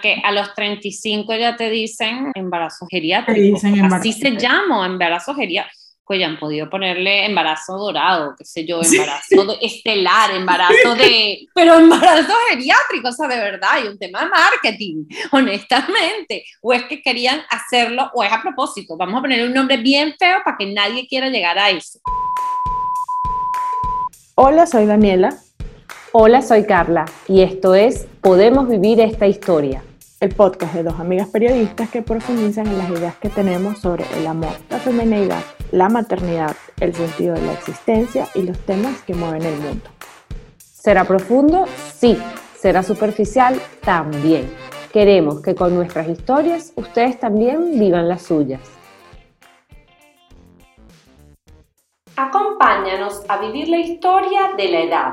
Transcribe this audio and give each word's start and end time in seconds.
que 0.00 0.20
a 0.24 0.32
los 0.32 0.54
35 0.54 1.34
ya 1.34 1.56
te 1.56 1.70
dicen 1.70 2.32
embarazo 2.34 2.86
geriátrico. 2.90 3.58
Así 3.92 4.12
se 4.12 4.36
llama, 4.36 4.86
embarazo 4.86 5.34
geriátrico 5.34 5.80
pues 6.10 6.18
ya 6.18 6.26
han 6.26 6.40
podido 6.40 6.68
ponerle 6.68 7.24
embarazo 7.24 7.78
dorado, 7.78 8.34
qué 8.36 8.44
sé 8.44 8.66
yo, 8.66 8.80
embarazo 8.82 9.56
estelar, 9.60 10.32
embarazo 10.32 10.96
de... 10.96 11.46
Pero 11.54 11.78
embarazo 11.78 12.32
geriátrico, 12.50 13.10
o 13.10 13.12
sea, 13.12 13.28
de 13.28 13.36
verdad, 13.36 13.68
hay 13.74 13.86
un 13.86 13.96
tema 13.96 14.24
de 14.24 14.28
marketing, 14.28 15.04
honestamente. 15.30 16.44
O 16.62 16.72
es 16.72 16.82
que 16.86 17.00
querían 17.00 17.42
hacerlo, 17.48 18.10
o 18.12 18.24
es 18.24 18.32
a 18.32 18.42
propósito, 18.42 18.96
vamos 18.96 19.20
a 19.20 19.22
poner 19.22 19.46
un 19.46 19.54
nombre 19.54 19.76
bien 19.76 20.12
feo 20.18 20.38
para 20.44 20.56
que 20.56 20.66
nadie 20.66 21.06
quiera 21.06 21.28
llegar 21.28 21.56
a 21.56 21.70
eso. 21.70 22.00
Hola, 24.34 24.66
soy 24.66 24.86
Daniela. 24.86 25.38
Hola, 26.10 26.42
soy 26.42 26.66
Carla 26.66 27.04
y 27.28 27.42
esto 27.42 27.76
es 27.76 28.08
Podemos 28.20 28.68
Vivir 28.68 28.98
esta 28.98 29.28
Historia 29.28 29.84
el 30.20 30.34
podcast 30.34 30.74
de 30.74 30.82
dos 30.82 31.00
amigas 31.00 31.28
periodistas 31.28 31.88
que 31.88 32.02
profundizan 32.02 32.66
en 32.66 32.76
las 32.76 32.90
ideas 32.90 33.16
que 33.16 33.30
tenemos 33.30 33.78
sobre 33.78 34.04
el 34.18 34.26
amor, 34.26 34.52
la 34.68 34.78
feminidad, 34.78 35.42
la 35.72 35.88
maternidad, 35.88 36.54
el 36.78 36.94
sentido 36.94 37.34
de 37.34 37.40
la 37.40 37.54
existencia 37.54 38.28
y 38.34 38.42
los 38.42 38.58
temas 38.66 39.00
que 39.02 39.14
mueven 39.14 39.42
el 39.42 39.58
mundo. 39.58 39.88
¿Será 40.58 41.04
profundo? 41.04 41.64
Sí. 41.94 42.18
¿Será 42.54 42.82
superficial? 42.82 43.58
También. 43.80 44.54
Queremos 44.92 45.40
que 45.40 45.54
con 45.54 45.74
nuestras 45.74 46.06
historias 46.06 46.74
ustedes 46.76 47.18
también 47.18 47.78
vivan 47.78 48.06
las 48.06 48.20
suyas. 48.20 48.60
Acompáñanos 52.14 53.22
a 53.26 53.38
vivir 53.38 53.70
la 53.70 53.78
historia 53.78 54.52
de 54.54 54.68
la 54.68 54.80
edad. 54.80 55.12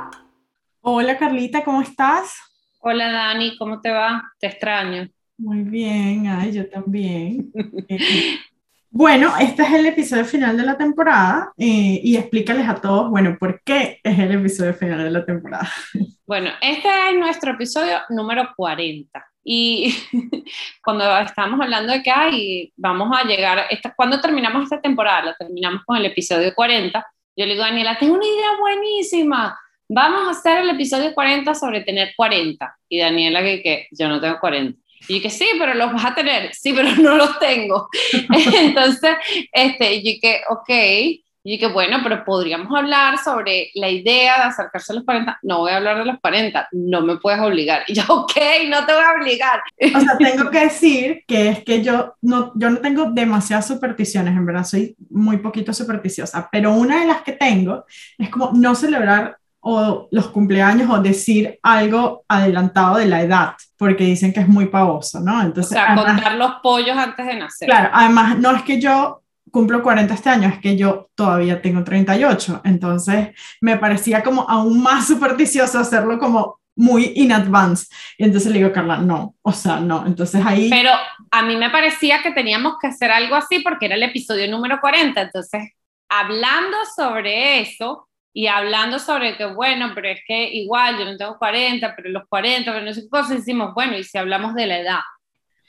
Hola 0.82 1.18
Carlita, 1.18 1.64
¿cómo 1.64 1.82
estás? 1.82 2.47
Hola 2.90 3.12
Dani, 3.12 3.58
¿cómo 3.58 3.82
te 3.82 3.92
va? 3.92 4.32
Te 4.40 4.48
extraño. 4.48 5.10
Muy 5.38 5.64
bien, 5.64 6.26
ay, 6.26 6.54
yo 6.54 6.70
también. 6.70 7.52
bueno, 8.90 9.34
este 9.42 9.64
es 9.64 9.74
el 9.74 9.88
episodio 9.88 10.24
final 10.24 10.56
de 10.56 10.64
la 10.64 10.78
temporada 10.78 11.52
eh, 11.58 12.00
y 12.02 12.16
explícales 12.16 12.66
a 12.66 12.76
todos, 12.76 13.10
bueno, 13.10 13.36
¿por 13.38 13.62
qué 13.66 14.00
es 14.02 14.18
el 14.18 14.32
episodio 14.32 14.74
final 14.74 15.04
de 15.04 15.12
la 15.12 15.26
temporada? 15.26 15.70
Bueno, 16.26 16.50
este 16.62 16.88
es 16.88 17.18
nuestro 17.18 17.52
episodio 17.52 18.00
número 18.10 18.54
40. 18.56 19.26
Y 19.44 19.94
cuando 20.84 21.18
estamos 21.20 21.60
hablando 21.60 21.92
de 21.92 22.02
que 22.02 22.12
hay, 22.12 22.74
vamos 22.78 23.10
a 23.18 23.26
llegar, 23.26 23.66
esta, 23.70 23.94
cuando 23.96 24.22
terminamos 24.22 24.64
esta 24.64 24.80
temporada, 24.80 25.24
la 25.24 25.36
terminamos 25.36 25.84
con 25.86 25.98
el 25.98 26.06
episodio 26.06 26.54
40, 26.56 27.06
yo 27.36 27.46
le 27.46 27.52
digo 27.52 27.64
a 27.64 27.68
Daniela, 27.68 27.98
tengo 27.98 28.16
una 28.16 28.26
idea 28.26 28.58
buenísima 28.62 29.58
vamos 29.90 30.28
a 30.28 30.32
hacer 30.32 30.60
el 30.60 30.70
episodio 30.70 31.14
40 31.14 31.54
sobre 31.56 31.82
tener 31.82 32.14
40. 32.16 32.78
Y 32.90 33.00
Daniela 33.00 33.42
que, 33.42 33.62
que 33.62 33.88
yo 33.92 34.08
no 34.08 34.20
tengo 34.20 34.40
40. 34.40 34.80
Y 35.08 35.16
yo 35.18 35.22
que 35.22 35.30
sí, 35.30 35.48
pero 35.58 35.74
los 35.74 35.94
vas 35.94 36.06
a 36.06 36.16
tener. 36.16 36.54
Sí, 36.54 36.74
pero 36.74 36.96
no 36.96 37.16
los 37.16 37.40
tengo. 37.40 37.88
Entonces, 38.60 39.16
este, 39.52 40.02
yo 40.02 40.14
que, 40.22 40.42
ok. 40.50 41.24
Y 41.50 41.58
que 41.60 41.68
bueno, 41.68 42.00
pero 42.04 42.26
podríamos 42.26 42.78
hablar 42.78 43.18
sobre 43.24 43.72
la 43.76 43.90
idea 43.90 44.36
de 44.36 44.44
acercarse 44.44 44.92
a 44.92 44.96
los 44.96 45.06
40. 45.06 45.40
No 45.44 45.60
voy 45.60 45.72
a 45.72 45.78
hablar 45.78 45.98
de 46.00 46.04
los 46.04 46.20
40, 46.20 46.68
no 46.74 47.02
me 47.04 47.16
puedes 47.18 47.40
obligar. 47.40 47.84
Y 47.88 47.94
yo, 47.94 48.04
ok, 48.10 48.36
no 48.68 48.86
te 48.86 48.94
voy 48.94 49.02
a 49.02 49.14
obligar. 49.18 49.62
O 49.96 50.00
sea, 50.02 50.18
tengo 50.18 50.50
que 50.52 50.60
decir 50.60 51.24
que 51.26 51.48
es 51.48 51.64
que 51.64 51.82
yo 51.82 52.16
no, 52.22 52.52
yo 52.56 52.70
no 52.70 52.80
tengo 52.80 53.12
demasiadas 53.12 53.66
supersticiones, 53.66 54.36
en 54.36 54.46
verdad, 54.46 54.66
soy 54.66 54.98
muy 55.10 55.38
poquito 55.38 55.72
supersticiosa, 55.72 56.50
pero 56.52 56.74
una 56.74 57.00
de 57.00 57.08
las 57.08 57.22
que 57.22 57.32
tengo 57.32 57.86
es 58.18 58.30
como 58.30 58.52
no 58.52 58.76
celebrar 58.76 59.38
o 59.70 60.08
los 60.12 60.30
cumpleaños 60.30 60.90
o 60.90 61.00
decir 61.00 61.60
algo 61.62 62.24
adelantado 62.30 62.96
de 62.96 63.06
la 63.06 63.22
edad, 63.22 63.54
porque 63.76 64.06
dicen 64.06 64.32
que 64.32 64.40
es 64.40 64.48
muy 64.48 64.68
pavoso, 64.68 65.20
¿no? 65.20 65.42
Entonces, 65.42 65.74
o 65.74 65.76
sea, 65.76 65.94
contar 65.94 66.36
los 66.36 66.54
pollos 66.64 66.98
antes 66.98 67.26
de 67.26 67.36
nacer. 67.36 67.68
Claro, 67.68 67.90
además 67.92 68.40
no 68.40 68.56
es 68.56 68.64
que 68.64 68.80
yo 68.80 69.24
cumplo 69.52 69.84
40 69.84 70.14
este 70.14 70.30
año, 70.30 70.48
es 70.48 70.60
que 70.60 70.78
yo 70.78 71.10
todavía 71.16 71.62
tengo 71.62 71.84
38, 71.84 72.62
entonces 72.64 73.30
me 73.60 73.76
parecía 73.76 74.24
como 74.24 74.50
aún 74.50 74.82
más 74.82 75.08
supersticioso 75.08 75.80
hacerlo 75.80 76.18
como 76.18 76.62
muy 76.78 77.12
in 77.16 77.34
advance. 77.34 77.88
Y 78.18 78.24
entonces 78.24 78.50
le 78.50 78.60
digo, 78.60 78.72
Carla, 78.72 79.00
no, 79.00 79.36
o 79.42 79.52
sea, 79.52 79.82
no. 79.82 80.06
Entonces 80.06 80.46
ahí... 80.46 80.70
Pero 80.70 80.92
a 81.30 81.42
mí 81.42 81.58
me 81.58 81.70
parecía 81.72 82.22
que 82.24 82.32
teníamos 82.32 82.76
que 82.80 82.88
hacer 82.88 83.12
algo 83.12 83.36
así 83.36 83.60
porque 83.60 83.88
era 83.88 83.96
el 83.96 84.04
episodio 84.04 84.50
número 84.50 84.80
40, 84.80 85.20
entonces 85.20 85.72
hablando 86.08 86.78
sobre 86.96 87.60
eso, 87.60 88.08
y 88.38 88.46
hablando 88.46 89.00
sobre 89.00 89.36
que, 89.36 89.48
bueno, 89.48 89.94
pero 89.96 90.10
es 90.10 90.20
que 90.28 90.54
igual 90.54 91.00
yo 91.00 91.06
no 91.06 91.18
tengo 91.18 91.40
40, 91.40 91.96
pero 91.96 92.10
los 92.10 92.28
40, 92.30 92.72
pero 92.72 92.86
no 92.86 92.94
sé 92.94 93.02
qué 93.02 93.10
cosas, 93.10 93.30
decimos, 93.30 93.74
bueno, 93.74 93.98
y 93.98 94.04
si 94.04 94.16
hablamos 94.20 94.54
de 94.54 94.68
la 94.68 94.78
edad, 94.78 95.00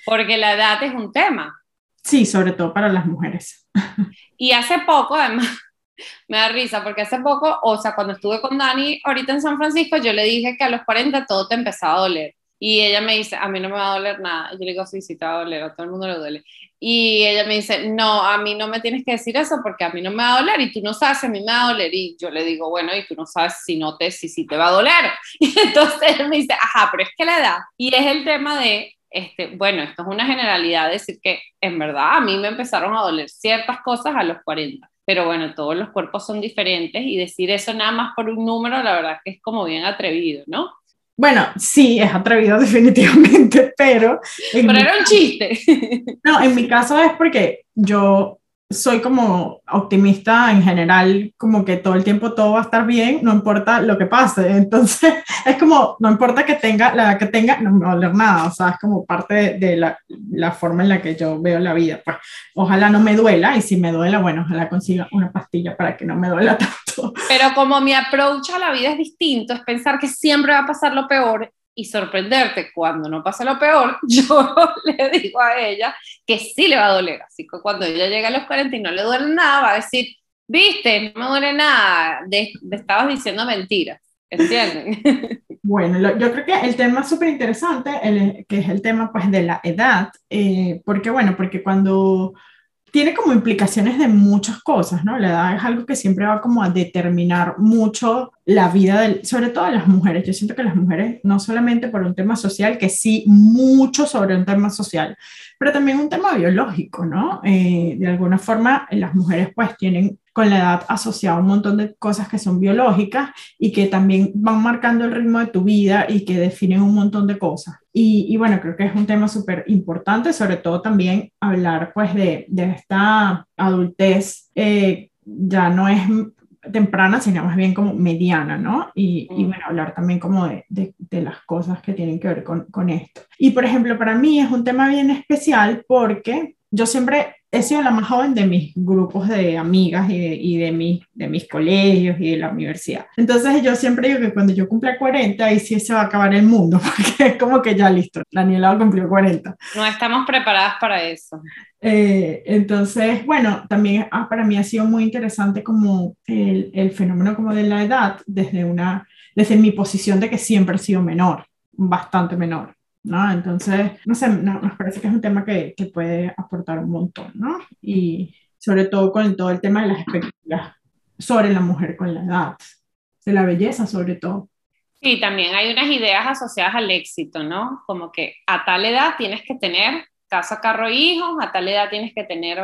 porque 0.04 0.36
la 0.36 0.52
edad 0.52 0.82
es 0.82 0.92
un 0.92 1.10
tema. 1.10 1.58
Sí, 2.04 2.26
sobre 2.26 2.52
todo 2.52 2.74
para 2.74 2.90
las 2.90 3.06
mujeres. 3.06 3.66
Y 4.36 4.52
hace 4.52 4.80
poco, 4.80 5.14
además, 5.14 5.46
me 6.28 6.36
da 6.36 6.50
risa, 6.50 6.84
porque 6.84 7.00
hace 7.00 7.20
poco, 7.20 7.58
o 7.62 7.78
sea, 7.78 7.94
cuando 7.94 8.12
estuve 8.12 8.38
con 8.42 8.58
Dani 8.58 9.00
ahorita 9.02 9.32
en 9.32 9.40
San 9.40 9.56
Francisco, 9.56 9.96
yo 9.96 10.12
le 10.12 10.24
dije 10.24 10.54
que 10.58 10.64
a 10.64 10.68
los 10.68 10.82
40 10.82 11.24
todo 11.24 11.48
te 11.48 11.54
empezaba 11.54 11.94
a 11.94 12.00
doler. 12.00 12.34
Y 12.58 12.80
ella 12.80 13.00
me 13.00 13.16
dice, 13.16 13.34
a 13.34 13.48
mí 13.48 13.60
no 13.60 13.70
me 13.70 13.76
va 13.76 13.92
a 13.92 13.96
doler 13.96 14.20
nada. 14.20 14.52
yo 14.52 14.58
le 14.58 14.72
digo, 14.72 14.84
sí, 14.84 15.00
sí, 15.00 15.16
te 15.16 15.24
va 15.24 15.36
a 15.36 15.38
doler, 15.38 15.62
a 15.62 15.74
todo 15.74 15.84
el 15.84 15.90
mundo 15.90 16.06
le 16.06 16.16
duele. 16.16 16.44
Y 16.80 17.24
ella 17.26 17.44
me 17.44 17.54
dice, 17.54 17.88
no, 17.88 18.22
a 18.22 18.38
mí 18.38 18.54
no 18.54 18.68
me 18.68 18.80
tienes 18.80 19.04
que 19.04 19.12
decir 19.12 19.36
eso 19.36 19.56
porque 19.62 19.84
a 19.84 19.90
mí 19.90 20.00
no 20.00 20.10
me 20.10 20.22
va 20.22 20.36
a 20.36 20.40
doler 20.40 20.60
y 20.60 20.72
tú 20.72 20.80
no 20.80 20.94
sabes 20.94 21.18
si 21.18 21.26
a 21.26 21.28
mí 21.28 21.40
me 21.40 21.52
va 21.52 21.66
a 21.66 21.72
doler. 21.72 21.92
Y 21.92 22.16
yo 22.20 22.30
le 22.30 22.44
digo, 22.44 22.70
bueno, 22.70 22.94
y 22.94 23.06
tú 23.06 23.14
no 23.14 23.26
sabes 23.26 23.54
si 23.64 23.76
no 23.76 23.96
te, 23.96 24.10
si, 24.10 24.28
si 24.28 24.46
te 24.46 24.56
va 24.56 24.68
a 24.68 24.72
doler. 24.72 25.10
Y 25.40 25.58
entonces 25.58 26.20
él 26.20 26.28
me 26.28 26.36
dice, 26.36 26.52
ajá, 26.54 26.88
pero 26.90 27.02
es 27.02 27.10
que 27.16 27.24
la 27.24 27.38
edad. 27.38 27.58
Y 27.76 27.94
es 27.94 28.06
el 28.06 28.24
tema 28.24 28.60
de, 28.60 28.94
este, 29.10 29.56
bueno, 29.56 29.82
esto 29.82 30.02
es 30.02 30.08
una 30.08 30.26
generalidad, 30.26 30.90
decir 30.90 31.18
que 31.22 31.40
en 31.60 31.78
verdad 31.78 32.16
a 32.16 32.20
mí 32.20 32.36
me 32.38 32.48
empezaron 32.48 32.96
a 32.96 33.02
doler 33.02 33.28
ciertas 33.28 33.80
cosas 33.82 34.14
a 34.16 34.22
los 34.22 34.38
40. 34.44 34.88
Pero 35.04 35.24
bueno, 35.24 35.54
todos 35.54 35.74
los 35.74 35.88
cuerpos 35.90 36.26
son 36.26 36.40
diferentes 36.40 37.02
y 37.02 37.16
decir 37.16 37.50
eso 37.50 37.72
nada 37.72 37.92
más 37.92 38.12
por 38.14 38.28
un 38.28 38.44
número, 38.44 38.82
la 38.82 38.94
verdad 38.94 39.18
que 39.24 39.32
es 39.32 39.42
como 39.42 39.64
bien 39.64 39.84
atrevido, 39.84 40.44
¿no? 40.46 40.70
Bueno, 41.18 41.48
sí, 41.56 41.98
es 42.00 42.14
atrevido 42.14 42.58
definitivamente, 42.60 43.74
pero... 43.76 44.20
Pero 44.52 44.70
era 44.70 44.98
un 44.98 45.04
chiste. 45.04 45.58
No, 46.22 46.40
en 46.40 46.54
mi 46.54 46.68
caso 46.68 46.96
es 46.98 47.12
porque 47.18 47.64
yo 47.74 48.38
soy 48.70 49.00
como 49.00 49.62
optimista 49.70 50.52
en 50.52 50.62
general, 50.62 51.32
como 51.38 51.64
que 51.64 51.78
todo 51.78 51.94
el 51.94 52.04
tiempo 52.04 52.34
todo 52.34 52.52
va 52.52 52.60
a 52.60 52.64
estar 52.64 52.84
bien, 52.86 53.20
no 53.22 53.32
importa 53.32 53.80
lo 53.80 53.96
que 53.96 54.04
pase. 54.04 54.46
Entonces, 54.56 55.14
es 55.46 55.56
como, 55.56 55.96
no 56.00 56.10
importa 56.10 56.44
que 56.44 56.54
tenga, 56.54 56.94
la 56.94 57.16
que 57.16 57.26
tenga, 57.26 57.58
no 57.60 57.72
me 57.72 57.86
va 57.86 57.92
a 57.92 57.94
doler 57.94 58.14
nada. 58.14 58.46
O 58.46 58.50
sea, 58.50 58.70
es 58.70 58.78
como 58.78 59.06
parte 59.06 59.58
de, 59.58 59.76
la, 59.76 59.98
la, 60.30 60.52
forma 60.52 60.82
en 60.82 60.90
la 60.90 61.00
que 61.00 61.16
yo 61.16 61.40
veo 61.40 61.58
la 61.58 61.72
vida. 61.72 62.00
Pues, 62.04 62.18
ojalá 62.54 62.90
no 62.90 63.00
me 63.00 63.16
duela 63.16 63.56
y 63.56 63.62
si 63.62 63.78
me 63.78 63.90
duela, 63.90 64.18
bueno, 64.18 64.42
ojalá 64.42 64.68
consiga 64.68 65.08
una 65.12 65.32
pastilla 65.32 65.74
para 65.74 65.96
que 65.96 66.04
no 66.04 66.16
me 66.16 66.28
duela 66.28 66.58
tanto. 66.58 67.14
Pero 67.26 67.54
como 67.54 67.80
mi 67.80 67.94
approach 67.94 68.50
a 68.50 68.58
la 68.58 68.72
vida 68.72 68.90
es 68.90 68.98
distinto, 68.98 69.54
es 69.54 69.60
pensar 69.60 69.98
que 69.98 70.08
siempre 70.08 70.52
va 70.52 70.60
a 70.60 70.66
pasar 70.66 70.92
lo 70.92 71.08
peor 71.08 71.50
y 71.78 71.84
sorprenderte 71.84 72.72
cuando 72.74 73.08
no 73.08 73.22
pasa 73.22 73.44
lo 73.44 73.56
peor, 73.56 73.98
yo 74.08 74.52
le 74.84 75.10
digo 75.20 75.40
a 75.40 75.60
ella 75.60 75.94
que 76.26 76.36
sí 76.40 76.66
le 76.66 76.74
va 76.74 76.86
a 76.86 76.94
doler. 76.94 77.22
Así 77.22 77.46
que 77.46 77.60
cuando 77.62 77.86
ella 77.86 78.08
llega 78.08 78.28
a 78.28 78.32
los 78.32 78.46
40 78.46 78.76
y 78.76 78.80
no 78.80 78.90
le 78.90 79.02
duele 79.02 79.32
nada, 79.32 79.62
va 79.62 79.72
a 79.74 79.76
decir, 79.76 80.08
viste, 80.48 81.12
no 81.14 81.20
me 81.20 81.26
duele 81.28 81.52
nada, 81.52 82.22
de, 82.26 82.52
estabas 82.72 83.08
diciendo 83.08 83.46
mentiras. 83.46 84.00
¿Entienden? 84.28 85.02
Bueno, 85.60 86.16
yo 86.16 86.32
creo 86.32 86.46
que 86.46 86.60
el 86.60 86.76
tema 86.76 87.04
súper 87.04 87.28
interesante, 87.28 88.46
que 88.48 88.58
es 88.60 88.68
el 88.70 88.80
tema 88.80 89.12
pues 89.12 89.30
de 89.30 89.42
la 89.42 89.60
edad, 89.62 90.08
eh, 90.30 90.80
porque 90.82 91.10
bueno, 91.10 91.36
porque 91.36 91.62
cuando 91.62 92.32
tiene 92.90 93.12
como 93.12 93.34
implicaciones 93.34 93.98
de 93.98 94.08
muchas 94.08 94.62
cosas, 94.62 95.04
¿no? 95.04 95.18
La 95.18 95.28
edad 95.28 95.56
es 95.56 95.64
algo 95.64 95.84
que 95.84 95.96
siempre 95.96 96.24
va 96.24 96.40
como 96.40 96.62
a 96.62 96.70
determinar 96.70 97.58
mucho 97.58 98.32
la 98.48 98.70
vida, 98.70 99.02
del, 99.02 99.26
sobre 99.26 99.50
todo 99.50 99.66
de 99.66 99.72
las 99.72 99.86
mujeres. 99.86 100.26
Yo 100.26 100.32
siento 100.32 100.54
que 100.54 100.62
las 100.62 100.74
mujeres, 100.74 101.20
no 101.22 101.38
solamente 101.38 101.88
por 101.88 102.02
un 102.02 102.14
tema 102.14 102.34
social, 102.34 102.78
que 102.78 102.88
sí, 102.88 103.24
mucho 103.26 104.06
sobre 104.06 104.34
un 104.34 104.46
tema 104.46 104.70
social, 104.70 105.18
pero 105.58 105.70
también 105.70 105.98
un 105.98 106.08
tema 106.08 106.34
biológico, 106.34 107.04
¿no? 107.04 107.42
Eh, 107.44 107.96
de 107.98 108.06
alguna 108.06 108.38
forma, 108.38 108.88
las 108.90 109.14
mujeres 109.14 109.50
pues 109.54 109.76
tienen 109.76 110.18
con 110.32 110.48
la 110.48 110.56
edad 110.56 110.86
asociado 110.88 111.40
un 111.40 111.46
montón 111.46 111.76
de 111.76 111.94
cosas 111.96 112.26
que 112.26 112.38
son 112.38 112.58
biológicas 112.58 113.32
y 113.58 113.70
que 113.70 113.86
también 113.86 114.32
van 114.34 114.62
marcando 114.62 115.04
el 115.04 115.12
ritmo 115.12 115.40
de 115.40 115.48
tu 115.48 115.62
vida 115.62 116.06
y 116.08 116.24
que 116.24 116.38
definen 116.38 116.80
un 116.80 116.94
montón 116.94 117.26
de 117.26 117.38
cosas. 117.38 117.74
Y, 117.92 118.34
bueno, 118.38 118.60
creo 118.62 118.76
que 118.76 118.86
es 118.86 118.94
un 118.94 119.04
tema 119.04 119.28
súper 119.28 119.64
importante, 119.66 120.32
sobre 120.32 120.56
todo 120.56 120.80
también 120.80 121.32
hablar 121.38 121.90
pues 121.92 122.14
de, 122.14 122.46
de 122.48 122.70
esta 122.70 123.46
adultez, 123.58 124.50
eh, 124.54 125.10
ya 125.26 125.68
no 125.68 125.86
es 125.88 126.00
temprana, 126.72 127.20
sino 127.20 127.44
más 127.44 127.56
bien 127.56 127.74
como 127.74 127.94
mediana, 127.94 128.58
¿no? 128.58 128.90
Y, 128.94 129.28
y 129.30 129.44
mm. 129.44 129.48
bueno, 129.48 129.64
hablar 129.66 129.94
también 129.94 130.18
como 130.18 130.46
de, 130.46 130.64
de, 130.68 130.94
de, 130.98 131.22
las 131.22 131.40
cosas 131.42 131.80
que 131.80 131.92
tienen 131.92 132.18
que 132.18 132.28
ver 132.28 132.44
con, 132.44 132.66
con 132.70 132.90
esto. 132.90 133.22
Y 133.38 133.50
por 133.50 133.64
ejemplo, 133.64 133.98
para 133.98 134.14
mí 134.14 134.40
es 134.40 134.50
un 134.50 134.64
tema 134.64 134.88
bien 134.88 135.10
especial 135.10 135.84
porque 135.86 136.56
yo 136.70 136.86
siempre 136.86 137.36
he 137.50 137.62
sido 137.62 137.82
la 137.82 137.90
más 137.90 138.06
joven 138.06 138.34
de 138.34 138.46
mis 138.46 138.72
grupos 138.74 139.28
de 139.28 139.56
amigas 139.56 140.10
y 140.10 140.18
de, 140.18 140.34
y 140.34 140.58
de, 140.58 140.70
mis, 140.70 141.00
de 141.14 141.28
mis 141.28 141.48
colegios 141.48 142.16
y 142.20 142.32
de 142.32 142.36
la 142.36 142.50
universidad. 142.50 143.06
Entonces 143.16 143.62
yo 143.62 143.74
siempre 143.74 144.08
digo 144.08 144.20
que 144.20 144.34
cuando 144.34 144.52
yo 144.52 144.68
cumpla 144.68 144.98
40, 144.98 145.44
ahí 145.44 145.58
sí 145.58 145.80
se 145.80 145.94
va 145.94 146.02
a 146.02 146.04
acabar 146.04 146.34
el 146.34 146.42
mundo, 146.42 146.78
porque 146.84 147.32
es 147.32 147.36
como 147.38 147.62
que 147.62 147.74
ya 147.74 147.88
listo, 147.88 148.22
Daniela 148.30 148.76
cumplió 148.76 149.08
40. 149.08 149.56
No 149.76 149.86
estamos 149.86 150.26
preparadas 150.26 150.74
para 150.78 151.02
eso. 151.02 151.40
Eh, 151.80 152.42
entonces, 152.46 153.24
bueno, 153.24 153.64
también 153.68 154.06
ah, 154.10 154.28
para 154.28 154.44
mí 154.44 154.56
ha 154.56 154.64
sido 154.64 154.84
muy 154.84 155.04
interesante 155.04 155.62
como 155.62 156.16
el, 156.26 156.70
el 156.74 156.90
fenómeno 156.90 157.36
como 157.36 157.54
de 157.54 157.62
la 157.62 157.84
edad 157.84 158.20
desde 158.26 158.64
una, 158.64 159.06
desde 159.34 159.56
mi 159.56 159.70
posición 159.70 160.18
de 160.20 160.28
que 160.30 160.38
siempre 160.38 160.76
he 160.76 160.78
sido 160.78 161.02
menor, 161.02 161.46
bastante 161.72 162.36
menor. 162.36 162.74
¿no? 163.04 163.30
Entonces, 163.30 163.92
no 164.04 164.14
sé, 164.14 164.28
nos 164.28 164.76
parece 164.76 165.00
que 165.00 165.06
es 165.06 165.12
un 165.12 165.20
tema 165.20 165.44
que, 165.44 165.74
que, 165.76 165.86
puede 165.86 166.34
aportar 166.36 166.78
un 166.78 166.90
montón, 166.90 167.32
¿no? 167.34 167.58
Y 167.80 168.34
sobre 168.58 168.86
todo 168.86 169.12
con 169.12 169.36
todo 169.36 169.50
el 169.50 169.60
tema 169.60 169.82
de 169.82 169.88
las 169.88 170.00
expectativas 170.00 170.74
sobre 171.18 171.52
la 171.52 171.60
mujer 171.60 171.96
con 171.96 172.12
la 172.12 172.24
edad, 172.24 172.56
de 173.24 173.32
la 173.32 173.44
belleza 173.44 173.86
sobre 173.86 174.16
todo. 174.16 174.48
Sí, 175.00 175.20
también 175.20 175.54
hay 175.54 175.72
unas 175.72 175.86
ideas 175.86 176.26
asociadas 176.26 176.74
al 176.74 176.90
éxito, 176.90 177.42
¿no? 177.42 177.82
Como 177.86 178.10
que 178.10 178.34
a 178.46 178.64
tal 178.64 178.84
edad 178.84 179.14
tienes 179.16 179.42
que 179.42 179.54
tener 179.54 180.04
casa, 180.28 180.60
carro, 180.60 180.88
hijos, 180.90 181.36
a 181.40 181.52
tal 181.52 181.68
edad 181.68 181.90
tienes 181.90 182.12
que 182.14 182.24
tener 182.24 182.58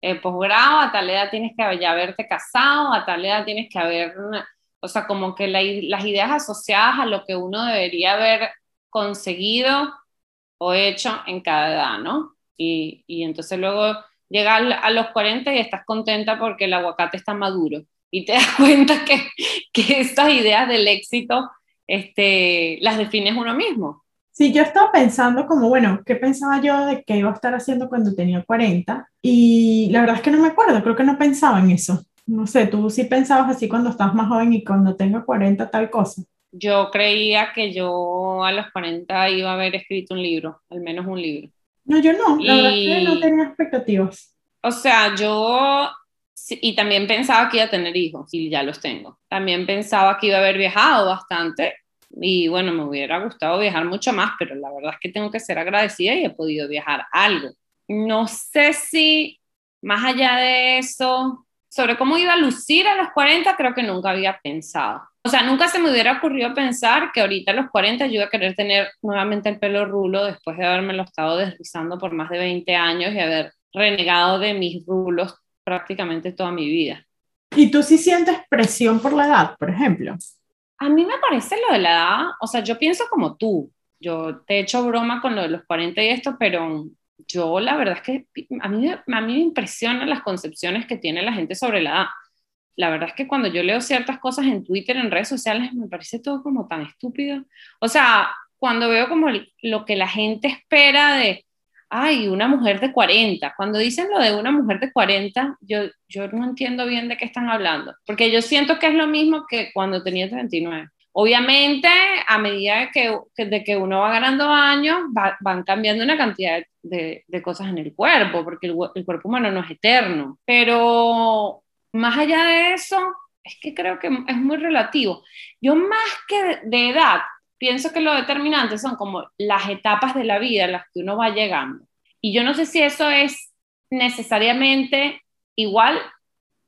eh, 0.00 0.16
posgrado, 0.16 0.80
a 0.80 0.92
tal 0.92 1.10
edad 1.10 1.30
tienes 1.30 1.52
que 1.56 1.78
ya 1.78 1.92
haberte 1.92 2.26
casado, 2.28 2.92
a 2.92 3.04
tal 3.04 3.24
edad 3.24 3.44
tienes 3.44 3.68
que 3.70 3.78
haber, 3.78 4.14
o 4.80 4.88
sea, 4.88 5.06
como 5.06 5.34
que 5.34 5.48
las 5.48 6.04
ideas 6.04 6.30
asociadas 6.30 7.00
a 7.00 7.06
lo 7.06 7.24
que 7.24 7.36
uno 7.36 7.64
debería 7.64 8.14
haber 8.14 8.50
conseguido 8.90 9.92
o 10.58 10.74
hecho 10.74 11.22
en 11.26 11.40
cada 11.40 11.72
edad, 11.74 11.98
¿no? 11.98 12.36
Y, 12.56 13.04
y 13.06 13.24
entonces 13.24 13.58
luego 13.58 13.96
llegas 14.28 14.62
a 14.82 14.90
los 14.90 15.08
40 15.08 15.54
y 15.54 15.58
estás 15.58 15.84
contenta 15.84 16.38
porque 16.38 16.64
el 16.66 16.74
aguacate 16.74 17.16
está 17.16 17.34
maduro 17.34 17.82
y 18.10 18.24
te 18.24 18.32
das 18.34 18.54
cuenta 18.56 19.04
que, 19.04 19.28
que 19.72 20.00
estas 20.00 20.30
ideas 20.30 20.68
del 20.68 20.88
éxito 20.88 21.50
este, 21.86 22.78
las 22.80 22.98
defines 22.98 23.36
uno 23.36 23.54
mismo. 23.54 24.04
Sí, 24.36 24.52
yo 24.52 24.62
estaba 24.62 24.92
pensando 24.92 25.46
como, 25.46 25.68
bueno, 25.70 26.02
¿qué 26.04 26.14
pensaba 26.16 26.60
yo 26.60 26.84
de 26.84 27.02
que 27.04 27.16
iba 27.16 27.30
a 27.30 27.34
estar 27.34 27.54
haciendo 27.54 27.88
cuando 27.88 28.14
tenía 28.14 28.44
40? 28.44 29.08
Y 29.22 29.88
la 29.90 30.00
verdad 30.00 30.16
es 30.16 30.22
que 30.22 30.30
no 30.30 30.42
me 30.42 30.48
acuerdo, 30.48 30.82
creo 30.82 30.94
que 30.94 31.04
no 31.04 31.16
pensaba 31.16 31.58
en 31.60 31.70
eso. 31.70 32.04
No 32.26 32.46
sé, 32.46 32.66
tú 32.66 32.90
sí 32.90 33.04
pensabas 33.04 33.56
así 33.56 33.66
cuando 33.66 33.88
estabas 33.88 34.14
más 34.14 34.28
joven 34.28 34.52
y 34.52 34.62
cuando 34.62 34.94
tenga 34.94 35.24
40 35.24 35.70
tal 35.70 35.88
cosa 35.88 36.22
yo 36.58 36.90
creía 36.90 37.52
que 37.54 37.72
yo 37.72 38.44
a 38.44 38.52
los 38.52 38.70
40 38.72 39.30
iba 39.30 39.50
a 39.50 39.54
haber 39.54 39.74
escrito 39.74 40.14
un 40.14 40.22
libro, 40.22 40.62
al 40.70 40.80
menos 40.80 41.06
un 41.06 41.20
libro. 41.20 41.50
No, 41.84 41.98
yo 42.00 42.12
no, 42.12 42.38
la 42.40 42.54
verdad 42.54 42.72
es 42.72 42.84
que 42.84 43.04
no 43.04 43.20
tenía 43.20 43.44
expectativas. 43.44 44.34
O 44.62 44.72
sea, 44.72 45.14
yo, 45.14 45.88
y 46.50 46.74
también 46.74 47.06
pensaba 47.06 47.48
que 47.48 47.58
iba 47.58 47.66
a 47.66 47.70
tener 47.70 47.96
hijos, 47.96 48.28
y 48.32 48.50
ya 48.50 48.62
los 48.62 48.80
tengo. 48.80 49.18
También 49.28 49.66
pensaba 49.66 50.18
que 50.18 50.28
iba 50.28 50.36
a 50.36 50.40
haber 50.40 50.58
viajado 50.58 51.06
bastante, 51.06 51.74
y 52.10 52.48
bueno, 52.48 52.72
me 52.72 52.84
hubiera 52.84 53.18
gustado 53.22 53.58
viajar 53.58 53.84
mucho 53.84 54.12
más, 54.12 54.32
pero 54.38 54.54
la 54.54 54.72
verdad 54.72 54.92
es 54.94 55.00
que 55.00 55.12
tengo 55.12 55.30
que 55.30 55.40
ser 55.40 55.58
agradecida 55.58 56.14
y 56.14 56.24
he 56.24 56.30
podido 56.30 56.68
viajar 56.68 57.04
algo. 57.12 57.50
No 57.88 58.26
sé 58.26 58.72
si 58.72 59.38
más 59.82 60.04
allá 60.04 60.36
de 60.36 60.78
eso, 60.78 61.46
sobre 61.68 61.96
cómo 61.96 62.16
iba 62.18 62.32
a 62.32 62.38
lucir 62.38 62.86
a 62.88 62.96
los 62.96 63.10
40, 63.12 63.54
creo 63.56 63.74
que 63.74 63.82
nunca 63.82 64.10
había 64.10 64.40
pensado. 64.42 65.02
O 65.22 65.28
sea, 65.28 65.42
nunca 65.42 65.68
se 65.68 65.78
me 65.78 65.90
hubiera 65.90 66.12
ocurrido 66.12 66.54
pensar 66.54 67.10
que 67.12 67.20
ahorita 67.20 67.50
a 67.50 67.54
los 67.54 67.70
40 67.70 68.06
yo 68.06 68.14
iba 68.14 68.24
a 68.24 68.30
querer 68.30 68.54
tener 68.54 68.88
nuevamente 69.02 69.48
el 69.48 69.58
pelo 69.58 69.84
rulo 69.84 70.24
después 70.24 70.56
de 70.56 70.64
haberme 70.64 70.94
lo 70.94 71.02
estado 71.02 71.36
deslizando 71.36 71.98
por 71.98 72.12
más 72.12 72.30
de 72.30 72.38
20 72.38 72.74
años 72.74 73.12
y 73.12 73.18
haber 73.18 73.52
renegado 73.72 74.38
de 74.38 74.54
mis 74.54 74.86
rulos 74.86 75.34
prácticamente 75.64 76.32
toda 76.32 76.52
mi 76.52 76.66
vida. 76.68 77.04
¿Y 77.54 77.70
tú 77.70 77.82
sí 77.82 77.98
sientes 77.98 78.38
presión 78.48 79.00
por 79.00 79.12
la 79.12 79.26
edad, 79.26 79.56
por 79.58 79.70
ejemplo? 79.70 80.16
A 80.78 80.88
mí 80.88 81.04
me 81.04 81.18
parece 81.18 81.56
lo 81.66 81.72
de 81.74 81.80
la 81.80 81.90
edad, 81.90 82.26
o 82.40 82.46
sea, 82.46 82.62
yo 82.62 82.78
pienso 82.78 83.04
como 83.10 83.36
tú. 83.36 83.72
Yo 83.98 84.42
te 84.46 84.56
he 84.56 84.60
hecho 84.60 84.84
broma 84.86 85.22
con 85.22 85.34
lo 85.34 85.42
de 85.42 85.48
los 85.48 85.64
40 85.64 86.02
y 86.02 86.08
esto, 86.08 86.36
pero 86.38 86.86
yo 87.26 87.60
la 87.60 87.76
verdad 87.76 87.96
es 87.96 88.02
que 88.02 88.26
a 88.60 88.68
mí, 88.68 88.90
a 88.90 89.20
mí 89.20 89.32
me 89.32 89.38
impresionan 89.38 90.10
las 90.10 90.22
concepciones 90.22 90.86
que 90.86 90.98
tiene 90.98 91.22
la 91.22 91.32
gente 91.32 91.54
sobre 91.54 91.80
la 91.80 91.90
edad 91.90 92.06
la 92.76 92.90
verdad 92.90 93.08
es 93.08 93.14
que 93.14 93.26
cuando 93.26 93.48
yo 93.48 93.62
leo 93.62 93.80
ciertas 93.80 94.18
cosas 94.18 94.46
en 94.46 94.62
Twitter, 94.64 94.96
en 94.96 95.10
redes 95.10 95.28
sociales, 95.28 95.72
me 95.72 95.88
parece 95.88 96.20
todo 96.20 96.42
como 96.42 96.68
tan 96.68 96.82
estúpido. 96.82 97.42
O 97.80 97.88
sea, 97.88 98.28
cuando 98.58 98.88
veo 98.90 99.08
como 99.08 99.28
lo 99.62 99.84
que 99.86 99.96
la 99.96 100.08
gente 100.08 100.48
espera 100.48 101.16
de, 101.16 101.45
ay, 101.88 102.28
una 102.28 102.48
mujer 102.48 102.80
de 102.80 102.92
40, 102.92 103.54
cuando 103.56 103.78
dicen 103.78 104.08
lo 104.10 104.18
de 104.18 104.34
una 104.34 104.50
mujer 104.50 104.80
de 104.80 104.92
40, 104.92 105.58
yo, 105.60 105.84
yo 106.08 106.28
no 106.28 106.44
entiendo 106.44 106.86
bien 106.86 107.08
de 107.08 107.16
qué 107.16 107.24
están 107.24 107.48
hablando, 107.48 107.94
porque 108.06 108.30
yo 108.30 108.42
siento 108.42 108.78
que 108.78 108.88
es 108.88 108.94
lo 108.94 109.06
mismo 109.06 109.46
que 109.48 109.70
cuando 109.72 110.02
tenía 110.02 110.28
39. 110.28 110.88
Obviamente, 111.18 111.88
a 112.28 112.36
medida 112.38 112.90
que, 112.92 113.18
de 113.38 113.64
que 113.64 113.74
uno 113.76 114.00
va 114.00 114.10
ganando 114.10 114.50
años, 114.50 115.00
van 115.40 115.62
cambiando 115.62 116.04
una 116.04 116.18
cantidad 116.18 116.62
de, 116.82 117.24
de, 117.26 117.42
cosas 117.42 117.68
en 117.68 117.78
el 117.78 117.94
cuerpo, 117.94 118.44
porque 118.44 118.66
el, 118.66 118.76
el 118.94 119.04
cuerpo 119.06 119.28
humano 119.28 119.50
no 119.50 119.60
es 119.60 119.70
eterno. 119.70 120.38
Pero 120.44 121.62
más 121.94 122.18
allá 122.18 122.44
de 122.44 122.74
eso, 122.74 122.98
es 123.42 123.56
que 123.60 123.74
creo 123.74 123.98
que 123.98 124.08
es 124.08 124.36
muy 124.36 124.58
relativo. 124.58 125.22
Yo 125.60 125.74
más 125.74 126.18
que 126.28 126.60
de 126.64 126.90
edad, 126.90 127.20
pienso 127.58 127.92
que 127.92 128.00
lo 128.00 128.14
determinante 128.14 128.78
son 128.78 128.96
como 128.96 129.28
las 129.38 129.68
etapas 129.68 130.14
de 130.14 130.24
la 130.24 130.38
vida 130.38 130.64
en 130.64 130.72
las 130.72 130.84
que 130.92 131.00
uno 131.00 131.16
va 131.16 131.30
llegando. 131.30 131.86
Y 132.20 132.32
yo 132.32 132.42
no 132.42 132.54
sé 132.54 132.66
si 132.66 132.82
eso 132.82 133.08
es 133.10 133.52
necesariamente 133.90 135.22
igual 135.54 136.00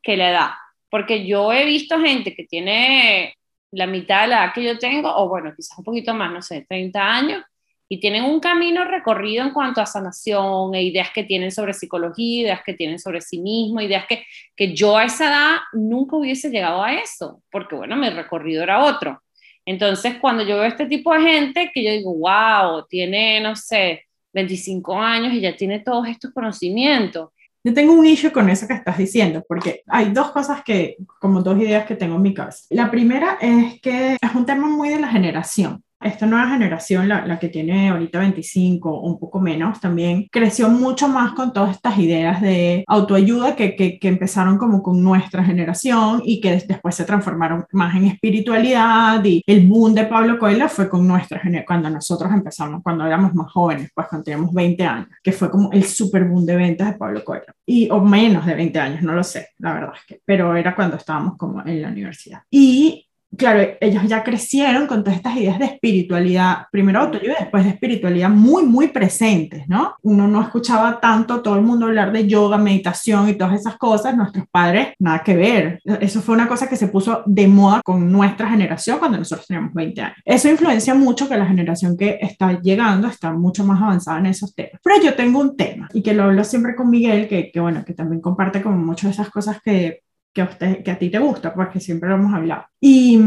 que 0.03 0.17
la 0.17 0.31
edad, 0.31 0.51
porque 0.91 1.27
yo 1.27 1.53
he 1.53 1.65
visto 1.65 2.01
gente 2.01 2.35
que 2.35 2.45
tiene 2.45 3.35
la 3.71 3.87
mitad 3.87 4.23
de 4.23 4.29
la 4.29 4.45
edad 4.45 4.55
que 4.55 4.65
yo 4.65 4.79
tengo, 4.79 5.15
o 5.15 5.29
bueno, 5.29 5.53
quizás 5.55 5.79
un 5.79 5.85
poquito 5.85 6.15
más, 6.15 6.33
no 6.33 6.41
sé, 6.43 6.65
30 6.69 7.01
años, 7.01 7.45
y 7.91 8.01
tienen 8.01 8.25
un 8.25 8.39
camino 8.39 8.85
recorrido 8.85 9.45
en 9.45 9.53
cuanto 9.53 9.81
a 9.81 9.87
sanación, 9.87 10.75
e 10.75 10.83
ideas 10.83 11.11
que 11.11 11.25
tienen 11.25 11.51
sobre 11.51 11.73
psicología, 11.73 12.43
ideas 12.43 12.61
que 12.65 12.75
tienen 12.75 12.99
sobre 12.99 13.21
sí 13.21 13.41
mismo, 13.41 13.81
ideas 13.81 14.07
que, 14.07 14.25
que 14.55 14.75
yo 14.75 14.97
a 14.97 15.05
esa 15.05 15.29
edad 15.29 15.57
nunca 15.73 16.17
hubiese 16.17 16.51
llegado 16.51 16.83
a 16.83 16.95
eso, 16.95 17.43
porque 17.51 17.77
bueno, 17.77 17.97
mi 17.97 18.11
recorrido 18.11 18.63
era 18.63 18.85
otro. 18.85 19.23
Entonces, 19.69 20.15
cuando 20.19 20.43
yo 20.45 20.57
veo 20.57 20.65
este 20.65 20.87
tipo 20.87 21.13
de 21.13 21.21
gente, 21.21 21.71
que 21.75 21.85
yo 21.85 21.91
digo, 21.91 22.15
wow, 22.15 22.87
tiene, 22.89 23.39
no 23.39 23.55
sé, 23.55 24.07
25 24.33 24.99
años 24.99 25.35
y 25.35 25.43
ya 25.43 25.55
tiene 25.55 25.81
todos 25.81 26.09
estos 26.09 26.33
conocimientos. 26.33 27.29
Yo 27.63 27.75
tengo 27.75 27.93
un 27.93 28.07
issue 28.07 28.33
con 28.33 28.49
eso 28.49 28.67
que 28.67 28.73
estás 28.73 28.97
diciendo, 28.97 29.45
porque 29.47 29.83
hay 29.87 30.07
dos 30.11 30.31
cosas 30.31 30.65
que, 30.65 30.97
como 31.21 31.43
dos 31.43 31.61
ideas 31.61 31.85
que 31.85 31.97
tengo 31.97 32.17
en 32.17 32.23
mi 32.23 32.33
cabeza. 32.33 32.65
La 32.71 32.91
primera 32.91 33.37
es 33.43 33.79
que 33.83 34.15
es 34.15 34.35
un 34.35 34.47
tema 34.47 34.69
muy 34.69 34.89
de 34.89 35.01
la 35.01 35.09
generación 35.09 35.85
esta 36.01 36.27
nueva 36.27 36.49
generación, 36.49 37.09
la, 37.09 37.27
la, 37.27 37.39
que 37.39 37.49
tiene 37.49 37.89
ahorita 37.89 38.19
25 38.21 38.91
o 38.91 39.07
un 39.07 39.19
poco 39.19 39.41
menos, 39.41 39.81
también 39.81 40.29
creció 40.31 40.69
mucho 40.69 41.09
más 41.09 41.33
con 41.33 41.53
todas 41.53 41.73
estas 41.77 41.99
ideas 41.99 42.41
de 42.41 42.85
autoayuda 42.87 43.57
que, 43.57 43.75
que, 43.75 43.99
que 43.99 44.09
empezaron 44.09 44.59
como 44.59 44.83
con 44.83 45.03
nuestra 45.03 45.45
generación 45.45 46.23
y 46.25 46.41
que 46.41 46.63
después 46.67 46.95
se 46.95 47.05
transformaron 47.05 47.65
más 47.73 47.97
en 47.97 48.07
espiritualidad 48.07 49.25
y 49.25 49.43
el 49.47 49.67
boom 49.67 49.95
de 49.95 50.05
Pablo 50.05 50.39
Coelho 50.39 50.69
fue 50.69 50.89
con 50.89 51.07
nuestra 51.07 51.39
generación, 51.39 51.67
cuando 51.67 51.91
nosotros 51.91 52.31
empezamos, 52.33 52.83
cuando 52.83 53.07
éramos 53.07 53.35
más 53.35 53.51
jóvenes, 53.51 53.91
pues 53.95 54.07
cuando 54.09 54.25
teníamos 54.25 54.53
20 54.53 54.85
años, 54.85 55.09
que 55.23 55.33
fue 55.33 55.51
como 55.51 55.73
el 55.73 55.85
super 55.85 56.25
boom 56.25 56.47
de 56.47 56.57
ventas 56.57 56.93
de 56.93 56.99
Pablo 56.99 57.25
Coelho. 57.25 57.53
Y, 57.67 57.89
o 57.91 58.01
menos 58.01 58.47
de 58.47 58.55
20 58.55 58.79
años, 58.79 59.03
no 59.03 59.15
lo 59.15 59.25
sé, 59.25 59.49
la 59.59 59.75
verdad 59.75 59.93
es 59.97 60.07
que, 60.07 60.21
pero 60.25 60.55
era 60.57 60.75
cuando 60.75 60.97
estábamos 60.97 61.37
como 61.37 61.65
en 61.67 61.83
la 61.83 61.89
universidad. 61.89 62.43
Y 62.51 63.08
claro, 63.37 63.77
ellos 63.81 64.03
ya 64.07 64.25
crecieron 64.25 64.87
con 64.87 65.05
todas 65.05 65.17
estas 65.17 65.37
ideas 65.37 65.59
de 65.59 65.67
espiritualidad, 65.67 66.67
primero 66.71 67.01
autoayuda 67.01 67.35
y 67.39 67.43
después 67.43 67.65
de 67.65 67.71
espiritualidad 67.71 68.31
muy, 68.31 68.65
muy 68.65 68.89
presentes, 68.89 69.69
¿no? 69.69 69.95
Uno 70.03 70.27
no 70.27 70.43
escuchaba 70.43 71.01
tanto 71.01 71.41
todo 71.41 71.57
el 71.57 71.63
mundo 71.63 71.87
hablar 71.87 72.13
de 72.13 72.27
yoga, 72.27 72.59
meditación 72.59 73.29
y 73.29 73.35
todas 73.35 73.61
esas 73.61 73.77
cosas, 73.77 74.17
nuestros 74.17 74.47
padres, 74.51 74.95
nada 74.99 75.23
que 75.23 75.37
ver. 75.37 75.81
Eso 76.01 76.21
fue 76.21 76.35
una 76.35 76.49
cosa 76.49 76.69
que 76.69 76.77
se 76.77 76.89
puso 76.89 77.23
de 77.27 77.47
moda 77.47 77.81
con 77.85 78.11
nuestra 78.11 78.49
generación 78.49 78.99
cuando 78.99 79.19
nosotros 79.19 79.47
teníamos 79.47 79.75
20 79.75 80.01
años. 80.01 80.19
Eso 80.25 80.49
influencia 80.49 80.95
mucho 80.95 81.29
que 81.29 81.37
la 81.37 81.47
generación 81.47 81.97
que 81.97 82.19
está 82.21 82.61
llegando 82.61 83.09
está 83.09 83.33
mucho 83.33 83.65
más 83.65 83.81
avanzada 83.81 84.19
en 84.19 84.27
esos 84.27 84.55
temas. 84.55 84.81
Pero 84.83 85.03
yo 85.03 85.15
tengo 85.15 85.41
un 85.41 85.57
tema 85.57 85.89
y 85.93 86.03
que 86.03 86.15
lo 86.15 86.25
hablo 86.25 86.45
siempre 86.45 86.75
con 86.75 86.91
Miguel, 86.91 87.29
que, 87.29 87.51
que 87.53 87.61
bueno, 87.61 87.85
que 87.85 87.95
también 87.95 88.21
comparte 88.21 88.63
como 88.63 88.77
muchas 88.77 89.11
de 89.11 89.23
esas 89.23 89.31
cosas 89.31 89.61
que 89.63 90.03
que 90.39 90.43
a, 90.43 90.45
usted, 90.45 90.85
que 90.85 90.91
a 90.93 90.99
ti 90.99 91.11
te 91.11 91.19
gusta, 91.19 91.53
porque 91.53 91.81
siempre 91.81 92.09
lo 92.09 92.15
hemos 92.15 92.33
hablado. 92.33 92.67
Y 92.81 93.19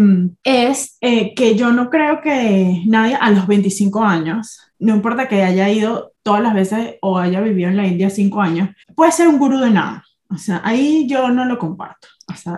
es 0.43 0.97
eh, 1.01 1.35
que 1.35 1.55
yo 1.55 1.71
no 1.71 1.89
creo 1.89 2.21
que 2.21 2.83
nadie 2.85 3.17
a 3.19 3.29
los 3.31 3.47
25 3.47 4.01
años, 4.01 4.61
no 4.79 4.95
importa 4.95 5.27
que 5.27 5.43
haya 5.43 5.69
ido 5.69 6.13
todas 6.23 6.41
las 6.41 6.53
veces 6.53 6.95
o 7.01 7.19
haya 7.19 7.41
vivido 7.41 7.69
en 7.69 7.75
la 7.75 7.85
India 7.85 8.09
5 8.09 8.41
años, 8.41 8.69
puede 8.95 9.11
ser 9.11 9.27
un 9.27 9.39
gurú 9.39 9.59
de 9.59 9.71
nada. 9.71 10.05
O 10.29 10.37
sea, 10.37 10.61
ahí 10.63 11.05
yo 11.05 11.29
no 11.29 11.43
lo 11.43 11.57
comparto. 11.57 12.07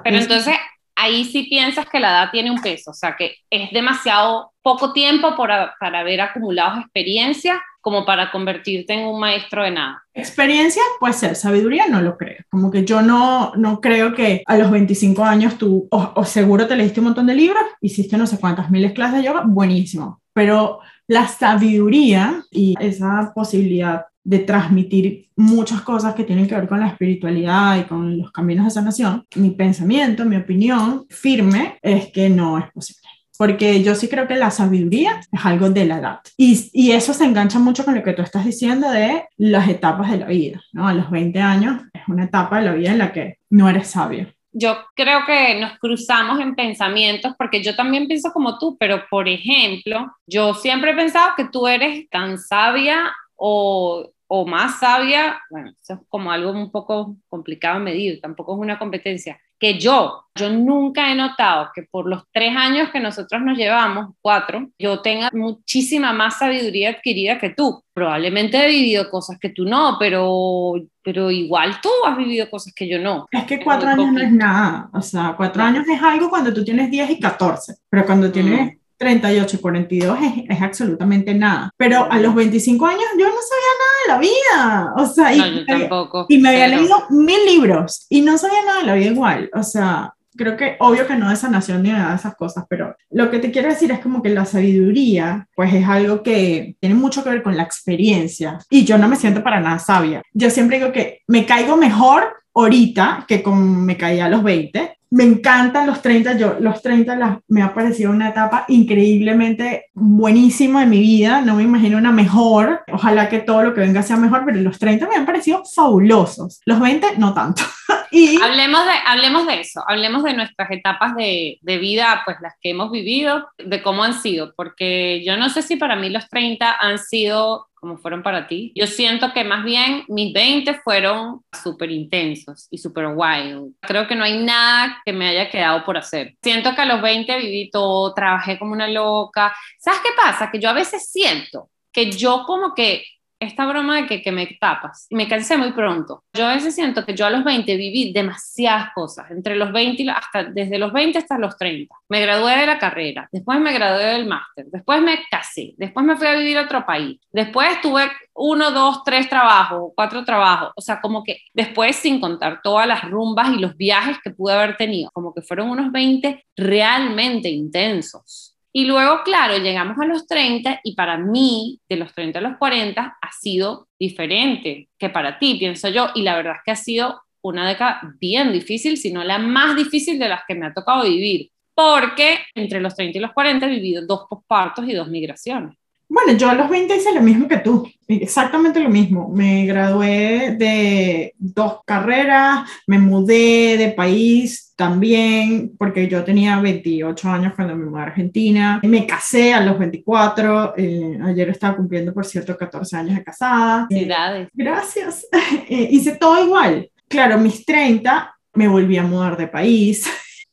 Pero 0.03 0.17
entonces, 0.17 0.55
ahí 0.95 1.25
sí 1.25 1.47
piensas 1.49 1.87
que 1.89 1.99
la 1.99 2.11
edad 2.11 2.31
tiene 2.31 2.51
un 2.51 2.61
peso, 2.61 2.91
o 2.91 2.93
sea, 2.93 3.15
que 3.17 3.37
es 3.49 3.71
demasiado 3.71 4.52
poco 4.63 4.93
tiempo 4.93 5.35
para, 5.35 5.75
para 5.79 5.99
haber 5.99 6.21
acumulado 6.21 6.79
experiencia 6.79 7.61
como 7.83 8.05
para 8.05 8.31
convertirte 8.31 8.93
en 8.93 9.05
un 9.05 9.19
maestro 9.19 9.61
de 9.61 9.71
nada. 9.71 10.01
Experiencia 10.13 10.81
puede 11.01 11.13
ser, 11.13 11.35
sabiduría 11.35 11.85
no 11.89 12.01
lo 12.01 12.17
creo. 12.17 12.37
Como 12.49 12.71
que 12.71 12.85
yo 12.85 13.01
no, 13.01 13.51
no 13.57 13.81
creo 13.81 14.15
que 14.15 14.41
a 14.45 14.57
los 14.57 14.71
25 14.71 15.21
años 15.21 15.57
tú, 15.57 15.89
o, 15.91 16.23
seguro 16.23 16.65
te 16.65 16.77
leíste 16.77 17.01
un 17.01 17.07
montón 17.07 17.27
de 17.27 17.35
libros, 17.35 17.61
hiciste 17.81 18.17
no 18.17 18.25
sé 18.25 18.39
cuántas 18.39 18.71
miles 18.71 18.93
clases 18.93 19.17
de 19.17 19.25
yoga, 19.25 19.43
buenísimo. 19.45 20.21
Pero 20.31 20.79
la 21.07 21.27
sabiduría 21.27 22.41
y 22.51 22.73
esa 22.79 23.33
posibilidad 23.35 24.05
de 24.23 24.39
transmitir 24.39 25.27
muchas 25.35 25.81
cosas 25.81 26.15
que 26.15 26.23
tienen 26.23 26.47
que 26.47 26.55
ver 26.55 26.69
con 26.69 26.79
la 26.79 26.87
espiritualidad 26.87 27.77
y 27.79 27.83
con 27.83 28.17
los 28.17 28.31
caminos 28.31 28.63
de 28.63 28.71
sanación, 28.71 29.25
mi 29.35 29.51
pensamiento, 29.51 30.23
mi 30.23 30.37
opinión 30.37 31.05
firme 31.09 31.79
es 31.81 32.07
que 32.13 32.29
no 32.29 32.57
es 32.57 32.71
posible 32.71 33.02
porque 33.37 33.83
yo 33.83 33.95
sí 33.95 34.07
creo 34.07 34.27
que 34.27 34.35
la 34.35 34.51
sabiduría 34.51 35.21
es 35.31 35.45
algo 35.45 35.69
de 35.69 35.85
la 35.85 35.97
edad. 35.97 36.19
Y, 36.37 36.69
y, 36.73 36.91
eso 36.91 37.13
se 37.13 37.25
engancha 37.25 37.59
mucho 37.59 37.85
con 37.85 37.95
lo 37.95 38.03
que 38.03 38.13
tú 38.13 38.21
estás 38.21 38.45
diciendo 38.45 38.89
de 38.89 39.25
las 39.37 39.67
etapas 39.67 40.11
de 40.11 40.17
la 40.17 40.27
vida, 40.27 40.61
¿no? 40.71 40.87
A 40.87 40.93
los 40.93 41.09
20 41.09 41.39
años 41.39 41.81
es 41.93 42.01
una 42.07 42.25
etapa 42.25 42.59
de 42.59 42.65
la 42.65 42.73
vida 42.73 42.91
en 42.91 42.97
la 42.99 43.13
que 43.13 43.37
no 43.49 43.69
eres 43.69 43.87
sabio. 43.87 44.27
Yo 44.51 44.77
creo 44.95 45.21
que 45.25 45.59
nos 45.59 45.79
cruzamos 45.79 46.39
en 46.39 46.55
pensamientos 46.55 47.33
porque 47.37 47.63
yo 47.63 47.75
también 47.75 48.07
pienso 48.07 48.31
como 48.31 48.59
tú, 48.59 48.77
pero 48.79 49.03
por 49.09 49.27
ejemplo, 49.27 50.11
yo 50.27 50.53
siempre 50.53 50.91
he 50.91 50.95
pensado 50.95 51.31
que 51.35 51.45
tú 51.45 51.67
eres 51.67 52.07
tan 52.09 52.37
sabia 52.37 53.11
o 53.35 54.13
o 54.35 54.47
más 54.47 54.79
sabia, 54.79 55.39
bueno, 55.51 55.71
eso 55.79 55.93
es 55.93 55.99
como 56.09 56.31
algo 56.31 56.49
un 56.49 56.71
poco 56.71 57.15
complicado 57.29 57.77
de 57.77 57.85
medir, 57.85 58.19
tampoco 58.19 58.55
es 58.55 58.59
una 58.59 58.79
competencia, 58.79 59.39
que 59.63 59.79
yo. 59.79 60.19
Yo 60.35 60.49
nunca 60.49 61.09
he 61.09 61.15
notado 61.15 61.69
que 61.73 61.83
por 61.83 62.09
los 62.09 62.23
tres 62.33 62.53
años 62.53 62.89
que 62.91 62.99
nosotros 62.99 63.41
nos 63.43 63.57
llevamos, 63.57 64.13
cuatro, 64.19 64.67
yo 64.77 64.99
tenga 64.99 65.29
muchísima 65.31 66.11
más 66.11 66.39
sabiduría 66.39 66.89
adquirida 66.89 67.39
que 67.39 67.51
tú. 67.51 67.81
Probablemente 67.93 68.57
he 68.57 68.67
vivido 68.67 69.09
cosas 69.09 69.37
que 69.39 69.51
tú 69.51 69.63
no, 69.63 69.95
pero, 69.97 70.73
pero 71.01 71.31
igual 71.31 71.79
tú 71.81 71.89
has 72.05 72.17
vivido 72.17 72.49
cosas 72.49 72.73
que 72.75 72.89
yo 72.89 72.99
no. 72.99 73.27
Es 73.31 73.45
que 73.45 73.63
cuatro 73.63 73.87
años 73.87 74.11
no 74.11 74.21
es 74.21 74.31
nada. 74.33 74.89
O 74.91 75.01
sea, 75.01 75.33
cuatro 75.37 75.63
años 75.63 75.87
es 75.87 76.01
algo 76.01 76.29
cuando 76.29 76.53
tú 76.53 76.65
tienes 76.65 76.91
10 76.91 77.11
y 77.11 77.19
14, 77.21 77.75
pero 77.89 78.05
cuando 78.05 78.29
tienes... 78.29 78.77
38 78.97 79.55
y 79.55 79.59
42 79.59 80.17
es, 80.21 80.33
es, 80.49 80.61
absolutamente 80.61 81.33
nada. 81.33 81.71
Pero 81.77 82.11
a 82.11 82.19
los 82.19 82.33
25 82.35 82.85
años 82.85 83.03
yo 83.17 83.25
no 83.25 83.35
sabía 83.49 83.73
nada 83.79 83.93
de 84.01 84.13
la 84.13 84.19
vida. 84.19 84.93
O 84.97 85.05
sea, 85.05 85.33
y, 85.33 85.65
tampoco, 85.65 86.25
y 86.29 86.37
me 86.37 86.49
había 86.49 86.67
leído 86.67 86.95
mil 87.09 87.45
libros 87.45 88.05
y 88.09 88.21
no 88.21 88.37
sabía 88.37 88.63
nada 88.65 88.79
de 88.79 88.85
la 88.85 88.95
vida 88.95 89.11
igual. 89.11 89.49
O 89.53 89.63
sea, 89.63 90.13
creo 90.35 90.57
que 90.57 90.75
obvio 90.79 91.07
que 91.07 91.15
no 91.15 91.29
de 91.29 91.35
sanación 91.35 91.83
ni 91.83 91.91
nada 91.91 92.11
de 92.11 92.15
esas 92.15 92.35
cosas, 92.35 92.65
pero 92.69 92.95
lo 93.09 93.29
que 93.29 93.39
te 93.39 93.51
quiero 93.51 93.69
decir 93.69 93.91
es 93.91 93.99
como 93.99 94.21
que 94.21 94.29
la 94.29 94.45
sabiduría, 94.45 95.47
pues 95.55 95.73
es 95.73 95.87
algo 95.87 96.23
que 96.23 96.75
tiene 96.79 96.95
mucho 96.95 97.23
que 97.23 97.29
ver 97.29 97.43
con 97.43 97.57
la 97.57 97.63
experiencia 97.63 98.59
y 98.69 98.83
yo 98.85 98.97
no 98.97 99.07
me 99.07 99.15
siento 99.15 99.43
para 99.43 99.59
nada 99.59 99.79
sabia. 99.79 100.21
Yo 100.33 100.49
siempre 100.49 100.79
digo 100.79 100.91
que 100.91 101.21
me 101.27 101.45
caigo 101.45 101.77
mejor 101.77 102.33
ahorita 102.53 103.25
que 103.27 103.41
como 103.41 103.63
me 103.63 103.97
caía 103.97 104.25
a 104.25 104.29
los 104.29 104.43
20 104.43 104.97
me 105.13 105.25
encantan 105.25 105.85
los 105.85 106.01
30, 106.01 106.37
yo 106.37 106.57
los 106.59 106.81
30 106.81 107.41
me 107.47 107.61
ha 107.61 107.71
parecido 107.71 108.09
una 108.09 108.29
etapa 108.29 108.65
increíblemente 108.67 109.85
buenísima 109.93 110.79
de 110.79 110.87
mi 110.87 110.97
vida, 110.97 111.41
no 111.41 111.53
me 111.53 111.61
imagino 111.61 111.99
una 111.99 112.11
mejor, 112.11 112.81
ojalá 112.91 113.29
que 113.29 113.37
todo 113.37 113.61
lo 113.61 113.75
que 113.75 113.81
venga 113.81 114.01
sea 114.01 114.17
mejor, 114.17 114.41
pero 114.43 114.59
los 114.59 114.79
30 114.79 115.07
me 115.07 115.15
han 115.15 115.27
parecido 115.27 115.61
fabulosos, 115.65 116.61
los 116.65 116.79
20 116.79 117.19
no 117.19 117.31
tanto. 117.35 117.61
y... 118.11 118.41
hablemos, 118.41 118.83
de, 118.85 118.91
hablemos 119.05 119.45
de 119.45 119.59
eso, 119.59 119.83
hablemos 119.87 120.23
de 120.23 120.33
nuestras 120.33 120.71
etapas 120.71 121.15
de, 121.15 121.59
de 121.61 121.77
vida, 121.77 122.23
pues 122.25 122.37
las 122.41 122.55
que 122.59 122.71
hemos 122.71 122.89
vivido, 122.89 123.47
de 123.59 123.83
cómo 123.83 124.03
han 124.03 124.19
sido, 124.19 124.55
porque 124.55 125.23
yo 125.23 125.37
no 125.37 125.49
sé 125.49 125.61
si 125.61 125.75
para 125.75 125.95
mí 125.95 126.09
los 126.09 126.27
30 126.27 126.75
han 126.79 126.97
sido 126.97 127.67
como 127.83 127.97
fueron 127.97 128.23
para 128.23 128.47
ti. 128.47 128.71
Yo 128.75 128.87
siento 128.87 129.33
que 129.33 129.43
más 129.43 129.65
bien 129.65 130.05
mis 130.07 130.31
20 130.31 130.75
fueron 130.85 131.41
súper 131.51 131.91
intensos 131.91 132.69
y 132.71 132.77
súper 132.77 133.07
wild. 133.07 133.73
Creo 133.81 134.07
que 134.07 134.15
no 134.15 134.23
hay 134.23 134.41
nada 134.41 135.01
que 135.05 135.13
me 135.13 135.29
haya 135.29 135.49
quedado 135.49 135.83
por 135.83 135.97
hacer. 135.97 136.35
Siento 136.41 136.73
que 136.75 136.81
a 136.81 136.85
los 136.85 137.01
20 137.01 137.37
viví 137.37 137.69
todo, 137.69 138.13
trabajé 138.13 138.57
como 138.59 138.73
una 138.73 138.87
loca. 138.87 139.55
¿Sabes 139.79 140.01
qué 140.01 140.09
pasa? 140.15 140.49
Que 140.51 140.59
yo 140.59 140.69
a 140.69 140.73
veces 140.73 141.09
siento 141.11 141.69
que 141.91 142.11
yo 142.11 142.43
como 142.45 142.73
que 142.73 143.05
esta 143.43 143.65
broma 143.65 143.97
de 144.01 144.07
que, 144.07 144.21
que, 144.21 144.31
me 144.31 144.47
tapas. 144.59 145.07
Y 145.09 145.15
me 145.15 145.27
cansé 145.27 145.57
muy 145.57 145.71
pronto. 145.71 146.23
Yo 146.33 146.45
a 146.45 146.55
veces 146.55 146.75
siento 146.75 147.05
que 147.05 147.13
yo 147.13 147.25
a 147.25 147.29
los 147.29 147.43
20 147.43 147.75
viví 147.77 148.11
demasiadas 148.13 148.91
cosas, 148.93 149.31
entre 149.31 149.55
los 149.55 149.71
20 149.71 150.03
y 150.03 150.09
hasta, 150.09 150.43
desde 150.45 150.77
los 150.77 150.91
20 150.93 151.17
hasta 151.17 151.37
los 151.37 151.57
30. 151.57 151.95
Me 152.09 152.21
gradué 152.21 152.57
de 152.57 152.65
la 152.65 152.77
carrera, 152.77 153.27
después 153.31 153.59
me 153.59 153.73
gradué 153.73 154.05
del 154.05 154.25
máster, 154.25 154.65
después 154.71 155.01
me 155.01 155.19
casé, 155.29 155.73
después 155.77 156.05
me 156.05 156.15
fui 156.15 156.27
a 156.27 156.35
vivir 156.35 156.57
a 156.57 156.63
otro 156.63 156.85
país, 156.85 157.19
después 157.31 157.81
tuve 157.81 158.09
uno, 158.35 158.71
dos, 158.71 159.03
tres 159.03 159.29
trabajos, 159.29 159.91
cuatro 159.95 160.23
trabajos, 160.23 160.71
o 160.75 160.81
sea, 160.81 160.99
como 161.01 161.23
que 161.23 161.39
después 161.53 161.95
sin 161.95 162.19
contar 162.19 162.61
todas 162.63 162.87
las 162.87 163.09
rumbas 163.09 163.49
y 163.49 163.59
los 163.59 163.75
viajes 163.77 164.17
que 164.23 164.31
pude 164.31 164.53
haber 164.53 164.77
tenido, 164.77 165.09
como 165.13 165.33
que 165.33 165.41
fueron 165.41 165.69
unos 165.69 165.91
20 165.91 166.45
realmente 166.55 167.49
intensos 167.49 168.52
y 168.75 168.85
luego, 168.85 169.21
claro, 169.23 169.59
llegamos 169.59 169.99
a 169.99 170.05
los 170.05 170.25
30 170.25 170.81
y 170.83 170.95
para 170.95 171.15
mí, 171.19 171.79
de 171.87 171.95
los 171.95 172.11
30 172.11 172.39
a 172.39 172.41
los 172.41 172.57
40, 172.57 173.17
ha 173.21 173.31
sido 173.31 173.87
diferente 173.99 174.89
que 174.97 175.09
para 175.11 175.37
ti, 175.37 175.57
pienso 175.59 175.89
yo. 175.89 176.09
Y 176.15 176.23
la 176.23 176.35
verdad 176.35 176.55
es 176.55 176.61
que 176.65 176.71
ha 176.71 176.75
sido 176.75 177.21
una 177.43 177.67
década 177.67 178.01
bien 178.19 178.51
difícil, 178.51 178.97
si 178.97 179.13
no 179.13 179.23
la 179.23 179.37
más 179.37 179.75
difícil 179.75 180.17
de 180.17 180.27
las 180.27 180.41
que 180.47 180.55
me 180.55 180.65
ha 180.65 180.73
tocado 180.73 181.03
vivir. 181.03 181.51
Porque 181.75 182.39
entre 182.55 182.81
los 182.81 182.95
30 182.95 183.19
y 183.19 183.21
los 183.21 183.33
40 183.33 183.67
he 183.67 183.69
vivido 183.69 184.07
dos 184.07 184.25
pospartos 184.27 184.89
y 184.89 184.93
dos 184.93 185.07
migraciones. 185.07 185.77
Bueno, 186.13 186.33
yo 186.33 186.47
a 186.47 186.53
los 186.53 186.69
20 186.69 186.95
hice 186.95 187.11
lo 187.11 187.21
mismo 187.21 187.47
que 187.47 187.57
tú, 187.57 187.89
exactamente 188.07 188.79
lo 188.79 188.89
mismo. 188.89 189.29
Me 189.33 189.65
gradué 189.65 190.55
de 190.59 191.33
dos 191.39 191.79
carreras, 191.87 192.69
me 192.85 192.99
mudé 192.99 193.77
de 193.77 193.91
país 193.93 194.75
también, 194.75 195.75
porque 195.75 196.07
yo 196.07 196.23
tenía 196.23 196.59
28 196.59 197.29
años 197.29 197.53
cuando 197.55 197.75
me 197.75 197.85
mudé 197.85 198.01
a 198.01 198.03
Argentina. 198.03 198.79
Me 198.83 199.07
casé 199.07 199.55
a 199.55 199.65
los 199.65 199.79
24, 199.79 200.75
eh, 200.77 201.17
ayer 201.25 201.49
estaba 201.49 201.77
cumpliendo, 201.77 202.13
por 202.13 202.27
cierto, 202.27 202.55
14 202.55 202.95
años 202.95 203.15
de 203.15 203.23
casada. 203.23 203.87
Felicidades. 203.89 204.49
gracias. 204.53 205.25
Eh, 205.67 205.87
hice 205.91 206.15
todo 206.17 206.45
igual. 206.45 206.91
Claro, 207.07 207.39
mis 207.39 207.65
30 207.65 208.35
me 208.53 208.67
volví 208.67 208.97
a 208.97 209.03
mudar 209.03 209.35
de 209.35 209.47
país 209.47 210.05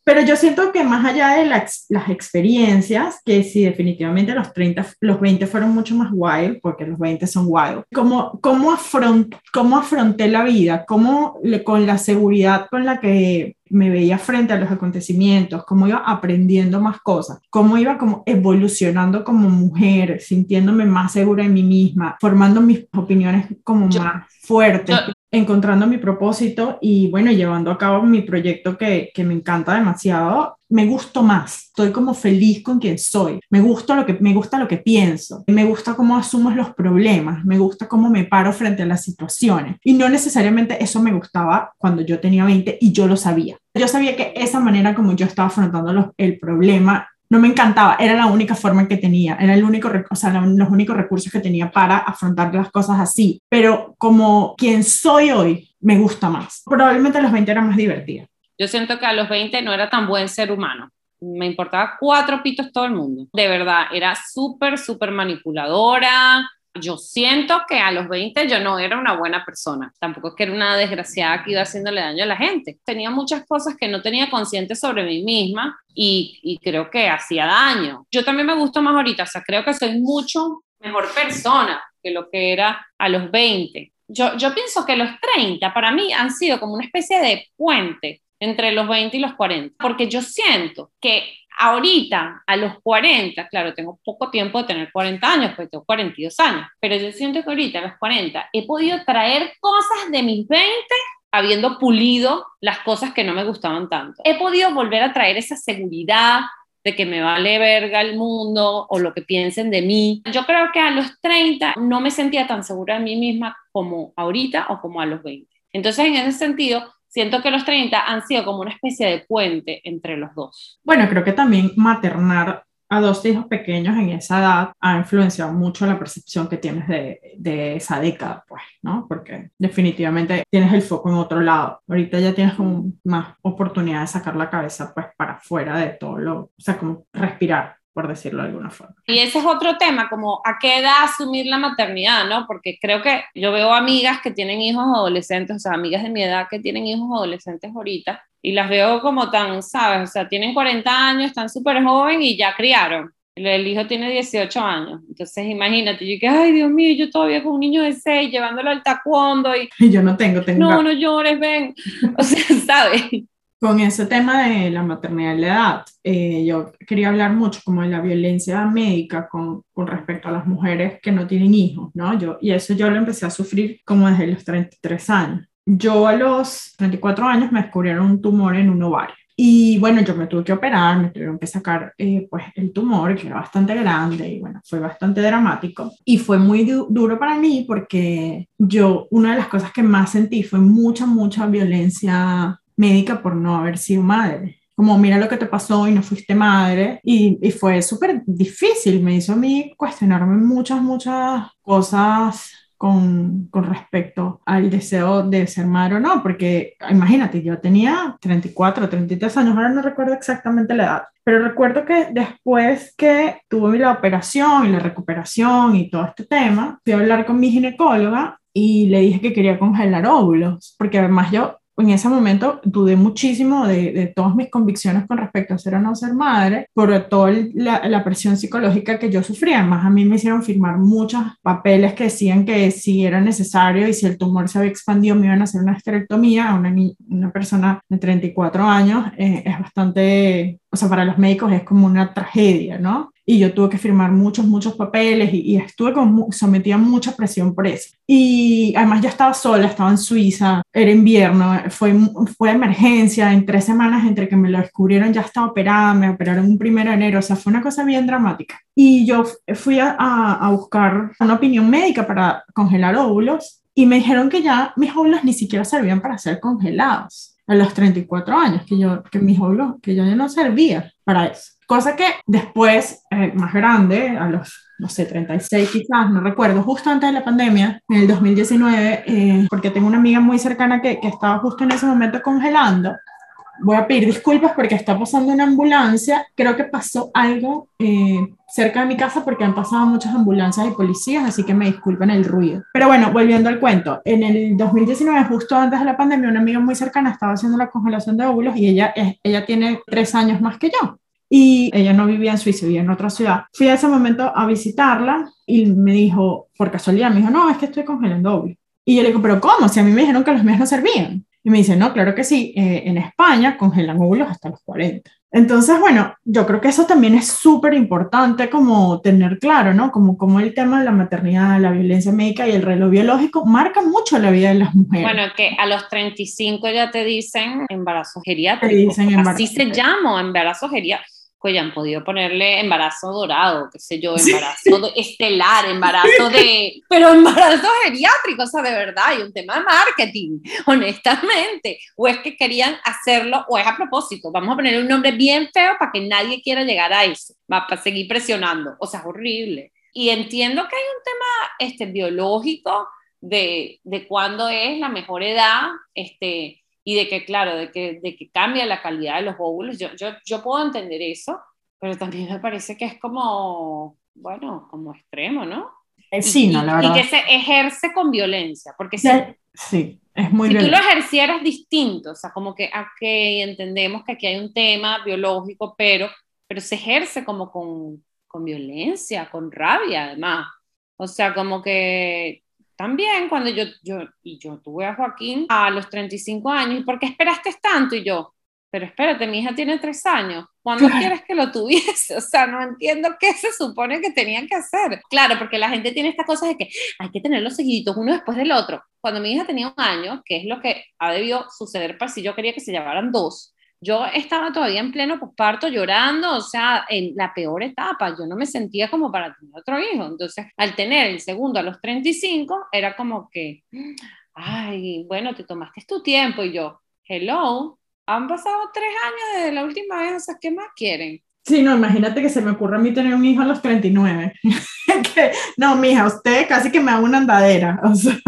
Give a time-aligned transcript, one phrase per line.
[0.04, 4.86] pero yo siento que más allá de las, las experiencias, que sí, definitivamente los 30,
[5.00, 9.78] los 20 fueron mucho más wild, porque los 20 son wild, ¿cómo, cómo, afront, cómo
[9.78, 10.84] afronté la vida?
[10.86, 15.86] ¿Cómo le, con la seguridad con la que me veía frente a los acontecimientos, cómo
[15.86, 21.62] iba aprendiendo más cosas, cómo iba como evolucionando como mujer, sintiéndome más segura en mí
[21.62, 24.96] misma, formando mis opiniones como más fuertes
[25.30, 30.56] encontrando mi propósito y bueno, llevando a cabo mi proyecto que, que, me encanta demasiado,
[30.68, 34.58] me gusto más, estoy como feliz con quien soy, me gusta lo que, me gusta
[34.58, 38.82] lo que pienso, me gusta cómo asumo los problemas, me gusta cómo me paro frente
[38.82, 39.76] a las situaciones.
[39.84, 43.56] Y no necesariamente eso me gustaba cuando yo tenía 20 y yo lo sabía.
[43.74, 48.14] Yo sabía que esa manera como yo estaba afrontando el problema no me encantaba, era
[48.14, 51.70] la única forma que tenía, era el único, o sea, los únicos recursos que tenía
[51.70, 56.62] para afrontar las cosas así, pero como quien soy hoy, me gusta más.
[56.66, 58.26] Probablemente a los 20 era más divertida.
[58.58, 60.90] Yo siento que a los 20 no era tan buen ser humano.
[61.20, 63.26] Me importaba cuatro pitos todo el mundo.
[63.32, 68.98] De verdad, era súper, súper manipuladora, yo siento que a los 20 yo no era
[68.98, 72.36] una buena persona, tampoco es que era una desgraciada que iba haciéndole daño a la
[72.36, 72.78] gente.
[72.84, 78.06] Tenía muchas cosas que no tenía consciente sobre mí misma y, creo que hacía daño.
[78.10, 82.10] Yo también me gusto más ahorita, o sea, creo que soy mucho mejor persona que
[82.10, 83.92] lo que era a los 20.
[84.08, 88.22] Yo, yo pienso que los 30 para mí han sido como una especie de puente
[88.40, 93.74] entre los 20 y los 40, porque yo siento que ahorita, a los 40, claro,
[93.74, 97.50] tengo poco tiempo de tener 40 años, pues tengo 42 años, pero yo siento que
[97.50, 100.66] ahorita, a los 40, he podido traer cosas de mis 20
[101.30, 104.22] habiendo pulido las cosas que no me gustaban tanto.
[104.24, 106.40] He podido volver a traer esa seguridad
[106.82, 110.22] de que me vale verga el mundo o lo que piensen de mí.
[110.32, 114.14] Yo creo que a los 30 no me sentía tan segura de mí misma como
[114.16, 115.46] ahorita o como a los 20.
[115.72, 119.80] Entonces, en ese sentido, siento que los 30 han sido como una especie de puente
[119.84, 120.80] entre los dos.
[120.82, 125.86] Bueno, creo que también maternar a dos hijos pequeños en esa edad ha influenciado mucho
[125.86, 129.06] la percepción que tienes de, de, esa década, pues, ¿no?
[129.08, 131.82] Porque definitivamente tienes el foco en otro lado.
[131.88, 136.18] Ahorita ya tienes como más oportunidad de sacar la cabeza, pues, para afuera de todo
[136.18, 138.94] lo, o sea, como respirar por decirlo de alguna forma.
[139.06, 142.46] Y ese es otro tema, como a qué edad asumir la maternidad, ¿no?
[142.46, 146.22] Porque creo que yo veo amigas que tienen hijos adolescentes, o sea, amigas de mi
[146.22, 150.08] edad que tienen hijos adolescentes ahorita, y las veo como tan, ¿sabes?
[150.08, 153.12] O sea, tienen 40 años, están súper joven y ya criaron.
[153.34, 155.00] El hijo tiene 18 años.
[155.08, 158.70] Entonces, imagínate, yo que, ay, Dios mío, yo todavía con un niño de 6 llevándolo
[158.70, 159.68] al taekwondo y...
[159.90, 160.58] Yo no tengo, tengo...
[160.58, 161.74] No, no llores, ven.
[162.18, 163.02] O sea, ¿sabes?
[163.60, 167.82] Con ese tema de la maternidad y la edad, eh, yo quería hablar mucho como
[167.82, 172.18] de la violencia médica con, con, respecto a las mujeres que no tienen hijos, ¿no?
[172.18, 175.46] Yo, y eso yo lo empecé a sufrir como desde los 33 años.
[175.66, 179.14] Yo a los 34 años me descubrieron un tumor en un ovario.
[179.36, 183.16] Y bueno, yo me tuve que operar, me tuvieron que sacar eh, pues el tumor,
[183.16, 185.92] que era bastante grande y bueno, fue bastante dramático.
[186.04, 190.10] Y fue muy du duro para mí porque yo, una de las cosas que más
[190.10, 194.60] sentí fue mucha, mucha violencia médica por no haber sido madre.
[194.74, 197.00] Como, mira lo que te pasó y no fuiste madre.
[197.04, 203.64] Y, y fue súper difícil, me hizo a mí cuestionarme muchas, muchas cosas con, con,
[203.64, 209.54] respecto al deseo de ser madre o no, porque imagínate, yo tenía 34, 33 años,
[209.54, 214.72] ahora no recuerdo exactamente la edad, pero recuerdo que después que tuve la operación y
[214.72, 219.20] la recuperación y todo este tema, fui a hablar con mi ginecóloga y le dije
[219.20, 224.34] que quería congelar óvulos, porque además yo en ese momento dudé muchísimo de, de, todas
[224.34, 228.36] mis convicciones con respecto a ser o no ser madre, por toda la, la, presión
[228.36, 229.62] psicológica que yo sufría.
[229.62, 233.94] Más a mí me hicieron firmar muchos papeles que decían que si era necesario y
[233.94, 236.74] si el tumor se había expandido me iban a hacer una esterectomía a una,
[237.08, 239.06] una persona de 34 años.
[239.16, 243.12] Eh, es bastante, o sea, para los médicos es como una tragedia, ¿no?
[243.30, 247.14] Y yo tuve que firmar muchos, muchos papeles y, y estuve como sometida a mucha
[247.14, 247.90] presión por eso.
[248.04, 251.94] Y además yo estaba sola, estaba en Suiza, era invierno, fue,
[252.36, 256.44] fue emergencia, en tres semanas entre que me lo descubrieron ya estaba operada, me operaron
[256.44, 258.58] un primero de enero, o sea, fue una cosa bien dramática.
[258.74, 259.22] Y yo
[259.54, 264.72] fui a, a buscar una opinión médica para congelar óvulos y me dijeron que ya
[264.74, 269.20] mis óvulos ni siquiera servían para ser congelados a los 34 años, que yo, que
[269.20, 271.52] mis óvulos, que yo ya no servía para eso.
[271.70, 276.90] Cosa que después, eh, más grande, a los, no sé, 36 quizás, no recuerdo, justo
[276.90, 280.98] antes de la pandemia, en el 2019, eh, porque tengo una amiga muy cercana que,
[280.98, 282.96] que estaba justo en ese momento congelando,
[283.62, 286.26] voy a pedir disculpas porque está pasando una ambulancia.
[286.34, 290.70] Creo que pasó algo eh, cerca de mi casa porque han pasado muchas ambulancias y
[290.72, 292.64] policías, así que me disculpen el ruido.
[292.72, 296.58] Pero bueno, volviendo al cuento, en el 2019, justo antes de la pandemia, una amiga
[296.58, 300.58] muy cercana estaba haciendo la congelación de óvulos y ella, ella tiene tres años más
[300.58, 300.98] que yo
[301.32, 303.44] y ella no vivía en Suiza, vivía en otra ciudad.
[303.52, 307.56] Fui a ese momento a visitarla y me dijo, por casualidad, me dijo, no, es
[307.56, 308.56] que estoy congelando óvulos.
[308.84, 309.68] Y yo le digo, pero ¿cómo?
[309.68, 311.24] Si a mí me dijeron que los míos no servían.
[311.44, 315.08] Y me dice, no, claro que sí, eh, en España congelan óvulos hasta los 40.
[315.32, 319.92] Entonces, bueno, yo creo que eso también es súper importante como tener claro, ¿no?
[319.92, 323.80] Como, como el tema de la maternidad, la violencia médica y el reloj biológico marca
[323.80, 325.04] mucho la vida de las mujeres.
[325.04, 328.74] Bueno, que a los 35 ya te dicen embarazo geriátrico.
[328.74, 333.70] Te dicen embarazo Así se llama, embarazo geriátrico pues ya han podido ponerle embarazo dorado,
[333.72, 336.82] qué sé yo, embarazo estelar, embarazo de...
[336.88, 341.80] Pero embarazo geriátrico, o sea, de verdad, hay un tema de marketing, honestamente.
[341.96, 345.48] O es que querían hacerlo, o es a propósito, vamos a poner un nombre bien
[345.52, 349.06] feo para que nadie quiera llegar a eso, va para seguir presionando, o sea, es
[349.06, 349.72] horrible.
[349.94, 352.86] Y entiendo que hay un tema este, biológico
[353.20, 358.16] de, de cuándo es la mejor edad, este, y de que, claro, de que, de
[358.16, 359.78] que cambia la calidad de los óvulos.
[359.78, 361.38] Yo, yo, yo puedo entender eso,
[361.78, 365.70] pero también me parece que es como, bueno, como extremo, ¿no?
[366.20, 366.96] Sí, no, la verdad.
[366.96, 369.08] Y que se ejerce con violencia, porque si,
[369.54, 374.12] sí, es muy si tú lo ejercieras distinto, o sea, como que, ok, entendemos que
[374.12, 376.10] aquí hay un tema biológico, pero,
[376.48, 380.48] pero se ejerce como con, con violencia, con rabia, además.
[380.96, 382.42] O sea, como que
[382.80, 386.98] también cuando yo, yo, y yo tuve a Joaquín a los 35 años, ¿y por
[386.98, 387.94] qué esperaste tanto?
[387.94, 388.32] Y yo,
[388.70, 392.16] pero espérate, mi hija tiene tres años, ¿cuándo quieres que lo tuviese?
[392.16, 395.02] O sea, no entiendo qué se supone que tenían que hacer.
[395.10, 398.38] Claro, porque la gente tiene esta cosa de que hay que tenerlos seguiditos uno después
[398.38, 398.82] del otro.
[398.98, 402.22] Cuando mi hija tenía un año, que es lo que ha debido suceder para si
[402.22, 406.84] yo quería que se llevaran dos, yo estaba todavía en pleno posparto llorando, o sea,
[406.88, 410.06] en la peor etapa, yo no me sentía como para tener otro hijo.
[410.06, 413.64] Entonces, al tener el segundo a los 35, era como que,
[414.34, 419.64] ay, bueno, te tomaste tu tiempo y yo, hello, han pasado tres años desde la
[419.64, 421.22] última vez, o sea, ¿qué más quieren?
[421.42, 424.34] Sí, no, imagínate que se me ocurre a mí tener un hijo a los 39.
[425.14, 427.80] que, no, mija, usted casi que me da una andadera.
[427.82, 428.18] O sea,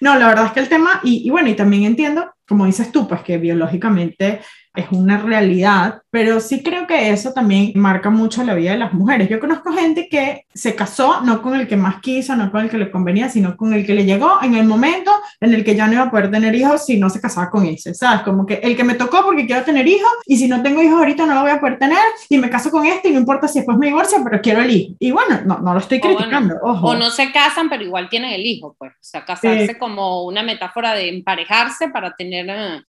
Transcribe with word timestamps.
no, 0.00 0.18
la 0.18 0.28
verdad 0.28 0.46
es 0.46 0.52
que 0.52 0.60
el 0.60 0.68
tema, 0.68 1.00
y, 1.02 1.26
y 1.26 1.30
bueno, 1.30 1.48
y 1.48 1.54
también 1.54 1.84
entiendo, 1.84 2.32
como 2.46 2.66
dices 2.66 2.90
tú, 2.90 3.06
pues 3.06 3.22
que 3.22 3.38
biológicamente 3.38 4.40
es 4.74 4.86
una 4.92 5.18
realidad, 5.18 6.02
pero 6.10 6.40
sí 6.40 6.62
creo 6.62 6.86
que 6.86 7.10
eso 7.10 7.32
también 7.32 7.72
marca 7.74 8.08
mucho 8.08 8.44
la 8.44 8.54
vida 8.54 8.72
de 8.72 8.78
las 8.78 8.92
mujeres. 8.92 9.28
Yo 9.28 9.40
conozco 9.40 9.72
gente 9.72 10.08
que 10.08 10.46
se 10.54 10.74
casó 10.74 11.22
no 11.22 11.42
con 11.42 11.54
el 11.54 11.66
que 11.66 11.76
más 11.76 12.00
quiso, 12.00 12.36
no 12.36 12.50
con 12.52 12.62
el 12.62 12.70
que 12.70 12.78
le 12.78 12.90
convenía, 12.90 13.28
sino 13.28 13.56
con 13.56 13.74
el 13.74 13.84
que 13.84 13.94
le 13.94 14.04
llegó 14.04 14.38
en 14.42 14.54
el 14.54 14.66
momento 14.66 15.10
en 15.40 15.54
el 15.54 15.64
que 15.64 15.74
ya 15.74 15.86
no 15.86 15.94
iba 15.94 16.02
a 16.04 16.10
poder 16.10 16.30
tener 16.30 16.54
hijos 16.54 16.86
si 16.86 16.98
no 16.98 17.10
se 17.10 17.20
casaba 17.20 17.50
con 17.50 17.66
ese, 17.66 17.94
¿sabes? 17.94 18.22
Como 18.22 18.46
que 18.46 18.54
el 18.62 18.76
que 18.76 18.84
me 18.84 18.94
tocó 18.94 19.24
porque 19.24 19.46
quiero 19.46 19.64
tener 19.64 19.86
hijos 19.88 20.10
y 20.26 20.36
si 20.36 20.46
no 20.46 20.62
tengo 20.62 20.82
hijos 20.82 20.98
ahorita 20.98 21.26
no 21.26 21.34
lo 21.34 21.42
voy 21.42 21.50
a 21.50 21.60
poder 21.60 21.78
tener 21.78 21.98
y 22.28 22.38
me 22.38 22.50
caso 22.50 22.70
con 22.70 22.86
este 22.86 23.08
y 23.08 23.12
no 23.12 23.20
importa 23.20 23.48
si 23.48 23.58
después 23.58 23.76
me 23.76 23.86
divorcio, 23.86 24.18
pero 24.22 24.40
quiero 24.40 24.62
el 24.62 24.70
hijo. 24.70 24.94
Y 24.98 25.10
bueno, 25.10 25.40
no, 25.44 25.58
no 25.58 25.72
lo 25.72 25.80
estoy 25.80 26.00
criticando, 26.00 26.54
o 26.62 26.70
ojo. 26.70 26.88
O 26.88 26.94
no 26.94 27.10
se 27.10 27.32
casan, 27.32 27.68
pero 27.68 27.82
igual 27.82 28.08
tienen 28.08 28.32
el 28.32 28.46
hijo, 28.46 28.76
pues. 28.78 28.92
O 28.92 28.96
sea, 29.00 29.24
casarse 29.24 29.78
como 29.78 30.24
una 30.24 30.42
metáfora 30.42 30.94
de 30.94 31.08
emparejarse 31.08 31.88
para 31.88 32.14
tener 32.14 32.48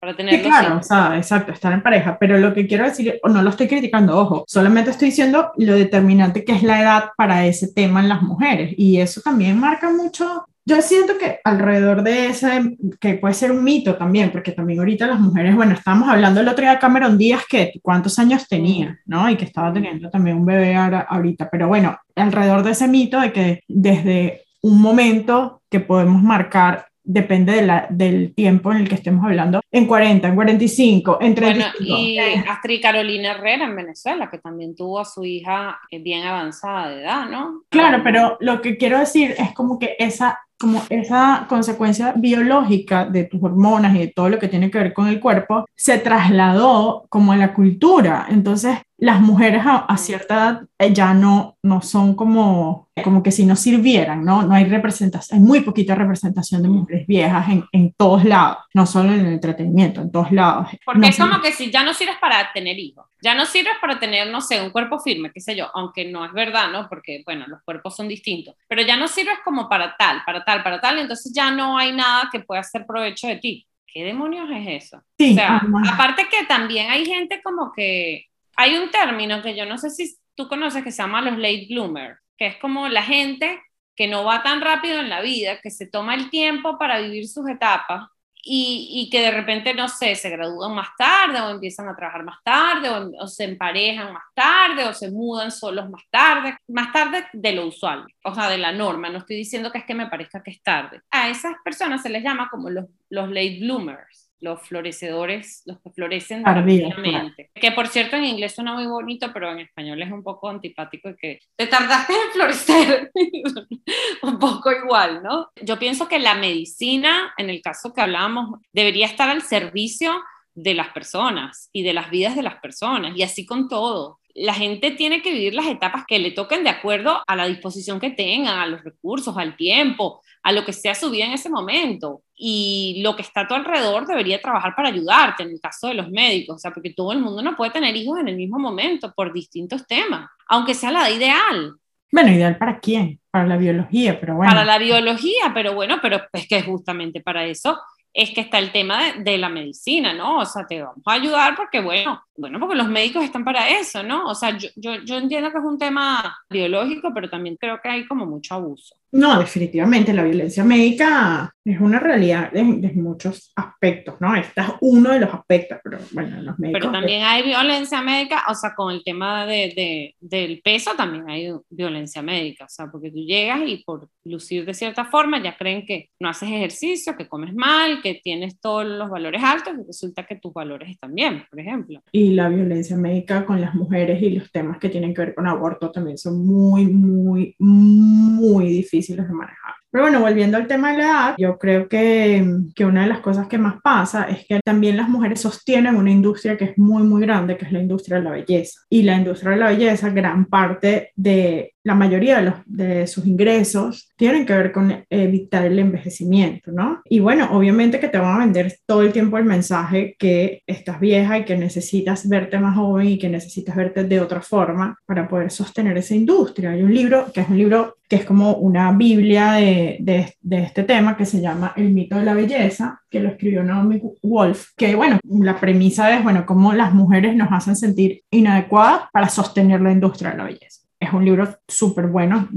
para 0.02 0.16
sí, 0.18 0.42
claro, 0.42 0.78
o 0.80 0.84
sea, 0.84 1.16
exacto, 1.16 1.52
estar 1.52 1.72
en 1.72 1.84
pareja, 1.84 2.18
pero 2.20 2.40
lo 2.40 2.56
que 2.56 2.66
quiero 2.66 2.86
decir, 2.86 3.20
o 3.22 3.30
no 3.30 3.44
lo 3.44 3.52
estoy 3.52 3.68
criticando, 3.68 4.18
ojo, 4.18 4.44
solamente 4.48 4.90
estoy 4.90 5.10
diciendo 5.10 5.52
lo 5.58 5.76
determinante 5.76 6.44
que 6.44 6.54
es 6.54 6.64
la 6.64 6.82
edad 6.82 7.04
para 7.16 7.46
ese 7.46 7.72
tema 7.72 8.00
en 8.00 8.10
las 8.10 8.24
mujeres, 8.24 8.74
y 8.78 8.98
eso 8.98 9.22
también 9.22 9.60
marca 9.60 9.92
mucho, 9.92 10.48
yo 10.66 10.82
siento 10.82 11.20
que 11.20 11.40
alrededor 11.44 12.02
de 12.02 12.30
ese, 12.30 12.78
que 13.00 13.14
puede 13.14 13.36
ser 13.36 13.52
un 13.52 13.64
mito 13.64 13.96
también, 13.96 14.32
porque 14.32 14.54
también 14.54 14.80
ahorita 14.80 15.06
las 15.06 15.20
mujeres, 15.20 15.56
bueno, 15.56 15.74
estábamos 15.74 16.10
hablando 16.10 16.40
el 16.40 16.48
otro 16.48 16.62
día 16.64 16.72
de 16.72 16.80
Cameron 16.80 17.20
Díaz, 17.20 17.44
que 17.48 17.74
cuántos 17.84 18.18
años 18.18 18.48
tenía, 18.48 19.00
¿no? 19.06 19.30
Y 19.30 19.36
que 19.38 19.46
estaba 19.46 19.72
teniendo 19.72 20.10
también 20.10 20.38
un 20.38 20.46
bebé 20.46 20.76
ahora, 20.76 21.02
ahorita, 21.02 21.48
pero 21.52 21.68
bueno, 21.68 21.96
alrededor 22.16 22.64
de 22.64 22.72
ese 22.72 22.88
mito 22.88 23.20
de 23.20 23.32
que 23.32 23.64
desde 23.68 24.46
un 24.62 24.82
momento 24.82 25.62
que 25.70 25.80
podemos 25.80 26.22
marcar 26.24 26.88
depende 27.04 27.54
de 27.54 27.62
la, 27.64 27.88
del 27.90 28.34
tiempo 28.34 28.72
en 28.72 28.80
el 28.80 28.90
que 28.90 28.96
estemos 28.96 29.24
hablando, 29.26 29.62
en 29.72 29.86
40, 29.86 30.28
en 30.28 30.36
45, 30.36 31.18
en 31.22 31.36
35. 31.36 31.78
Bueno, 31.80 32.00
y 32.00 32.18
Astrid 32.20 32.82
Carolina 32.82 33.32
Herrera 33.32 33.66
en 33.66 33.76
Venezuela, 33.76 34.30
que 34.30 34.38
también 34.38 34.76
tuvo 34.76 35.00
a 35.00 35.06
su 35.06 35.24
hija 35.24 35.80
eh, 35.90 36.00
bien 36.00 36.24
avanzada 36.24 36.90
de 36.90 37.02
edad, 37.02 37.30
¿no? 37.30 37.64
Claro, 37.70 38.02
pero 38.04 38.38
lo 38.40 38.62
que 38.62 38.78
quiero 38.78 39.00
decir 39.00 39.36
es 39.38 39.54
como 39.54 39.80
que 39.80 39.96
esa 40.00 40.40
como 40.62 40.84
esa 40.90 41.48
consecuencia 41.50 42.14
biológica 42.16 43.06
de 43.06 43.24
tus 43.24 43.42
hormonas 43.42 43.96
y 43.96 44.00
de 44.00 44.08
todo 44.10 44.30
lo 44.30 44.38
que 44.38 44.48
tiene 44.48 44.70
que 44.70 44.78
ver 44.78 44.94
con 44.94 45.08
el 45.08 45.20
cuerpo 45.20 45.66
se 45.76 45.98
trasladó 45.98 47.08
como 47.10 47.32
a 47.32 47.38
la 47.38 47.56
cultura. 47.56 48.28
Entonces, 48.30 48.78
las 49.02 49.20
mujeres 49.20 49.64
a, 49.66 49.98
cierta 49.98 50.36
edad 50.36 50.62
eh, 50.78 50.94
ya 50.94 51.16
no, 51.16 51.58
no 51.64 51.82
son 51.82 52.16
como, 52.16 52.92
como 53.04 53.24
que 53.24 53.32
si 53.32 53.48
no 53.48 53.56
sirvieran, 53.56 54.24
¿no? 54.24 54.44
No 54.44 54.54
hay 54.54 54.66
representación, 54.66 55.40
hay 55.40 55.44
muy 55.44 55.62
poquita 55.62 55.96
representación 55.96 56.62
de 56.62 56.70
mujeres 56.70 57.08
viejas 57.08 57.50
en, 57.50 57.66
en 57.72 57.94
todos 57.94 58.24
lados, 58.24 58.60
no 58.76 58.86
solo 58.86 59.12
en 59.12 59.22
el 59.22 59.34
entretenimiento, 59.34 60.02
en 60.02 60.12
todos 60.12 60.32
lados. 60.32 60.68
Porque 60.86 61.08
es 61.08 61.18
como 61.18 61.42
que 61.42 61.52
si 61.52 61.72
ya 61.72 61.84
no 61.84 61.96
sirves 61.96 62.18
para 62.22 62.54
tener 62.54 62.78
hijos, 62.78 63.08
ya 63.24 63.34
no 63.34 63.48
sirves 63.48 63.74
para 63.82 64.00
tener, 64.00 64.30
no 64.30 64.40
sé, 64.40 64.62
un 64.62 64.70
cuerpo 64.70 65.00
firme, 65.00 65.32
qué 65.34 65.42
sé 65.42 65.56
yo, 65.56 65.72
aunque 65.74 66.06
no 66.06 66.24
es 66.24 66.32
verdad, 66.32 66.72
¿no? 66.72 66.88
Porque, 66.88 67.24
bueno, 67.26 67.46
los 67.48 67.64
cuerpos 67.64 67.96
son 67.96 68.08
distintos, 68.08 68.54
pero 68.68 68.84
ya 68.84 68.98
no 68.98 69.08
sirves 69.08 69.40
como 69.44 69.68
para 69.68 69.96
tal, 69.98 70.22
para 70.28 70.46
tal, 70.46 70.62
para 70.62 70.80
tal, 70.80 71.00
entonces 71.00 71.34
ya 71.34 71.50
no 71.50 71.76
hay 71.76 71.92
nada 71.92 72.30
que 72.32 72.42
pueda 72.42 72.62
hacer 72.62 72.86
provecho 72.86 73.28
de 73.28 73.38
ti. 73.38 73.68
¿Qué 73.88 74.04
demonios 74.04 74.48
es 74.54 74.86
eso? 74.86 75.02
Sí, 75.18 75.32
o 75.32 75.36
sea, 75.36 75.62
aparte 75.92 76.28
que 76.30 76.46
también 76.46 76.92
hay 76.92 77.04
gente 77.04 77.42
como 77.44 77.74
que 77.74 78.28
hay 78.62 78.78
un 78.78 78.92
término 78.92 79.42
que 79.42 79.56
yo 79.56 79.66
no 79.66 79.80
sé 79.80 79.90
si 79.90 80.16
tú 80.36 80.48
conoces 80.48 80.84
que 80.84 80.92
se 80.92 81.02
llama 81.02 81.22
los 81.22 81.38
late 81.38 81.66
bloomers, 81.68 82.20
que 82.38 82.46
es 82.46 82.58
como 82.58 82.88
la 82.88 83.02
gente 83.02 83.60
que 83.96 84.08
no 84.08 84.24
va 84.24 84.44
tan 84.44 84.62
rápido 84.62 85.00
en 85.00 85.10
la 85.10 85.22
vida, 85.22 85.60
que 85.62 85.72
se 85.72 85.88
toma 85.88 86.14
el 86.14 86.30
tiempo 86.30 86.78
para 86.78 87.00
vivir 87.00 87.28
sus 87.28 87.50
etapas 87.50 88.04
y, 88.44 89.10
que 89.12 89.22
de 89.22 89.32
repente, 89.32 89.74
no 89.74 89.88
sé, 89.88 90.16
se 90.16 90.30
gradúan 90.30 90.74
más 90.74 90.90
tarde 90.98 91.42
o 91.42 91.50
empiezan 91.50 91.88
a 91.90 91.96
trabajar 91.96 92.24
más 92.24 92.38
tarde 92.44 92.90
o, 92.90 93.28
se 93.28 93.46
emparejan 93.46 94.14
más 94.14 94.24
tarde 94.34 94.86
o 94.86 94.94
se 94.94 95.12
mudan 95.12 95.52
solos 95.52 95.90
más 95.90 96.04
tarde, 96.12 96.56
más 96.68 96.92
tarde 96.92 97.26
de 97.34 97.54
lo 97.54 97.68
usual, 97.68 98.06
o 98.24 98.34
sea, 98.34 98.50
de 98.50 98.58
la 98.60 98.72
norma. 98.72 99.10
No 99.10 99.20
estoy 99.20 99.38
diciendo 99.38 99.72
que 99.72 99.80
es 99.80 99.86
que 99.86 99.96
me 99.96 100.08
parezca 100.08 100.42
que 100.42 100.52
es 100.52 100.62
tarde. 100.62 101.02
A 101.12 101.30
esas 101.30 101.56
personas 101.64 102.02
se 102.04 102.10
les 102.10 102.24
llama 102.24 102.48
como 102.50 102.70
los 102.70 102.88
late 103.10 103.60
bloomers 103.60 104.31
los 104.42 104.62
florecedores, 104.68 105.62
los 105.66 105.80
que 105.82 105.92
florecen 105.92 106.44
tardíamente. 106.44 107.52
Que 107.54 107.72
por 107.72 107.88
cierto 107.88 108.16
en 108.16 108.26
inglés 108.26 108.56
suena 108.56 108.74
muy 108.74 108.88
bonito, 108.88 109.32
pero 109.34 109.52
en 109.52 109.60
español 109.60 110.02
es 110.02 110.12
un 110.12 110.24
poco 110.24 110.50
antipático 110.50 111.10
y 111.10 111.16
que 111.16 111.40
te 111.56 111.68
tardaste 111.68 112.14
en 112.14 112.32
florecer. 112.34 113.12
un 114.24 114.40
poco 114.40 114.72
igual, 114.72 115.22
¿no? 115.24 115.50
Yo 115.62 115.78
pienso 115.78 116.08
que 116.08 116.20
la 116.20 116.36
medicina, 116.36 117.34
en 117.38 117.50
el 117.50 117.62
caso 117.62 117.94
que 117.94 118.02
hablábamos, 118.02 118.60
debería 118.74 119.06
estar 119.06 119.30
al 119.30 119.44
servicio 119.44 120.20
de 120.54 120.74
las 120.74 120.90
personas 120.90 121.70
y 121.72 121.84
de 121.84 121.94
las 121.94 122.10
vidas 122.10 122.36
de 122.36 122.44
las 122.44 122.56
personas, 122.56 123.16
y 123.16 123.24
así 123.24 123.46
con 123.46 123.70
todo 123.70 124.20
la 124.36 124.54
gente 124.54 124.92
tiene 124.92 125.22
que 125.22 125.32
vivir 125.32 125.54
las 125.54 125.68
etapas 125.68 126.06
que 126.08 126.20
le 126.20 126.32
toquen 126.32 126.64
de 126.64 126.70
acuerdo 126.70 127.22
a 127.26 127.36
la 127.36 127.48
disposición 127.48 128.00
que 128.00 128.12
tengan, 128.12 128.60
a 128.60 128.66
los 128.66 128.84
recursos, 128.84 129.38
al 129.38 129.56
tiempo, 129.56 130.22
a 130.44 130.52
lo 130.52 130.66
que 130.66 130.74
sea 130.74 130.96
su 130.96 131.10
vida 131.10 131.26
en 131.26 131.34
ese 131.34 131.50
momento. 131.50 132.22
Y 132.36 133.02
lo 133.04 133.16
que 133.16 133.22
está 133.22 133.42
a 133.42 133.48
tu 133.48 133.54
alrededor 133.54 134.08
debería 134.08 134.42
trabajar 134.42 134.74
para 134.76 134.90
ayudarte, 134.90 135.44
en 135.44 135.50
el 135.50 135.62
caso 135.62 135.88
de 135.88 135.96
los 135.96 136.10
médicos, 136.10 136.56
o 136.56 136.60
sea, 136.60 136.72
porque 136.72 136.94
todo 136.94 137.12
el 137.12 137.20
mundo 137.20 137.42
no 137.42 137.56
puede 137.56 137.72
tener 137.72 137.96
hijos 137.96 138.20
en 138.20 138.28
el 138.28 138.36
mismo 138.36 138.60
momento 138.60 139.14
por 139.16 139.32
distintos 139.34 139.86
temas, 139.86 140.30
aunque 140.48 140.74
sea 140.74 140.92
la 140.92 141.10
ideal. 141.10 141.76
Bueno, 142.12 142.32
ideal 142.32 142.58
para 142.58 142.80
quién? 142.80 143.20
Para 143.30 143.48
la 143.48 143.58
biología, 143.58 144.20
pero 144.20 144.36
bueno. 144.36 144.52
Para 144.52 144.66
la 144.66 144.78
biología, 144.78 145.52
pero 145.54 145.74
bueno, 145.74 146.00
pero 146.02 146.22
es 146.34 146.48
que 146.48 146.62
justamente 146.62 147.22
para 147.22 147.46
eso 147.46 147.80
es 148.14 148.32
que 148.32 148.42
está 148.42 148.60
el 148.60 148.72
tema 148.72 149.14
de, 149.14 149.24
de, 149.24 149.38
la 149.38 149.50
medicina, 149.50 150.14
¿no? 150.14 150.40
O 150.40 150.46
sea, 150.46 150.68
te 150.68 150.82
vamos 150.82 151.04
a 151.06 151.14
ayudar 151.14 151.56
porque, 151.56 151.80
bueno, 151.80 152.22
bueno, 152.36 152.60
porque 152.60 152.76
los 152.76 152.90
médicos 152.90 153.24
están 153.24 153.46
para 153.46 153.70
eso, 153.70 154.04
¿no? 154.04 154.26
O 154.26 154.36
sea, 154.36 154.58
yo, 154.58 154.70
yo, 154.76 154.96
yo 155.04 155.18
entiendo 155.18 155.52
que 155.52 155.58
es 155.58 155.64
un 155.64 155.78
tema 155.78 156.38
biológico, 156.50 157.12
pero 157.14 157.30
también 157.30 157.56
creo 157.58 157.80
que 157.82 157.90
hay 157.90 158.08
como 158.08 158.26
mucho 158.26 158.56
abuso. 158.56 158.96
No, 159.12 159.38
definitivamente 159.40 160.14
la 160.14 160.24
violencia 160.24 160.64
médica 160.64 161.54
es 161.64 161.80
una 161.80 162.00
realidad 162.00 162.52
de, 162.52 162.64
de, 162.64 162.94
muchos 162.94 163.52
aspectos, 163.56 164.16
¿no? 164.20 164.36
Este 164.36 164.62
es 164.62 164.68
uno 164.80 165.12
de 165.12 165.20
los 165.20 165.34
aspectos, 165.34 165.78
pero 165.84 166.00
bueno, 166.12 166.42
los 166.42 166.58
médicos... 166.58 166.80
Pero 166.82 166.92
también 166.92 167.24
hay 167.24 167.44
violencia 167.44 168.02
médica, 168.02 168.44
o 168.50 168.56
sea, 168.56 168.74
con 168.74 168.92
el 168.92 169.04
tema 169.04 169.46
de, 169.46 169.74
de, 169.76 170.16
del 170.20 170.62
peso 170.64 170.92
también 170.98 171.30
hay 171.30 171.52
violencia 171.70 172.22
médica, 172.24 172.66
o 172.66 172.70
sea, 172.70 172.88
porque 172.90 173.12
tú 173.12 173.18
llegas 173.18 173.62
y 173.68 173.84
por 173.86 174.08
lucir 174.24 174.66
de 174.66 174.74
cierta 174.74 175.06
forma 175.06 175.44
ya 175.44 175.56
creen 175.56 175.86
que 175.86 176.10
no 176.20 176.30
haces 176.30 176.50
ejercicio, 176.50 177.16
que 177.16 177.28
comes 177.28 177.54
mal, 177.54 178.02
que 178.02 178.22
tienes 178.24 178.60
todos 178.60 178.86
los 178.86 179.10
valores 179.10 179.44
altos 179.44 179.74
y 179.74 179.86
resulta 179.86 180.26
que 180.26 180.38
tus 180.38 180.54
valores 180.54 180.90
están 180.90 181.14
bien, 181.14 181.44
por 181.50 181.60
ejemplo. 181.60 182.02
Y 182.12 182.32
la 182.32 182.50
violencia 182.50 182.96
médica 182.96 183.46
con 183.46 183.62
las 183.62 183.76
mujeres 183.76 184.22
y 184.24 184.32
los 184.32 184.52
temas 184.52 184.80
que 184.80 184.90
tienen 184.90 185.14
que 185.14 185.22
ver 185.22 185.36
con 185.36 185.48
aborto 185.48 185.92
también 185.92 186.18
son 186.18 186.44
muy, 186.44 186.86
muy, 186.86 187.56
muy 187.60 188.68
difíciles 188.68 189.01
difíciles 189.02 189.28
de 189.28 189.34
manejar. 189.34 189.74
Pero 189.90 190.06
bueno, 190.06 190.22
volviendo 190.22 190.58
al 190.58 190.68
tema 190.68 190.92
de 190.92 190.98
la 191.00 191.04
edad, 191.04 191.36
yo 191.38 191.58
creo 191.58 191.90
que, 191.90 192.46
que, 192.76 192.86
una 192.86 193.02
de 193.02 193.10
las 193.10 193.20
cosas 193.20 193.48
que 193.48 193.58
más 193.58 193.82
pasa 193.82 194.24
es 194.24 194.46
que 194.48 194.62
también 194.64 194.96
las 194.96 195.10
mujeres 195.10 195.42
sostienen 195.42 195.96
una 195.96 196.12
industria 196.12 196.58
que 196.58 196.66
es 196.66 196.78
muy, 196.78 197.04
muy 197.04 197.22
grande, 197.22 197.58
que 197.58 197.66
es 197.66 197.72
la 197.72 197.82
industria 197.82 198.18
de 198.18 198.24
la 198.24 198.32
belleza. 198.32 198.80
Y 198.90 199.04
la 199.04 199.16
industria 199.16 199.52
de 199.52 199.58
la 199.58 199.68
belleza, 199.68 200.10
gran 200.10 200.46
parte 200.46 201.12
de 201.16 201.71
la 201.84 201.96
mayoría 201.96 202.64
de, 202.66 203.08
sus 203.08 203.26
ingresos 203.26 204.12
tienen 204.16 204.46
que 204.46 204.54
ver 204.54 204.72
con 204.72 205.04
evitar 205.10 205.66
el 205.66 205.80
envejecimiento, 205.80 206.72
¿no? 206.72 207.02
Y 207.06 207.20
bueno, 207.20 207.50
obviamente 207.52 208.00
que 208.00 208.08
te 208.08 208.18
van 208.18 208.36
a 208.36 208.46
vender 208.46 208.76
todo 208.86 209.02
el 209.02 209.12
tiempo 209.12 209.38
el 209.38 209.46
mensaje 209.46 210.16
que 210.20 210.62
estás 210.68 211.00
vieja 211.00 211.40
y 211.40 211.46
que 211.46 211.58
necesitas 211.58 212.28
verte 212.30 212.60
más 212.60 212.76
joven 212.76 213.08
y 213.08 213.18
que 213.18 213.30
necesitas 213.30 213.76
verte 213.76 214.04
de 214.04 214.20
otra 214.20 214.42
forma 214.42 214.98
para 215.06 215.28
poder 215.28 215.52
sostener 215.52 215.98
esa 215.98 216.16
industria. 216.16 216.72
Hay 216.72 216.84
un 216.84 216.94
libro 216.94 217.32
que 217.34 217.42
es 217.42 217.50
un 217.50 217.58
libro 217.58 217.96
que 218.08 218.18
es 218.18 218.26
como 218.26 218.56
una 218.56 218.92
biblia 218.92 219.54
de, 219.54 220.36
de 220.42 220.64
este 220.64 220.84
tema 220.84 221.16
que 221.16 221.26
se 221.26 221.40
llama 221.40 221.74
El 221.78 221.92
mito 221.92 222.18
de 222.18 222.26
la 222.26 222.34
belleza, 222.34 223.02
que 223.10 223.22
lo 223.22 223.30
escribió 223.30 223.64
Naomi 223.64 224.02
Wolf, 224.22 224.72
que 224.76 224.96
bueno, 224.96 225.20
la 225.24 225.60
premisa 225.60 226.14
es, 226.14 226.22
bueno, 226.22 226.46
cómo 226.46 226.74
las 226.74 226.94
mujeres 226.94 227.36
nos 227.36 227.48
hacen 227.52 227.76
sentir 227.76 228.22
inadecuadas 228.30 229.04
para 229.14 229.30
sostener 229.30 229.80
la 229.80 229.94
industria 229.94 230.32
de 230.32 230.38
la 230.38 230.44
belleza. 230.44 230.81
Es 231.02 231.12
un 231.12 231.26
libro 231.26 231.50
súper 231.68 232.08
bueno, 232.08 232.48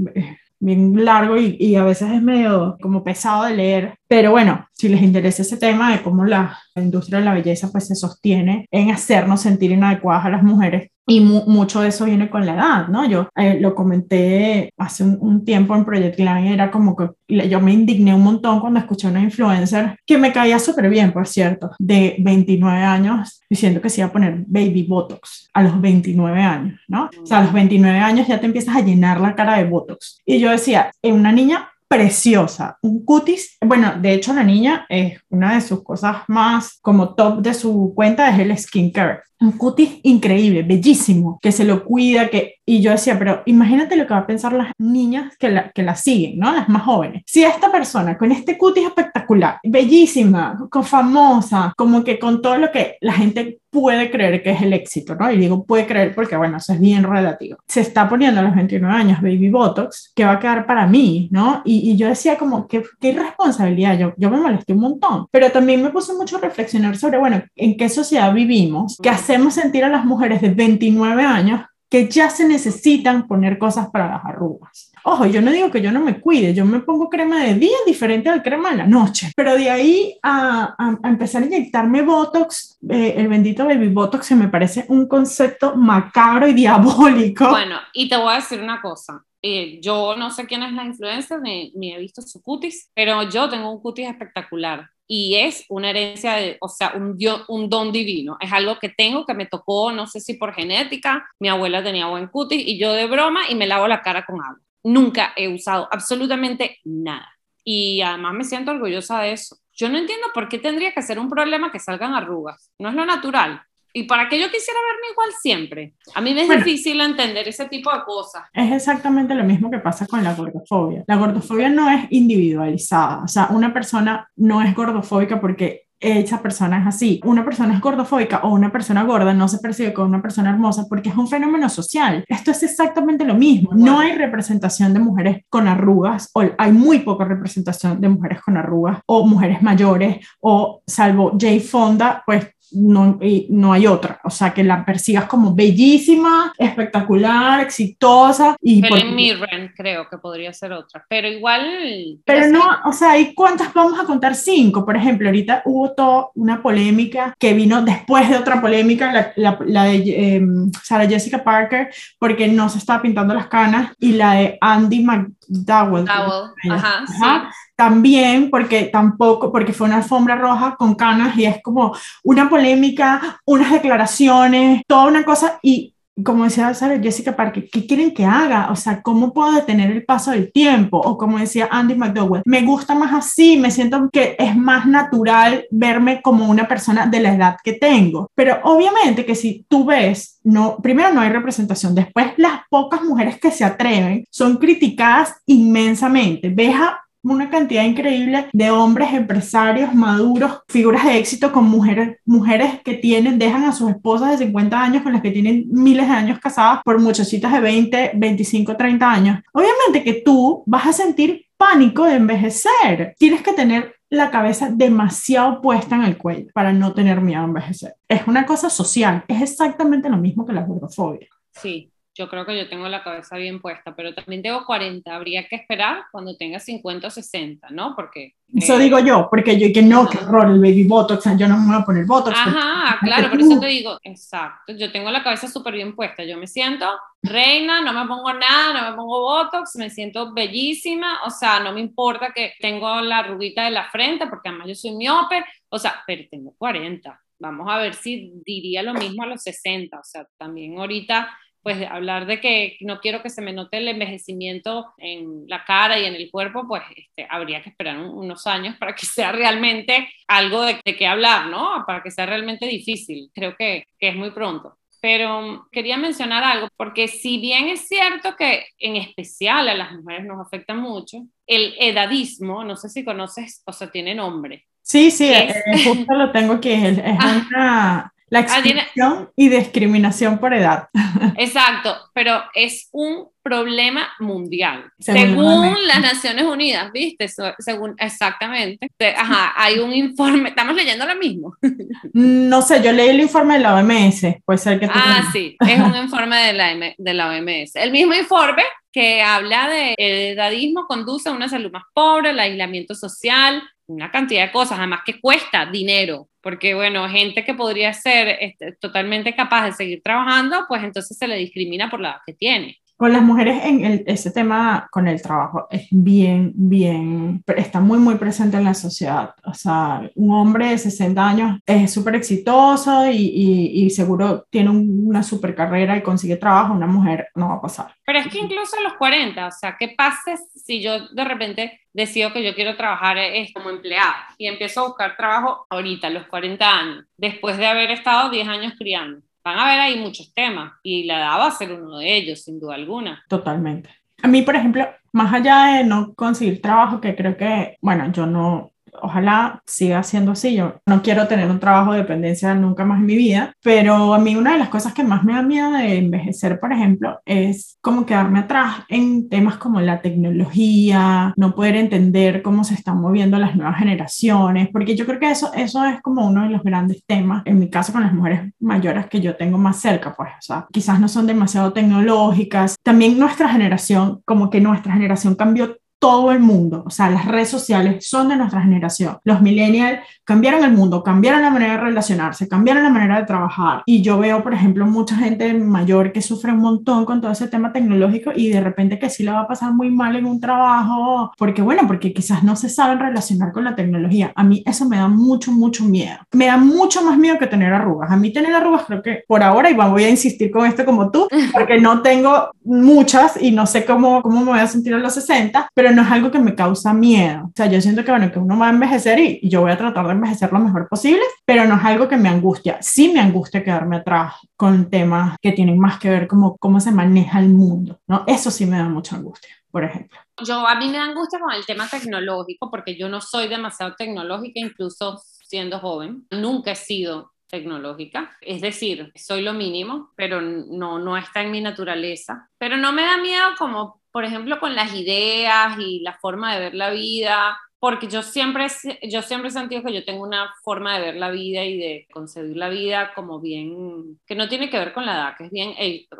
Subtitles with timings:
[0.59, 4.87] bien largo y, y, a veces es medio como pesado de leer, pero bueno, si
[4.87, 8.91] les interesa ese tema de cómo la, industria de la belleza pues se sostiene en
[8.91, 12.87] hacernos sentir inadecuadas a las mujeres, y mu mucho de eso viene con la edad,
[12.87, 13.07] ¿no?
[13.07, 17.59] Yo eh, lo comenté hace un, un, tiempo en Project Line, era como que yo
[17.61, 21.27] me indigné un montón cuando escuché a una influencer que me caía súper bien, por
[21.27, 26.41] cierto, de 29 años, diciendo que se iba a poner baby botox a los 29
[26.41, 27.09] años, ¿no?
[27.21, 30.19] O sea, a los 29 años ya te empiezas a llenar la cara de botox.
[30.25, 35.21] Y yo decía, en una niña preciosa, un cutis, bueno, de hecho la niña es
[35.29, 39.99] una de sus cosas más como top de su cuenta es el skincare un cutis
[40.03, 42.55] increíble, bellísimo, que se lo cuida, que...
[42.65, 45.83] Y yo decía, pero imagínate lo que va a pensar las niñas que la, que
[45.83, 46.51] la siguen, ¿no?
[46.51, 47.23] Las más jóvenes.
[47.27, 52.71] Si esta persona con este cutis espectacular, bellísima, con famosa, como que con todo lo
[52.71, 55.29] que la gente puede creer que es el éxito, ¿no?
[55.29, 57.57] Y digo puede creer porque, bueno, eso es bien relativo.
[57.67, 61.27] Se está poniendo a los 29 años Baby Botox, que va a quedar para mí,
[61.31, 61.61] ¿no?
[61.65, 65.51] Y, y yo decía como, qué, qué irresponsabilidad, yo, yo me molesté un montón, pero
[65.51, 69.83] también me puse mucho a reflexionar sobre, bueno, en qué sociedad vivimos, qué hacemos sentir
[69.83, 74.91] a las mujeres de 29 años que ya se necesitan poner cosas para las arrugas.
[75.07, 77.77] Ojo, yo no digo que yo no me cuide, yo me pongo crema de día
[77.85, 82.01] diferente al crema de la noche, pero de ahí a, a, a empezar a inyectarme
[82.01, 87.49] Botox, eh, el bendito baby Botox se me parece un concepto macabro y diabólico.
[87.49, 89.23] Bueno, y te voy a decir una cosa.
[89.43, 93.21] Eh, yo no sé quién es la influencer, ni, ni he visto su cutis, pero
[93.29, 97.15] yo tengo un cutis espectacular y es una herencia, de, o sea, un,
[97.47, 98.37] un don divino.
[98.39, 102.07] Es algo que tengo, que me tocó, no sé si por genética, mi abuela tenía
[102.07, 104.64] buen cutis y yo de broma y me lavo la cara con agua.
[104.85, 107.27] Nunca he usado absolutamente nada.
[107.63, 109.57] Y además me siento orgullosa de eso.
[109.73, 112.71] Yo no entiendo por qué tendría que ser un problema que salgan arrugas.
[112.77, 113.61] No es lo natural.
[113.97, 115.93] ¿Y para qué yo quisiera verme igual siempre?
[116.13, 118.43] A mí me es bueno, difícil entender ese tipo de cosas.
[118.53, 121.03] Es exactamente lo mismo que pasa con la gordofobia.
[121.07, 123.23] La gordofobia no es individualizada.
[123.23, 127.19] O sea, una persona no es gordofóbica porque esa persona es así.
[127.23, 130.85] Una persona es gordofóbica o una persona gorda no se percibe como una persona hermosa
[130.89, 132.23] porque es un fenómeno social.
[132.27, 133.71] Esto es exactamente lo mismo.
[133.73, 138.57] No hay representación de mujeres con arrugas o hay muy poca representación de mujeres con
[138.57, 144.19] arrugas o mujeres mayores o salvo Jay Fonda, pues no, no hay otra.
[144.23, 148.55] O sea, que la persigas como bellísima, espectacular, exitosa.
[148.61, 149.05] Y Helen porque...
[149.05, 152.19] Mirren creo que podría ser otra, pero igual...
[152.25, 154.35] Pero no, o sea, ¿y cuántas vamos a contar?
[154.35, 159.33] Cinco, por ejemplo, ahorita hubo toda una polémica que vino después de otra polémica, la,
[159.35, 160.41] la, la de eh,
[160.83, 166.05] Sarah Jessica Parker, porque no se estaba pintando las canas, y la de Andy McDowell.
[166.05, 166.51] Dowell.
[166.69, 167.51] Ajá, Ajá.
[167.51, 172.49] Sí también porque tampoco, porque fue una alfombra roja con canas y es como una
[172.49, 178.23] polémica, unas declaraciones, toda una cosa y como decía Sarah Jessica Parker, ¿qué quieren que
[178.23, 178.71] haga?
[178.71, 180.97] O sea, ¿cómo puedo detener el paso del tiempo?
[180.97, 185.65] O como decía Andy McDowell, me gusta más así, me siento que es más natural
[185.71, 188.31] verme como una persona de la edad que tengo.
[188.33, 193.37] Pero obviamente que si tú ves, no, primero no hay representación, después las pocas mujeres
[193.37, 196.49] que se atreven son criticadas inmensamente.
[196.49, 202.81] Ves a una cantidad increíble de hombres empresarios maduros, figuras de éxito con mujeres, mujeres
[202.83, 206.13] que tienen, dejan a sus esposas de 50 años con las que tienen miles de
[206.13, 209.39] años casadas por muchachitas de 20, 25, 30 años.
[209.53, 213.15] Obviamente que tú vas a sentir pánico de envejecer.
[213.17, 217.45] Tienes que tener la cabeza demasiado puesta en el cuello para no tener miedo a
[217.45, 217.95] envejecer.
[218.07, 221.27] Es una cosa social, es exactamente lo mismo que la gordofobia.
[221.51, 225.47] Sí, yo creo que yo tengo la cabeza bien puesta, pero también tengo 40, habría
[225.47, 227.93] que esperar cuando tenga 50 o 60, ¿no?
[227.93, 228.35] Porque...
[228.55, 231.47] Eso eh, digo yo, porque yo que no, no, qué horror el baby botox, yo
[231.47, 232.37] no me voy a poner botox.
[232.37, 236.37] Ajá, claro, por eso te digo, exacto, yo tengo la cabeza súper bien puesta, yo
[236.37, 236.85] me siento
[237.21, 241.73] reina, no me pongo nada, no me pongo botox, me siento bellísima, o sea, no
[241.73, 245.77] me importa que tengo la arruguita de la frente, porque además yo soy miope, o
[245.77, 247.19] sea, pero tengo 40.
[247.39, 251.83] Vamos a ver si diría lo mismo a los 60, o sea, también ahorita pues
[251.89, 256.05] hablar de que no quiero que se me note el envejecimiento en la cara y
[256.05, 260.07] en el cuerpo, pues este, habría que esperar un, unos años para que sea realmente
[260.27, 261.83] algo de, de qué hablar, ¿no?
[261.87, 263.31] Para que sea realmente difícil.
[263.33, 264.77] Creo que, que es muy pronto.
[265.01, 270.23] pero quería mencionar algo, porque si bien es cierto que en especial a las mujeres
[270.25, 274.67] nos afecta mucho, el edadismo, no sé si conoces, o sea, tiene nombre.
[274.83, 275.51] Sí, sí, eh,
[275.83, 277.43] justo lo tengo aquí, es, ah.
[277.49, 280.89] una la ah, exclusión y discriminación por edad.
[281.37, 284.91] Exacto, pero es un problema mundial.
[284.97, 287.27] Según, las Naciones Unidas, ¿viste?
[287.59, 288.89] según, exactamente.
[289.15, 291.55] Ajá, hay un informe, estamos leyendo lo mismo.
[292.13, 295.79] No sé, yo leí el informe de la OMS, puede ser que Ah, sí, es
[295.79, 297.75] un informe de la, de la OMS.
[297.75, 298.63] El mismo informe
[298.95, 304.09] que habla de el edadismo conduce a una salud más pobre, el aislamiento social, una
[304.09, 309.35] cantidad de cosas, además que cuesta dinero, porque bueno, gente que podría ser este, totalmente
[309.35, 312.77] capaz de seguir trabajando, pues entonces se le discrimina por la edad que tiene.
[312.97, 317.99] Con las mujeres en el, ese tema con el trabajo es bien, bien, está muy,
[317.99, 319.35] muy presente en la sociedad.
[319.43, 323.31] O sea, un hombre de 60 años es súper exitoso y,
[323.73, 327.93] y, seguro tiene una super carrera y consigue trabajo, una mujer no va a pasar.
[328.05, 331.81] Pero es que incluso a los 40, o sea, ¿qué pasa si yo de repente
[331.93, 333.17] decido que yo quiero trabajar
[333.53, 337.91] como empleada y empiezo a buscar trabajo ahorita, a los 40 años, después de haber
[337.91, 339.21] estado 10 años criando?
[339.45, 342.43] Van a ver ahí muchos temas y la edad va a ser uno de ellos,
[342.43, 343.23] sin duda alguna.
[343.29, 343.89] Totalmente.
[344.23, 348.25] A mí, por ejemplo, más allá de no conseguir trabajo, que creo que, bueno, yo
[348.25, 350.55] no, ojalá siga siendo así.
[350.55, 354.19] Yo no quiero tener un trabajo de dependencia nunca más en mi vida, pero a
[354.19, 357.77] mí una de las cosas que más me da miedo de envejecer, por ejemplo, es
[357.81, 363.37] como quedarme atrás en temas como la tecnología, no poder entender cómo se están moviendo
[363.37, 367.03] las nuevas generaciones, porque yo creo que eso, eso es como uno de los grandes
[367.05, 370.41] temas, en mi caso con las mujeres mayores que yo tengo más cerca, pues, o
[370.41, 372.75] sea, quizás no son demasiado tecnológicas.
[372.83, 376.83] También nuestra generación, como que nuestra generación cambió todo el mundo.
[376.85, 379.17] O sea, las redes sociales son de nuestra generación.
[379.23, 383.81] Los millennials cambiaron el mundo, cambiaron la manera de relacionarse, cambiaron la manera de trabajar.
[383.87, 387.47] Y yo veo, por ejemplo, mucha gente mayor que sufre un montón con todo ese
[387.47, 390.39] tema tecnológico y de repente que sí la va a pasar muy mal en un
[390.39, 394.31] trabajo, porque bueno, porque quizás no se saben relacionar con la tecnología.
[394.35, 396.19] A mí eso me da mucho, mucho miedo.
[396.33, 398.11] Me da mucho más miedo que tener arrugas.
[398.11, 401.09] A mí tener arrugas creo que por ahora, y voy a insistir con esto como
[401.09, 404.99] tú, porque no tengo muchas y no sé cómo, cómo me voy a sentir a
[404.99, 407.45] los 60, pero no es algo que me causa miedo.
[407.45, 409.77] O sea, yo siento que, bueno, que uno va a envejecer y, yo voy a
[409.77, 412.77] tratar de envejecer lo mejor posible, pero no es algo que me angustia.
[412.81, 416.91] Sí me angustia quedarme atrás con temas que tienen más que ver como cómo se
[416.91, 418.23] maneja el mundo, ¿no?
[418.27, 420.19] Eso sí me da mucha angustia, por ejemplo.
[420.43, 423.95] Yo a mí me da angustia con el tema tecnológico porque yo no soy demasiado
[423.95, 426.27] tecnológica, incluso siendo joven.
[426.29, 431.61] Nunca he sido tecnológica, es decir, soy lo mínimo, pero no, no está en mi
[431.61, 432.49] naturaleza.
[432.57, 436.61] Pero no me da miedo como por ejemplo, con las ideas y la forma de
[436.61, 438.65] ver la vida, porque yo siempre,
[439.03, 442.07] yo siempre he sentido que yo tengo una forma de ver la vida y de
[442.11, 445.51] concebir la vida como bien, que no tiene que ver con la edad, que es
[445.51, 445.75] bien,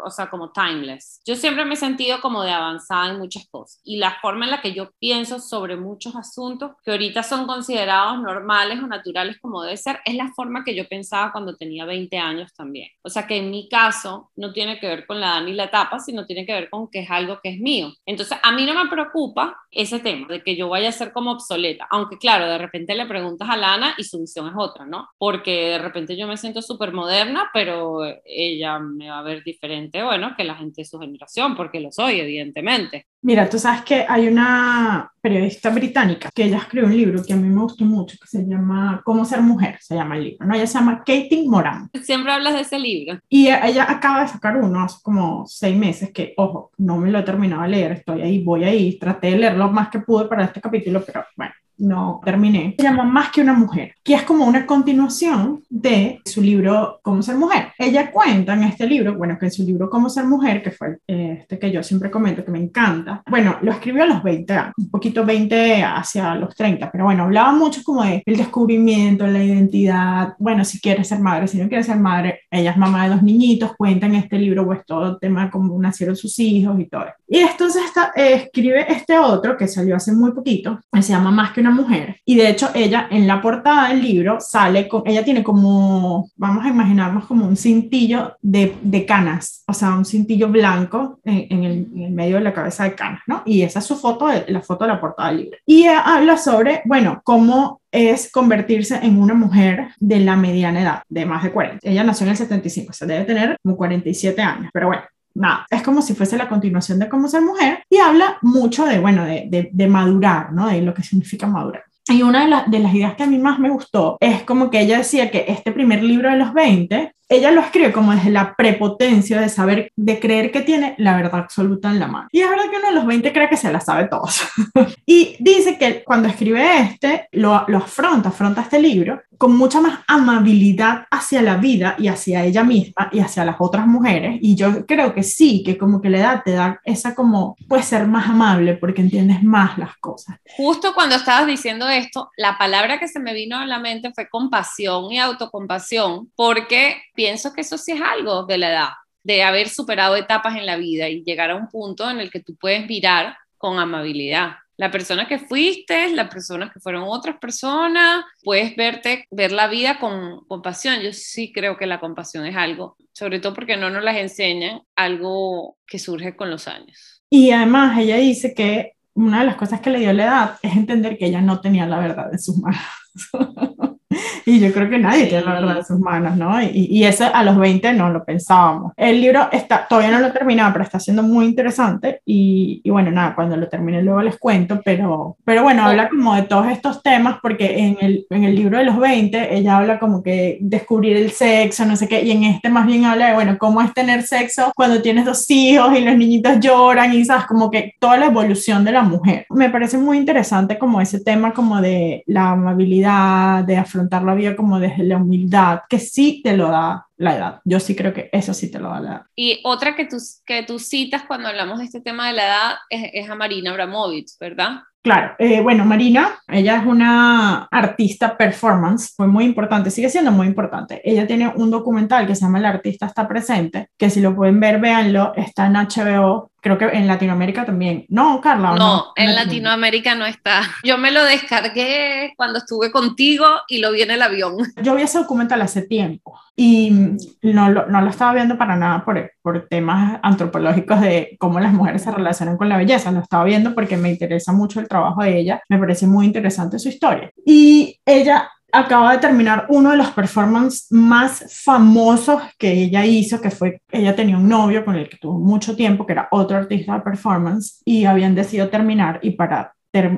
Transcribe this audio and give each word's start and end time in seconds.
o 0.06 0.12
sea, 0.12 0.30
como 0.30 0.52
timeless. 0.52 1.24
Yo 1.26 1.36
siempre 1.36 1.66
me 1.66 1.74
he 1.74 1.78
sentido 1.78 2.22
como 2.22 2.44
de 2.44 2.52
avanzada 2.52 3.10
en 3.10 3.18
muchas 3.18 3.48
cosas 3.50 3.82
y 3.84 3.98
la 3.98 4.16
forma 4.22 4.46
en 4.46 4.52
la 4.52 4.62
que 4.62 4.74
yo 4.74 4.92
pienso 5.00 5.40
sobre 5.40 5.76
muchos 5.76 6.16
asuntos 6.16 6.74
que 6.84 6.92
ahorita 6.92 7.24
son 7.24 7.48
considerados 7.48 8.22
normales 8.22 8.78
o 8.84 8.86
naturales 8.86 9.40
como 9.42 9.64
debe 9.64 9.78
ser, 9.78 10.02
es 10.06 10.14
la 10.14 10.32
forma 10.36 10.64
que 10.64 10.76
yo 10.76 10.88
pensaba 10.88 11.32
cuando 11.32 11.56
tenía 11.56 11.86
20 11.86 12.16
años 12.20 12.54
también. 12.54 12.90
O 13.02 13.10
sea, 13.10 13.26
que 13.26 13.38
en 13.38 13.50
mi 13.50 13.68
caso 13.70 14.30
no 14.36 14.54
tiene 14.54 14.80
que 14.80 14.86
ver 14.86 15.08
con 15.08 15.20
la 15.20 15.40
edad 15.40 15.42
ni 15.42 15.54
la 15.54 15.64
etapa, 15.64 15.98
sino 15.98 16.28
tiene 16.28 16.46
que 16.46 16.54
ver 16.54 16.70
con 16.70 16.92
que 16.92 17.00
es 17.00 17.10
algo 17.10 17.40
que 17.42 17.50
es 17.50 17.60
mío. 17.60 17.92
Entonces, 18.06 18.38
a 18.44 18.52
mí 18.52 18.68
no 18.68 18.76
me 18.76 18.88
preocupa 18.88 19.58
ese 19.72 19.98
tema 19.98 20.28
de 20.28 20.44
que 20.44 20.56
yo 20.56 20.70
vaya 20.70 20.90
a 20.90 20.92
ser 20.92 21.12
como 21.12 21.32
obsoleto 21.32 21.55
aunque 21.90 22.18
claro, 22.18 22.48
de 22.48 22.58
repente 22.58 22.96
le 22.96 23.06
preguntas 23.06 23.50
a 23.50 23.58
Lana 23.58 23.96
y 23.98 24.04
su 24.04 24.20
visión 24.20 24.48
es 24.48 24.54
otra, 24.58 24.86
¿no? 24.86 25.10
Porque 25.18 25.70
de 25.70 25.80
repente 25.80 26.18
yo 26.18 26.28
me 26.28 26.38
siento 26.38 26.62
súper 26.62 26.94
moderna, 26.94 27.50
pero 27.54 28.02
ella 28.26 28.80
me 28.80 29.10
va 29.10 29.20
a 29.20 29.24
ver 29.24 29.44
diferente, 29.44 30.04
bueno, 30.04 30.34
que 30.38 30.44
la 30.44 30.56
gente 30.56 30.82
de 30.82 30.86
su 30.86 31.00
generación, 31.00 31.56
porque 31.56 31.80
lo 31.80 31.92
soy, 31.92 32.20
evidentemente. 32.20 33.08
Mira, 33.26 33.50
tú 33.50 33.58
sabes 33.58 33.82
que 33.82 34.06
hay 34.08 34.28
una 34.28 35.12
periodista 35.20 35.72
británica 35.72 36.30
que 36.32 36.44
ella 36.44 36.58
escribió 36.58 36.86
un 36.86 36.96
libro 36.96 37.24
que 37.26 37.34
a 37.34 37.36
mí 37.36 37.48
me 37.50 37.60
gustó 37.60 37.84
mucho, 37.84 38.18
que 38.22 38.28
se 38.28 38.46
llama 38.46 39.02
Cómo 39.04 39.26
ser 39.26 39.42
mujer, 39.42 39.80
se 39.82 39.96
llama 39.96 40.16
el 40.16 40.26
libro, 40.26 40.46
¿no? 40.46 40.54
Ella 40.54 40.68
se 40.68 40.78
llama 40.78 41.00
Katie 41.00 41.50
Moran. 41.50 41.90
Siempre 42.04 42.32
hablas 42.32 42.54
de 42.54 42.60
ese 42.60 42.78
libro. 42.78 43.18
Y 43.28 43.48
ella 43.48 43.88
acaba 43.90 44.22
de 44.22 44.28
sacar 44.28 44.58
uno 44.58 44.84
hace 44.84 45.00
como 45.02 45.44
seis 45.48 45.76
meses, 45.76 46.12
que, 46.12 46.36
ojo, 46.38 46.70
no 46.78 46.98
me 46.98 47.10
lo 47.10 47.18
he 47.18 47.24
terminado 47.24 47.64
de 47.64 47.70
leer, 47.70 47.92
estoy 47.94 48.22
ahí, 48.22 48.44
voy 48.44 48.64
ahí, 48.64 49.00
traté 49.00 49.32
de 49.32 49.40
leerlo 49.40 49.72
más 49.72 49.90
que 49.90 49.98
pude 50.02 50.26
para 50.26 50.44
este 50.44 50.62
capítulo, 50.62 51.04
pero 51.04 51.26
bueno, 51.36 51.54
no 51.78 52.22
terminé, 52.24 52.76
se 52.78 52.84
llama 52.84 53.04
Más 53.04 53.32
que 53.32 53.42
una 53.42 53.54
mujer, 53.54 53.96
que 54.04 54.14
es 54.14 54.24
como 54.24 54.46
una 54.46 54.66
continuación 54.66 55.64
de 55.70 56.22
su 56.26 56.42
libro 56.42 57.00
Cómo 57.02 57.22
ser 57.22 57.36
mujer. 57.36 57.68
Ella 57.78 58.12
cuenta 58.12 58.54
en 58.54 58.64
este 58.64 58.88
libro, 58.88 59.16
bueno, 59.16 59.38
que 59.40 59.46
en 59.46 59.52
su 59.52 59.64
libro 59.64 59.90
Cómo 59.90 60.10
ser 60.10 60.26
mujer, 60.26 60.64
que 60.64 60.72
fue 60.72 60.98
este 61.08 61.60
que 61.60 61.72
yo 61.72 61.84
siempre 61.84 62.12
comento, 62.12 62.44
que 62.44 62.52
me 62.52 62.60
encanta, 62.60 63.22
bueno, 63.30 63.58
lo 63.62 63.72
escribió 63.72 64.04
a 64.04 64.08
los 64.08 64.24
20 64.24 64.54
años, 64.54 64.74
un 64.78 64.90
poquito 64.90 65.26
20 65.26 65.84
hacia 65.84 66.36
los 66.36 66.56
30, 66.56 66.92
pero 66.92 67.06
bueno, 67.06 67.24
hablaba 67.24 67.52
mucho 67.52 67.82
como 67.84 68.04
de 68.04 68.24
el 68.26 68.38
descubrimiento, 68.38 69.28
la 69.28 69.44
identidad, 69.44 70.36
bueno, 70.40 70.64
si 70.64 70.80
quiere 70.80 71.04
ser 71.04 71.20
madre, 71.20 71.48
si 71.48 71.58
no 71.58 71.68
quiere 71.68 71.84
ser 71.84 71.98
madre, 71.98 72.42
ella 72.50 72.72
es 72.72 72.78
mamá 72.78 73.06
de 73.06 73.16
dos 73.16 73.24
niñitos, 73.24 73.76
cuenta 73.76 74.06
en 74.06 74.16
este 74.16 74.38
libro 74.38 74.66
pues 74.66 74.86
todo 74.86 75.12
el 75.12 75.20
tema 75.20 75.46
de 75.46 75.52
cómo 75.52 75.80
nacieron 75.80 76.16
sus 76.16 76.38
hijos 76.40 76.80
y 76.80 76.86
todo. 76.86 77.06
Y 77.28 77.40
entonces 77.40 77.84
está, 77.86 78.12
eh, 78.16 78.36
escribe 78.36 78.86
este 78.92 79.18
otro 79.18 79.58
que 79.58 79.68
salió 79.68 79.96
hace 79.96 80.14
muy 80.14 80.32
poquito, 80.32 80.80
que 80.92 81.02
se 81.02 81.14
llama 81.14 81.32
Más 81.32 81.52
que 81.52 81.62
mujer. 81.72 82.18
Y 82.26 82.36
de 82.36 82.50
hecho 82.50 82.70
ella 82.74 83.08
en 83.10 83.28
la 83.28 83.42
portada 83.42 83.90
del 83.90 84.02
libro 84.02 84.40
sale 84.40 84.88
con, 84.88 85.04
ella 85.06 85.24
tiene 85.24 85.44
como, 85.44 86.30
vamos 86.36 86.66
a 86.66 86.70
imaginarnos 86.70 87.26
como 87.26 87.48
un 87.48 87.58
cintillo 87.58 88.36
de, 88.42 89.06
canas, 89.08 89.64
o 89.68 89.74
sea, 89.74 89.94
un 89.94 90.06
cintillo 90.06 90.50
blanco 90.50 91.20
en, 91.24 91.64
el, 91.64 91.88
en, 91.94 92.02
el, 92.02 92.12
medio 92.12 92.38
de 92.38 92.44
la 92.44 92.54
cabeza 92.54 92.84
de 92.86 92.96
canas, 92.96 93.22
¿no? 93.28 93.44
Y 93.46 93.62
esa 93.62 93.80
es 93.80 93.86
su 93.86 93.96
foto, 93.96 94.28
la 94.48 94.62
foto 94.62 94.86
de 94.86 94.92
la 94.92 95.00
portada 95.00 95.30
del 95.30 95.42
libro. 95.44 95.58
Y 95.66 95.86
habla 95.86 96.38
sobre, 96.38 96.82
bueno, 96.86 97.22
cómo 97.24 97.82
es 97.92 98.32
convertirse 98.32 99.00
en 99.02 99.22
una 99.22 99.34
mujer 99.34 99.88
de 100.00 100.20
la 100.20 100.36
mediana 100.36 100.82
edad, 100.82 101.04
de 101.08 101.26
más 101.26 101.44
de 101.44 101.52
40. 101.52 101.90
Ella 101.90 102.04
nació 102.04 102.26
en 102.26 102.32
el 102.32 102.38
75, 102.38 102.90
o 102.90 102.94
sea, 102.94 103.08
debe 103.08 103.26
tener 103.26 103.58
como 103.64 103.78
47 103.78 104.42
años, 104.42 104.70
pero 104.74 104.88
bueno, 104.88 105.04
nada, 105.36 105.66
es 105.70 105.82
como 105.82 106.02
si 106.02 106.16
fuese 106.16 106.38
la 106.38 106.50
continuación 106.50 107.00
de 107.00 107.10
cómo 107.10 107.28
ser 107.28 107.42
mujer 107.42 107.84
y 107.90 107.98
habla 107.98 108.38
mucho 108.42 108.86
de, 108.86 109.00
bueno, 109.00 109.26
de, 109.26 109.70
de, 109.72 109.88
madurar, 109.88 110.52
¿no? 110.52 110.68
De 110.68 110.82
lo 110.82 110.94
que 110.94 111.04
significa 111.04 111.48
madurar. 111.48 111.84
Y 112.08 112.22
una 112.22 112.44
de, 112.44 112.50
las 112.50 112.72
de 112.72 112.80
las 112.80 112.94
ideas 112.94 113.16
que 113.16 113.24
a 113.24 113.28
mí 113.28 113.38
más 113.38 113.60
me 113.60 113.70
gustó 113.70 114.18
es 114.20 114.44
como 114.44 114.70
que 114.70 114.82
ella 114.82 114.98
decía 114.98 115.32
que 115.32 115.46
este 115.48 115.72
primer 115.72 116.04
libro 116.04 116.30
de 116.30 116.38
los 116.38 116.54
20 116.54 117.14
ella 117.28 117.52
lo 117.52 117.62
escribe 117.62 117.92
como 117.92 118.12
desde 118.14 118.30
la 118.30 118.56
prepotencia 118.56 119.42
de 119.42 119.50
saber, 119.50 119.92
de 119.96 120.20
creer 120.20 120.52
que 120.52 120.62
tiene 120.62 120.96
la 120.98 121.16
verdad 121.16 121.42
absoluta 121.42 121.90
en 121.90 122.00
la 122.00 122.08
mano. 122.08 122.28
Y 122.32 122.42
es 122.42 122.50
verdad 122.50 122.70
que 122.70 122.78
uno 122.78 122.90
de 122.90 122.96
los 122.96 123.06
20 123.06 123.34
cree 123.34 123.50
que 123.50 123.58
se 123.58 123.72
la 123.72 123.80
sabe 123.80 124.08
todos. 124.08 124.42
y 125.06 125.36
dice 125.40 125.78
que 125.78 126.04
cuando 126.04 126.28
escribe 126.28 126.80
este, 126.80 127.28
lo, 127.32 127.66
lo 127.68 127.80
afronta, 127.80 128.30
afronta 128.30 128.62
este 128.62 128.80
libro 128.80 129.22
con 129.38 129.56
mucha 129.56 129.82
más 129.82 130.00
amabilidad 130.08 131.06
hacia 131.12 131.42
la 131.42 131.58
vida 131.58 131.96
y 131.98 132.08
hacia 132.08 132.44
ella 132.44 132.64
misma 132.64 133.10
y 133.12 133.20
hacia 133.20 133.46
las 133.46 133.58
otras 133.60 133.88
mujeres. 133.88 134.40
Y 134.42 134.56
yo 134.56 134.86
creo 134.86 135.14
que 135.14 135.24
sí, 135.24 135.64
que 135.64 135.78
como 135.78 136.02
que 136.02 136.10
la 136.10 136.20
edad 136.20 136.42
te 136.44 136.52
da 136.52 136.80
esa 136.84 137.16
como, 137.16 137.56
puedes 137.68 137.86
ser 137.86 138.08
más 138.08 138.30
amable 138.30 138.76
porque 138.76 139.02
entiendes 139.02 139.44
más 139.44 139.78
las 139.78 139.98
cosas. 139.98 140.38
Justo 140.58 140.94
cuando 140.94 141.16
estabas 141.16 141.48
diciendo 141.48 141.88
esto, 141.88 142.30
la 142.38 142.58
palabra 142.58 143.00
que 143.00 143.08
se 143.08 143.20
me 143.20 143.34
vino 143.34 143.58
a 143.58 143.66
la 143.66 143.80
mente 143.80 144.12
fue 144.14 144.30
compasión 144.30 145.12
y 145.12 145.20
autocompasión, 145.20 146.32
porque 146.36 147.02
pienso 147.16 147.54
que 147.54 147.62
eso 147.62 147.78
sí 147.78 147.94
es 147.94 148.02
algo 148.02 148.46
de 148.46 148.58
la 148.58 148.70
edad, 148.70 148.90
de 149.24 149.44
haber 149.44 149.70
superado 149.70 150.16
etapas 150.16 150.56
en 150.58 150.66
la 150.66 150.78
vida 150.78 151.10
y 151.10 151.24
llegar 151.24 151.52
a 151.52 151.56
un 151.56 151.68
punto 151.70 152.10
en 152.10 152.20
el 152.20 152.30
que 152.30 152.42
tú 152.42 152.56
puedes 152.56 152.86
mirar 152.88 153.36
con 153.58 153.80
amabilidad 153.80 154.58
la 154.78 154.92
persona 154.92 155.28
que 155.28 155.40
fuiste, 155.40 156.10
la 156.14 156.30
persona 156.30 156.70
que 156.72 156.80
fueron 156.80 157.06
otras 157.08 157.38
personas, 157.38 158.26
puedes 158.44 158.76
verte, 158.76 159.26
ver 159.32 159.52
la 159.52 159.68
vida 159.68 160.00
con 160.00 160.46
compasión. 160.48 161.00
Yo 161.02 161.14
sí 161.14 161.52
creo 161.54 161.78
que 161.78 161.86
la 161.86 162.00
compasión 162.00 162.46
es 162.46 162.56
algo, 162.56 162.98
sobre 163.14 163.40
todo 163.40 163.54
porque 163.54 163.78
no 163.78 163.90
nos 163.90 164.04
las 164.04 164.18
enseñan, 164.18 164.82
algo 164.96 165.78
que 165.88 166.00
surge 166.00 166.36
con 166.36 166.50
los 166.50 166.68
años. 166.68 167.24
Y 167.30 167.52
además 167.52 167.98
ella 167.98 168.18
dice 168.18 168.54
que 168.54 168.94
una 169.14 169.40
de 169.40 169.46
las 169.46 169.56
cosas 169.56 169.80
que 169.80 169.90
le 169.90 170.00
dio 170.00 170.12
la 170.12 170.24
edad 170.24 170.60
es 170.62 170.76
entender 170.76 171.18
que 171.18 171.28
ella 171.28 171.42
no 171.42 171.62
tenía 171.62 171.86
la 171.86 172.00
verdad 172.00 172.32
en 172.32 172.40
sus 172.40 172.58
manos. 172.58 172.82
y 174.46 174.60
yo 174.60 174.72
creo 174.72 174.90
que 174.90 174.98
nadie 174.98 175.28
tiene 175.28 175.46
la 175.46 175.54
verdad 175.54 175.78
en 175.78 175.86
sus 175.86 176.00
manos, 176.00 176.38
¿no? 176.38 176.62
Y, 176.62 176.88
y, 176.90 177.04
eso 177.04 177.26
a 177.32 177.44
los 177.44 177.58
20 177.58 177.94
no 177.94 178.10
lo 178.10 178.24
pensábamos. 178.24 178.94
El 178.98 179.22
libro 179.22 179.50
está, 179.52 179.88
todavía 179.88 180.12
no 180.12 180.20
lo 180.20 180.28
he 180.28 180.32
terminado, 180.32 180.74
pero 180.74 180.84
está 180.84 181.00
siendo 181.00 181.24
muy 181.24 181.46
interesante 181.46 182.22
y, 182.26 182.82
y, 182.84 182.90
bueno, 182.90 183.12
nada, 183.12 183.36
cuando 183.36 183.56
lo 183.58 183.68
termine 183.68 184.02
luego 184.02 184.22
les 184.22 184.38
cuento, 184.38 184.82
pero, 184.84 185.38
pero 185.44 185.64
bueno, 185.64 185.86
habla 185.86 186.10
como 186.10 186.36
de 186.36 186.44
todos 186.44 186.68
estos 186.68 187.02
temas 187.04 187.38
porque 187.42 187.80
en 187.80 187.98
el, 188.02 188.26
en 188.30 188.44
el 188.44 188.56
libro 188.56 188.78
de 188.78 188.86
los 188.86 188.98
20 188.98 189.56
ella 189.56 189.78
habla 189.78 190.00
como 190.00 190.24
que 190.24 190.58
descubrir 190.62 191.18
el 191.18 191.32
sexo, 191.32 191.86
no 191.86 191.96
sé 191.96 192.08
qué, 192.08 192.24
y 192.24 192.32
en 192.32 192.44
este 192.46 192.70
más 192.70 192.86
bien 192.86 193.06
habla 193.06 193.28
de, 193.28 193.34
bueno, 193.34 193.58
cómo 193.58 193.82
es 193.82 193.94
tener 193.94 194.24
sexo 194.24 194.72
cuando 194.76 195.02
tienes 195.02 195.26
dos 195.26 195.50
hijos 195.50 195.98
y 195.98 196.02
los 196.02 196.16
niñitos 196.16 196.60
lloran 196.60 197.14
y 197.14 197.26
sabes, 197.26 197.46
como 197.46 197.70
que 197.70 197.94
toda 198.00 198.18
la 198.18 198.28
evolución 198.28 198.84
de 198.84 198.92
la 198.92 199.04
mujer. 199.04 199.46
Me 199.50 199.70
parece 199.70 199.98
muy 199.98 200.18
interesante 200.18 200.78
como 200.78 201.02
ese 201.02 201.20
tema 201.20 201.54
como 201.54 201.82
de 201.82 202.24
la 202.28 202.52
amabilidad, 202.52 203.64
de 203.64 203.78
afrontar 203.78 204.05
la 204.10 204.36
vida 204.36 204.56
como 204.56 204.80
desde 204.80 205.04
la 205.04 205.18
humildad, 205.18 205.82
que 205.90 206.00
sí 206.00 206.42
te 206.44 206.56
lo 206.56 206.70
da 206.70 207.08
la 207.18 207.36
edad. 207.36 207.62
Yo 207.64 207.80
sí 207.80 207.96
creo 207.96 208.14
que 208.14 208.30
eso 208.32 208.54
sí 208.54 208.72
te 208.72 208.80
lo 208.80 208.90
da 208.90 209.00
la 209.00 209.10
edad. 209.10 209.22
Y 209.36 209.62
otra 209.64 209.96
que 209.96 210.06
tú, 210.06 210.18
que 210.46 210.64
tú 210.64 210.80
citas 210.80 211.24
cuando 211.28 211.50
hablamos 211.50 211.80
de 211.80 211.86
este 211.86 212.02
tema 212.02 212.28
de 212.28 212.34
la 212.34 212.46
edad 212.46 212.72
es, 212.90 213.10
es 213.14 213.30
a 213.30 213.36
Marina 213.36 213.72
Abramovich, 213.72 214.38
¿verdad? 214.40 214.82
Claro, 215.06 215.36
eh, 215.38 215.62
bueno, 215.62 215.86
Marina, 215.86 216.40
ella 216.48 216.78
es 216.78 216.86
una 216.88 217.66
artista 217.66 218.36
performance, 218.36 219.14
fue 219.16 219.28
muy 219.28 219.46
importante, 219.46 219.92
sigue 219.92 220.10
siendo 220.10 220.32
muy 220.32 220.48
importante. 220.48 221.00
Ella 221.04 221.28
tiene 221.28 221.48
un 221.48 221.70
documental 221.70 222.26
que 222.26 222.34
se 222.34 222.42
llama 222.42 222.58
El 222.58 222.66
artista 222.66 223.06
está 223.06 223.28
presente, 223.28 223.90
que 224.00 224.10
si 224.10 224.20
lo 224.20 224.36
pueden 224.36 224.60
ver, 224.60 224.80
véanlo, 224.80 225.32
está 225.36 225.68
en 225.68 225.74
HBO, 225.74 226.50
creo 226.66 226.80
que 226.80 226.98
en 226.98 227.06
Latinoamérica 227.06 227.64
también. 227.64 228.08
No, 228.10 228.42
Carla. 228.42 228.72
No, 228.72 228.76
no 228.76 229.06
en 229.16 229.36
Latinoamérica 229.36 230.16
no 230.16 230.26
está. 230.26 230.64
Yo 230.84 230.98
me 230.98 231.12
lo 231.12 231.24
descargué 231.24 232.34
cuando 232.36 232.58
estuve 232.58 232.92
contigo 232.92 233.46
y 233.68 233.78
lo 233.78 233.92
vi 233.92 234.02
en 234.02 234.10
el 234.10 234.24
avión. 234.24 234.56
Yo 234.82 234.96
vi 234.96 235.04
ese 235.04 235.20
documental 235.20 235.62
hace 235.62 235.84
tiempo 235.84 236.40
y 236.56 236.90
no 237.44 237.70
lo, 237.70 237.86
no 237.86 238.02
lo 238.02 238.10
estaba 238.10 238.34
viendo 238.34 238.58
para 238.58 238.76
nada 238.76 239.06
por, 239.06 239.32
por 239.44 239.68
temas 239.68 240.20
antropológicos 240.24 241.02
de 241.02 241.36
cómo 241.38 241.60
las 241.60 241.72
mujeres 241.72 242.02
se 242.02 242.10
relacionan 242.10 242.58
con 242.58 242.68
la 242.68 242.78
belleza. 242.78 243.12
Lo 243.12 243.20
estaba 243.20 243.44
viendo 243.44 243.76
porque 243.76 243.96
me 243.96 244.10
interesa 244.10 244.52
mucho 244.52 244.80
el 244.80 244.88
trabajo 244.88 245.22
de 245.22 245.38
ella. 245.38 245.62
Me 245.70 245.78
parece 245.78 246.08
muy 246.08 246.26
interesante 246.26 246.80
su 246.80 246.90
historia. 246.90 247.30
Y 247.46 248.00
ella 248.04 248.50
acaba 248.72 249.14
de 249.14 249.20
terminar 249.20 249.66
uno 249.70 249.92
de 249.92 249.98
los 249.98 250.10
performances 250.12 250.88
más 250.92 251.64
famosos 251.64 252.42
que 252.58 252.72
ella 252.72 253.06
hizo, 253.06 253.40
que 253.42 253.52
fue, 253.52 253.82
ella 253.92 254.16
tenía 254.16 254.38
un 254.38 254.50
novio 254.50 254.84
con 254.84 254.96
el 254.96 255.08
que 255.08 255.18
tuvo 255.18 255.40
mucho 255.40 255.76
tiempo, 255.76 256.06
que 256.06 256.14
era 256.14 256.28
otro 256.32 256.58
artista 256.58 256.96
de 256.96 257.02
performance, 257.02 257.82
y 257.86 258.06
habían 258.06 258.36
decidido 258.36 258.70
terminar, 258.70 259.20
y 259.22 259.32
para, 259.32 259.74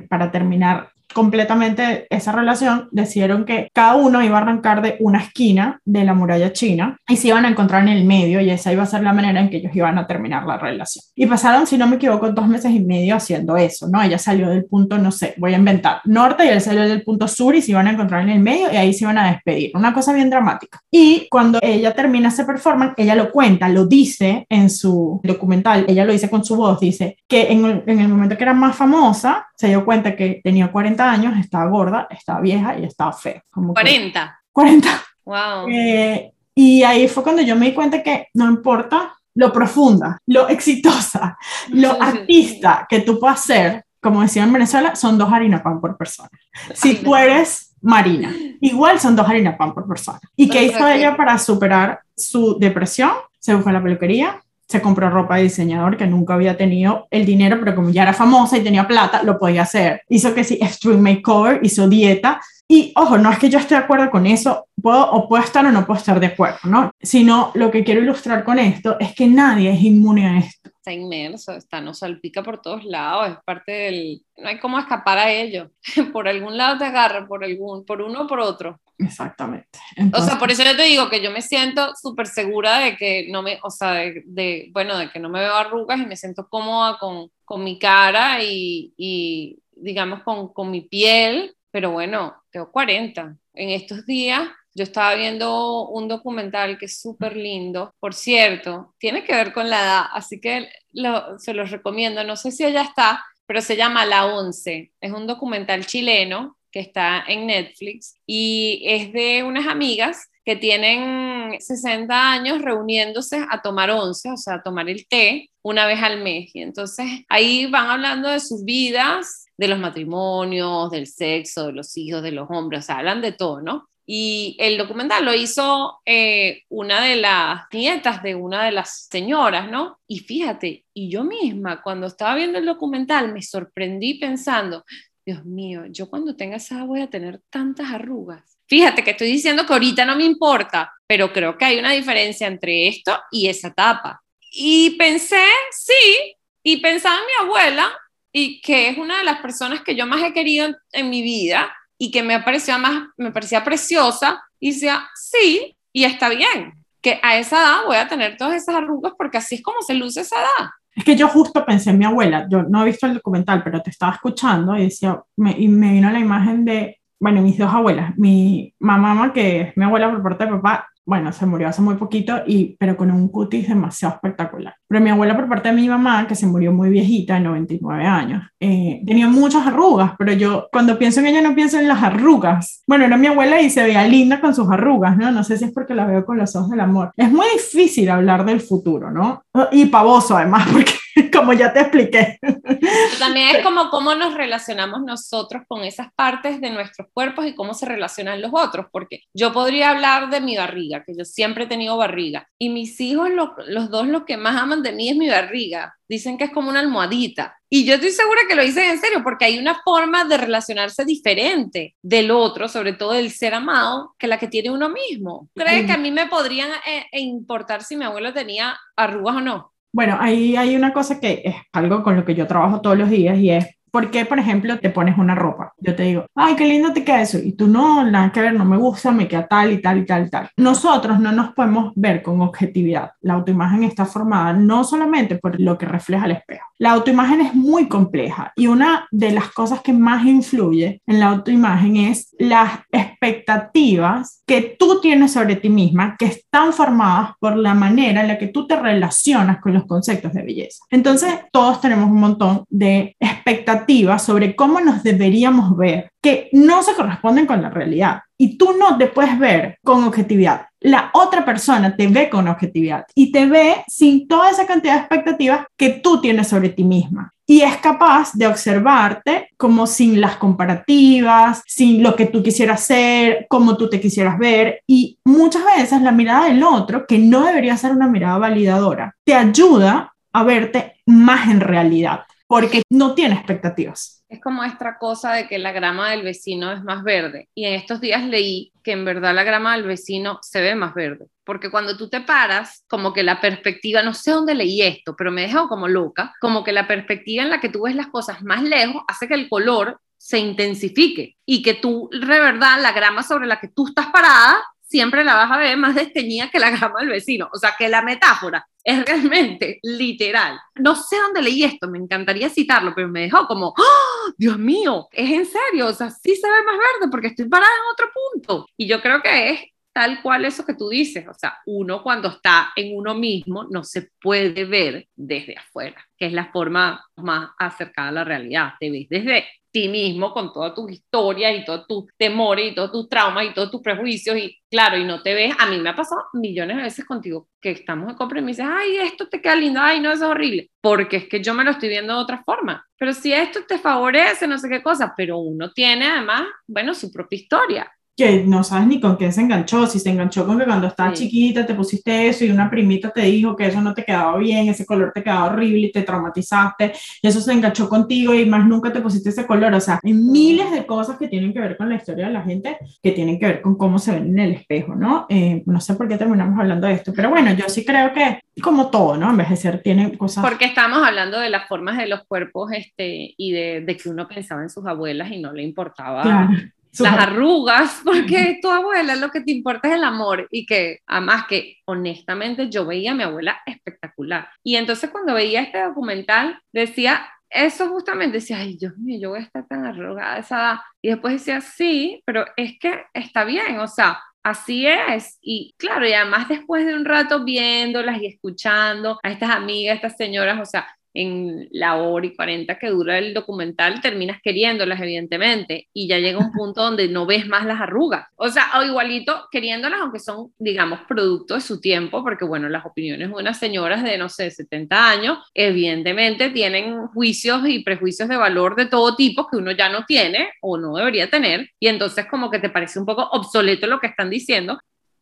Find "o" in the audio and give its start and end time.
65.11-65.27, 65.65-65.71, 78.21-78.27, 80.27-80.31, 83.63-83.69, 114.29-114.37, 122.81-122.83, 219.35-219.41, 307.53-307.57, 315.87-315.93, 321.27-321.33, 359.75-359.79, 393.79-393.87, 400.61-400.65, 408.35-408.49, 408.79-408.83, 420.61-420.77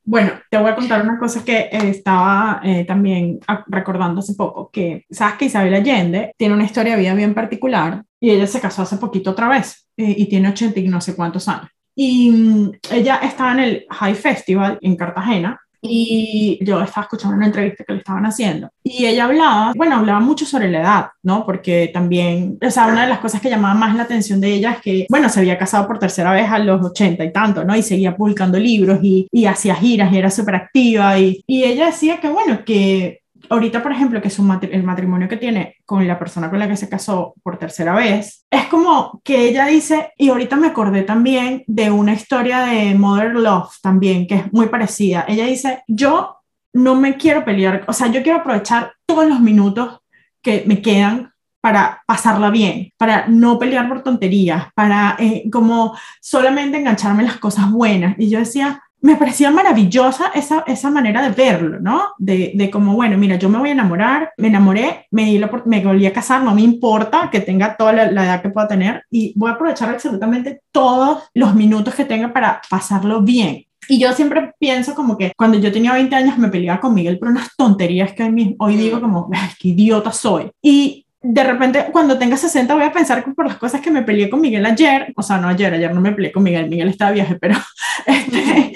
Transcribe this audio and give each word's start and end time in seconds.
bueno, 0.06 0.34
te 0.52 0.58
voy 0.58 0.70
a 0.70 0.76
contar 0.76 1.02
una 1.02 1.18
cosa 1.18 1.44
que 1.44 1.58
eh, 1.58 1.70
estaba 1.90 2.62
eh, 2.64 2.86
también 2.86 3.40
recordando 3.68 4.20
hace 4.20 4.36
poco, 4.36 4.70
que 4.72 5.06
sabes 5.10 5.36
que 5.36 5.46
Isabel 5.46 5.74
Allende 5.74 6.34
tiene 6.38 6.54
una 6.54 6.64
historia 6.64 6.94
de 6.94 7.02
vida 7.02 7.16
bien 7.16 7.34
particular 7.34 8.04
y 8.20 8.30
ella 8.30 8.46
se 8.46 8.62
casó 8.62 8.84
hace 8.84 8.98
poquito 8.98 9.32
otra 9.32 9.50
vez 9.50 9.90
eh, 9.98 10.14
y 10.16 10.28
tiene 10.28 10.50
80 10.50 10.80
y 10.80 10.88
no 10.88 11.02
sé 11.02 11.16
cuántos 11.16 11.48
años. 11.48 11.70
Y 11.96 12.30
mm, 12.30 12.72
ella 12.92 13.18
estaba 13.24 13.54
en 13.54 13.60
el 13.60 13.86
High 13.90 14.16
Festival 14.16 14.78
en 14.82 14.96
Cartagena 14.96 15.60
y 15.90 16.60
yo 16.62 16.82
estaba 16.82 17.06
escuchando 17.06 17.36
una 17.38 17.48
entrevista 17.48 17.84
que 17.84 17.94
le 17.94 18.00
estaban 18.00 18.26
haciendo 18.26 18.70
y 18.84 19.06
ella 19.06 19.26
hablaba, 19.26 19.74
bueno, 19.76 19.98
hablaba 19.98 20.20
mucho 20.20 20.46
sobre 20.46 20.70
la 20.70 20.82
edad, 20.82 21.08
¿no? 21.24 21.46
Porque 21.46 21.90
también, 21.94 22.58
o 22.62 22.70
sea, 22.70 22.88
una 22.88 23.04
de 23.04 23.10
las 23.10 23.20
cosas 23.20 23.42
que 23.42 23.50
llamaba 23.50 23.74
más 23.74 23.96
la 23.96 24.04
atención 24.04 24.40
de 24.40 24.54
ella 24.54 24.74
es 24.74 24.82
que, 24.82 25.08
bueno, 25.10 25.28
se 25.30 25.40
había 25.40 25.58
casado 25.58 25.88
por 25.88 26.00
tercera 26.00 26.32
vez 26.32 26.50
a 26.50 26.60
los 26.60 26.84
80 26.84 27.24
y 27.24 27.34
tanto, 27.34 27.64
¿no? 27.64 27.76
Y 27.76 27.82
seguía 27.82 28.16
publicando 28.16 28.60
libros 28.60 29.00
y, 29.02 29.28
y 29.32 29.46
hacía 29.46 29.76
giras 29.76 30.14
y 30.14 30.18
era 30.18 30.30
súper 30.30 30.56
activa 30.56 31.18
y, 31.18 31.44
y 31.48 31.64
ella 31.64 31.88
decía 31.88 32.20
que, 32.20 32.30
bueno, 32.30 32.64
que 32.64 33.22
ahorita, 33.50 33.82
por 33.82 33.92
ejemplo, 33.92 34.22
que 34.22 34.30
su 34.30 34.46
el 34.72 34.84
matrimonio 34.84 35.28
que 35.28 35.38
tiene 35.38 35.78
con 35.86 36.08
la 36.08 36.20
persona 36.20 36.50
con 36.50 36.60
la 36.60 36.68
que 36.68 36.78
se 36.78 36.90
casó 36.90 37.34
por 37.44 37.58
tercera 37.58 37.94
vez, 37.94 38.46
es 38.50 38.66
como 38.66 39.22
que 39.24 39.48
ella 39.48 39.66
dice, 39.66 40.12
y 40.18 40.30
ahorita 40.30 40.56
me 40.56 40.68
acordé 40.68 41.04
también 41.04 41.64
de 41.68 41.92
una 41.92 42.14
historia 42.14 42.60
de 42.62 42.96
Mother 42.96 43.34
Love 43.34 43.74
también, 43.82 44.28
que 44.28 44.36
es 44.36 44.54
muy 44.54 44.68
parecida. 44.68 45.26
Ella 45.28 45.46
dice, 45.46 45.84
yo 45.88 46.38
no 46.74 46.96
me 46.96 47.18
quiero 47.18 47.46
pelear, 47.46 47.84
o 47.88 47.94
sea, 47.94 48.08
yo 48.08 48.22
quiero 48.22 48.40
aprovechar 48.40 48.94
todos 49.06 49.26
los 49.28 49.40
minutos 49.40 50.00
que 50.42 50.64
me 50.68 50.82
quedan 50.82 51.32
para 51.66 52.04
pasarla 52.06 52.52
bien, 52.52 52.92
para 52.96 53.28
no 53.28 53.58
pelear 53.58 53.90
por 53.90 54.04
tonterías, 54.04 54.68
para 54.76 55.16
eh, 55.18 55.50
como 55.52 55.98
solamente 56.22 56.78
engancharme 56.78 57.24
en 57.24 57.30
las 57.30 57.38
cosas 57.38 57.72
buenas. 57.72 58.16
Y 58.20 58.30
yo 58.30 58.38
decía, 58.38 58.84
me 59.06 59.18
parecía 59.18 59.52
maravillosa 59.52 60.32
esa, 60.34 60.64
esa 60.66 60.90
manera 60.90 61.22
de 61.22 61.30
verlo, 61.30 61.80
¿no? 61.80 62.16
De, 62.18 62.54
de, 62.56 62.72
como, 62.72 62.96
bueno, 62.96 63.20
mira, 63.20 63.36
yo 63.36 63.50
me 63.50 63.60
voy 63.60 63.70
a 63.70 63.74
enamorar, 63.74 64.32
me 64.38 64.48
enamoré, 64.48 65.06
me, 65.12 65.26
di 65.26 65.40
me 65.66 65.86
volví 65.86 66.08
a 66.08 66.12
casar, 66.12 66.42
no 66.42 66.56
me 66.56 66.62
importa 66.62 67.30
que 67.32 67.40
tenga 67.40 67.78
toda 67.78 67.94
la, 67.94 68.26
edad 68.26 68.42
que 68.42 68.50
pueda 68.50 68.68
tener 68.68 69.04
y 69.12 69.32
voy 69.36 69.52
a 69.52 69.54
aprovechar 69.54 69.90
absolutamente 69.90 70.62
todos 70.72 71.22
los 71.36 71.54
minutos 71.54 71.94
que 71.94 72.06
tenga 72.06 72.34
para 72.34 72.60
pasarlo 72.68 73.22
bien. 73.22 73.66
Y 73.88 74.00
yo 74.00 74.12
siempre 74.14 74.56
pienso 74.58 74.96
como 74.96 75.16
que 75.16 75.34
cuando 75.38 75.60
yo 75.60 75.72
tenía 75.72 75.94
20 75.94 76.16
años 76.16 76.40
me 76.40 76.48
peleaba 76.48 76.80
con 76.80 76.96
Miguel 76.96 77.20
por 77.20 77.28
unas 77.28 77.56
tonterías 77.56 78.12
que 78.14 78.56
hoy 78.58 78.76
digo 78.76 79.00
como, 79.00 79.30
qué 79.60 79.68
idiota 79.68 80.12
soy. 80.12 80.50
Y 80.64 81.05
de 81.28 81.44
repente 81.44 81.88
cuando 81.92 82.20
tenga 82.20 82.38
60 82.38 82.72
voy 82.76 82.84
a 82.84 82.92
pensar 82.92 83.24
que 83.24 83.32
por 83.32 83.48
las 83.48 83.58
cosas 83.58 83.82
que 83.82 83.90
me 83.90 84.04
peleé 84.04 84.30
con 84.30 84.42
Miguel 84.42 84.66
ayer, 84.66 85.12
o 85.16 85.24
sea, 85.24 85.38
no 85.38 85.48
ayer, 85.48 85.74
ayer 85.74 85.92
no 85.92 86.00
me 86.00 86.12
peleé 86.12 86.32
con 86.32 86.44
Miguel, 86.44 86.70
Miguel 86.70 86.90
estaba 86.90 87.12
viaje, 87.12 87.36
pero 87.42 87.56
este, 88.06 88.74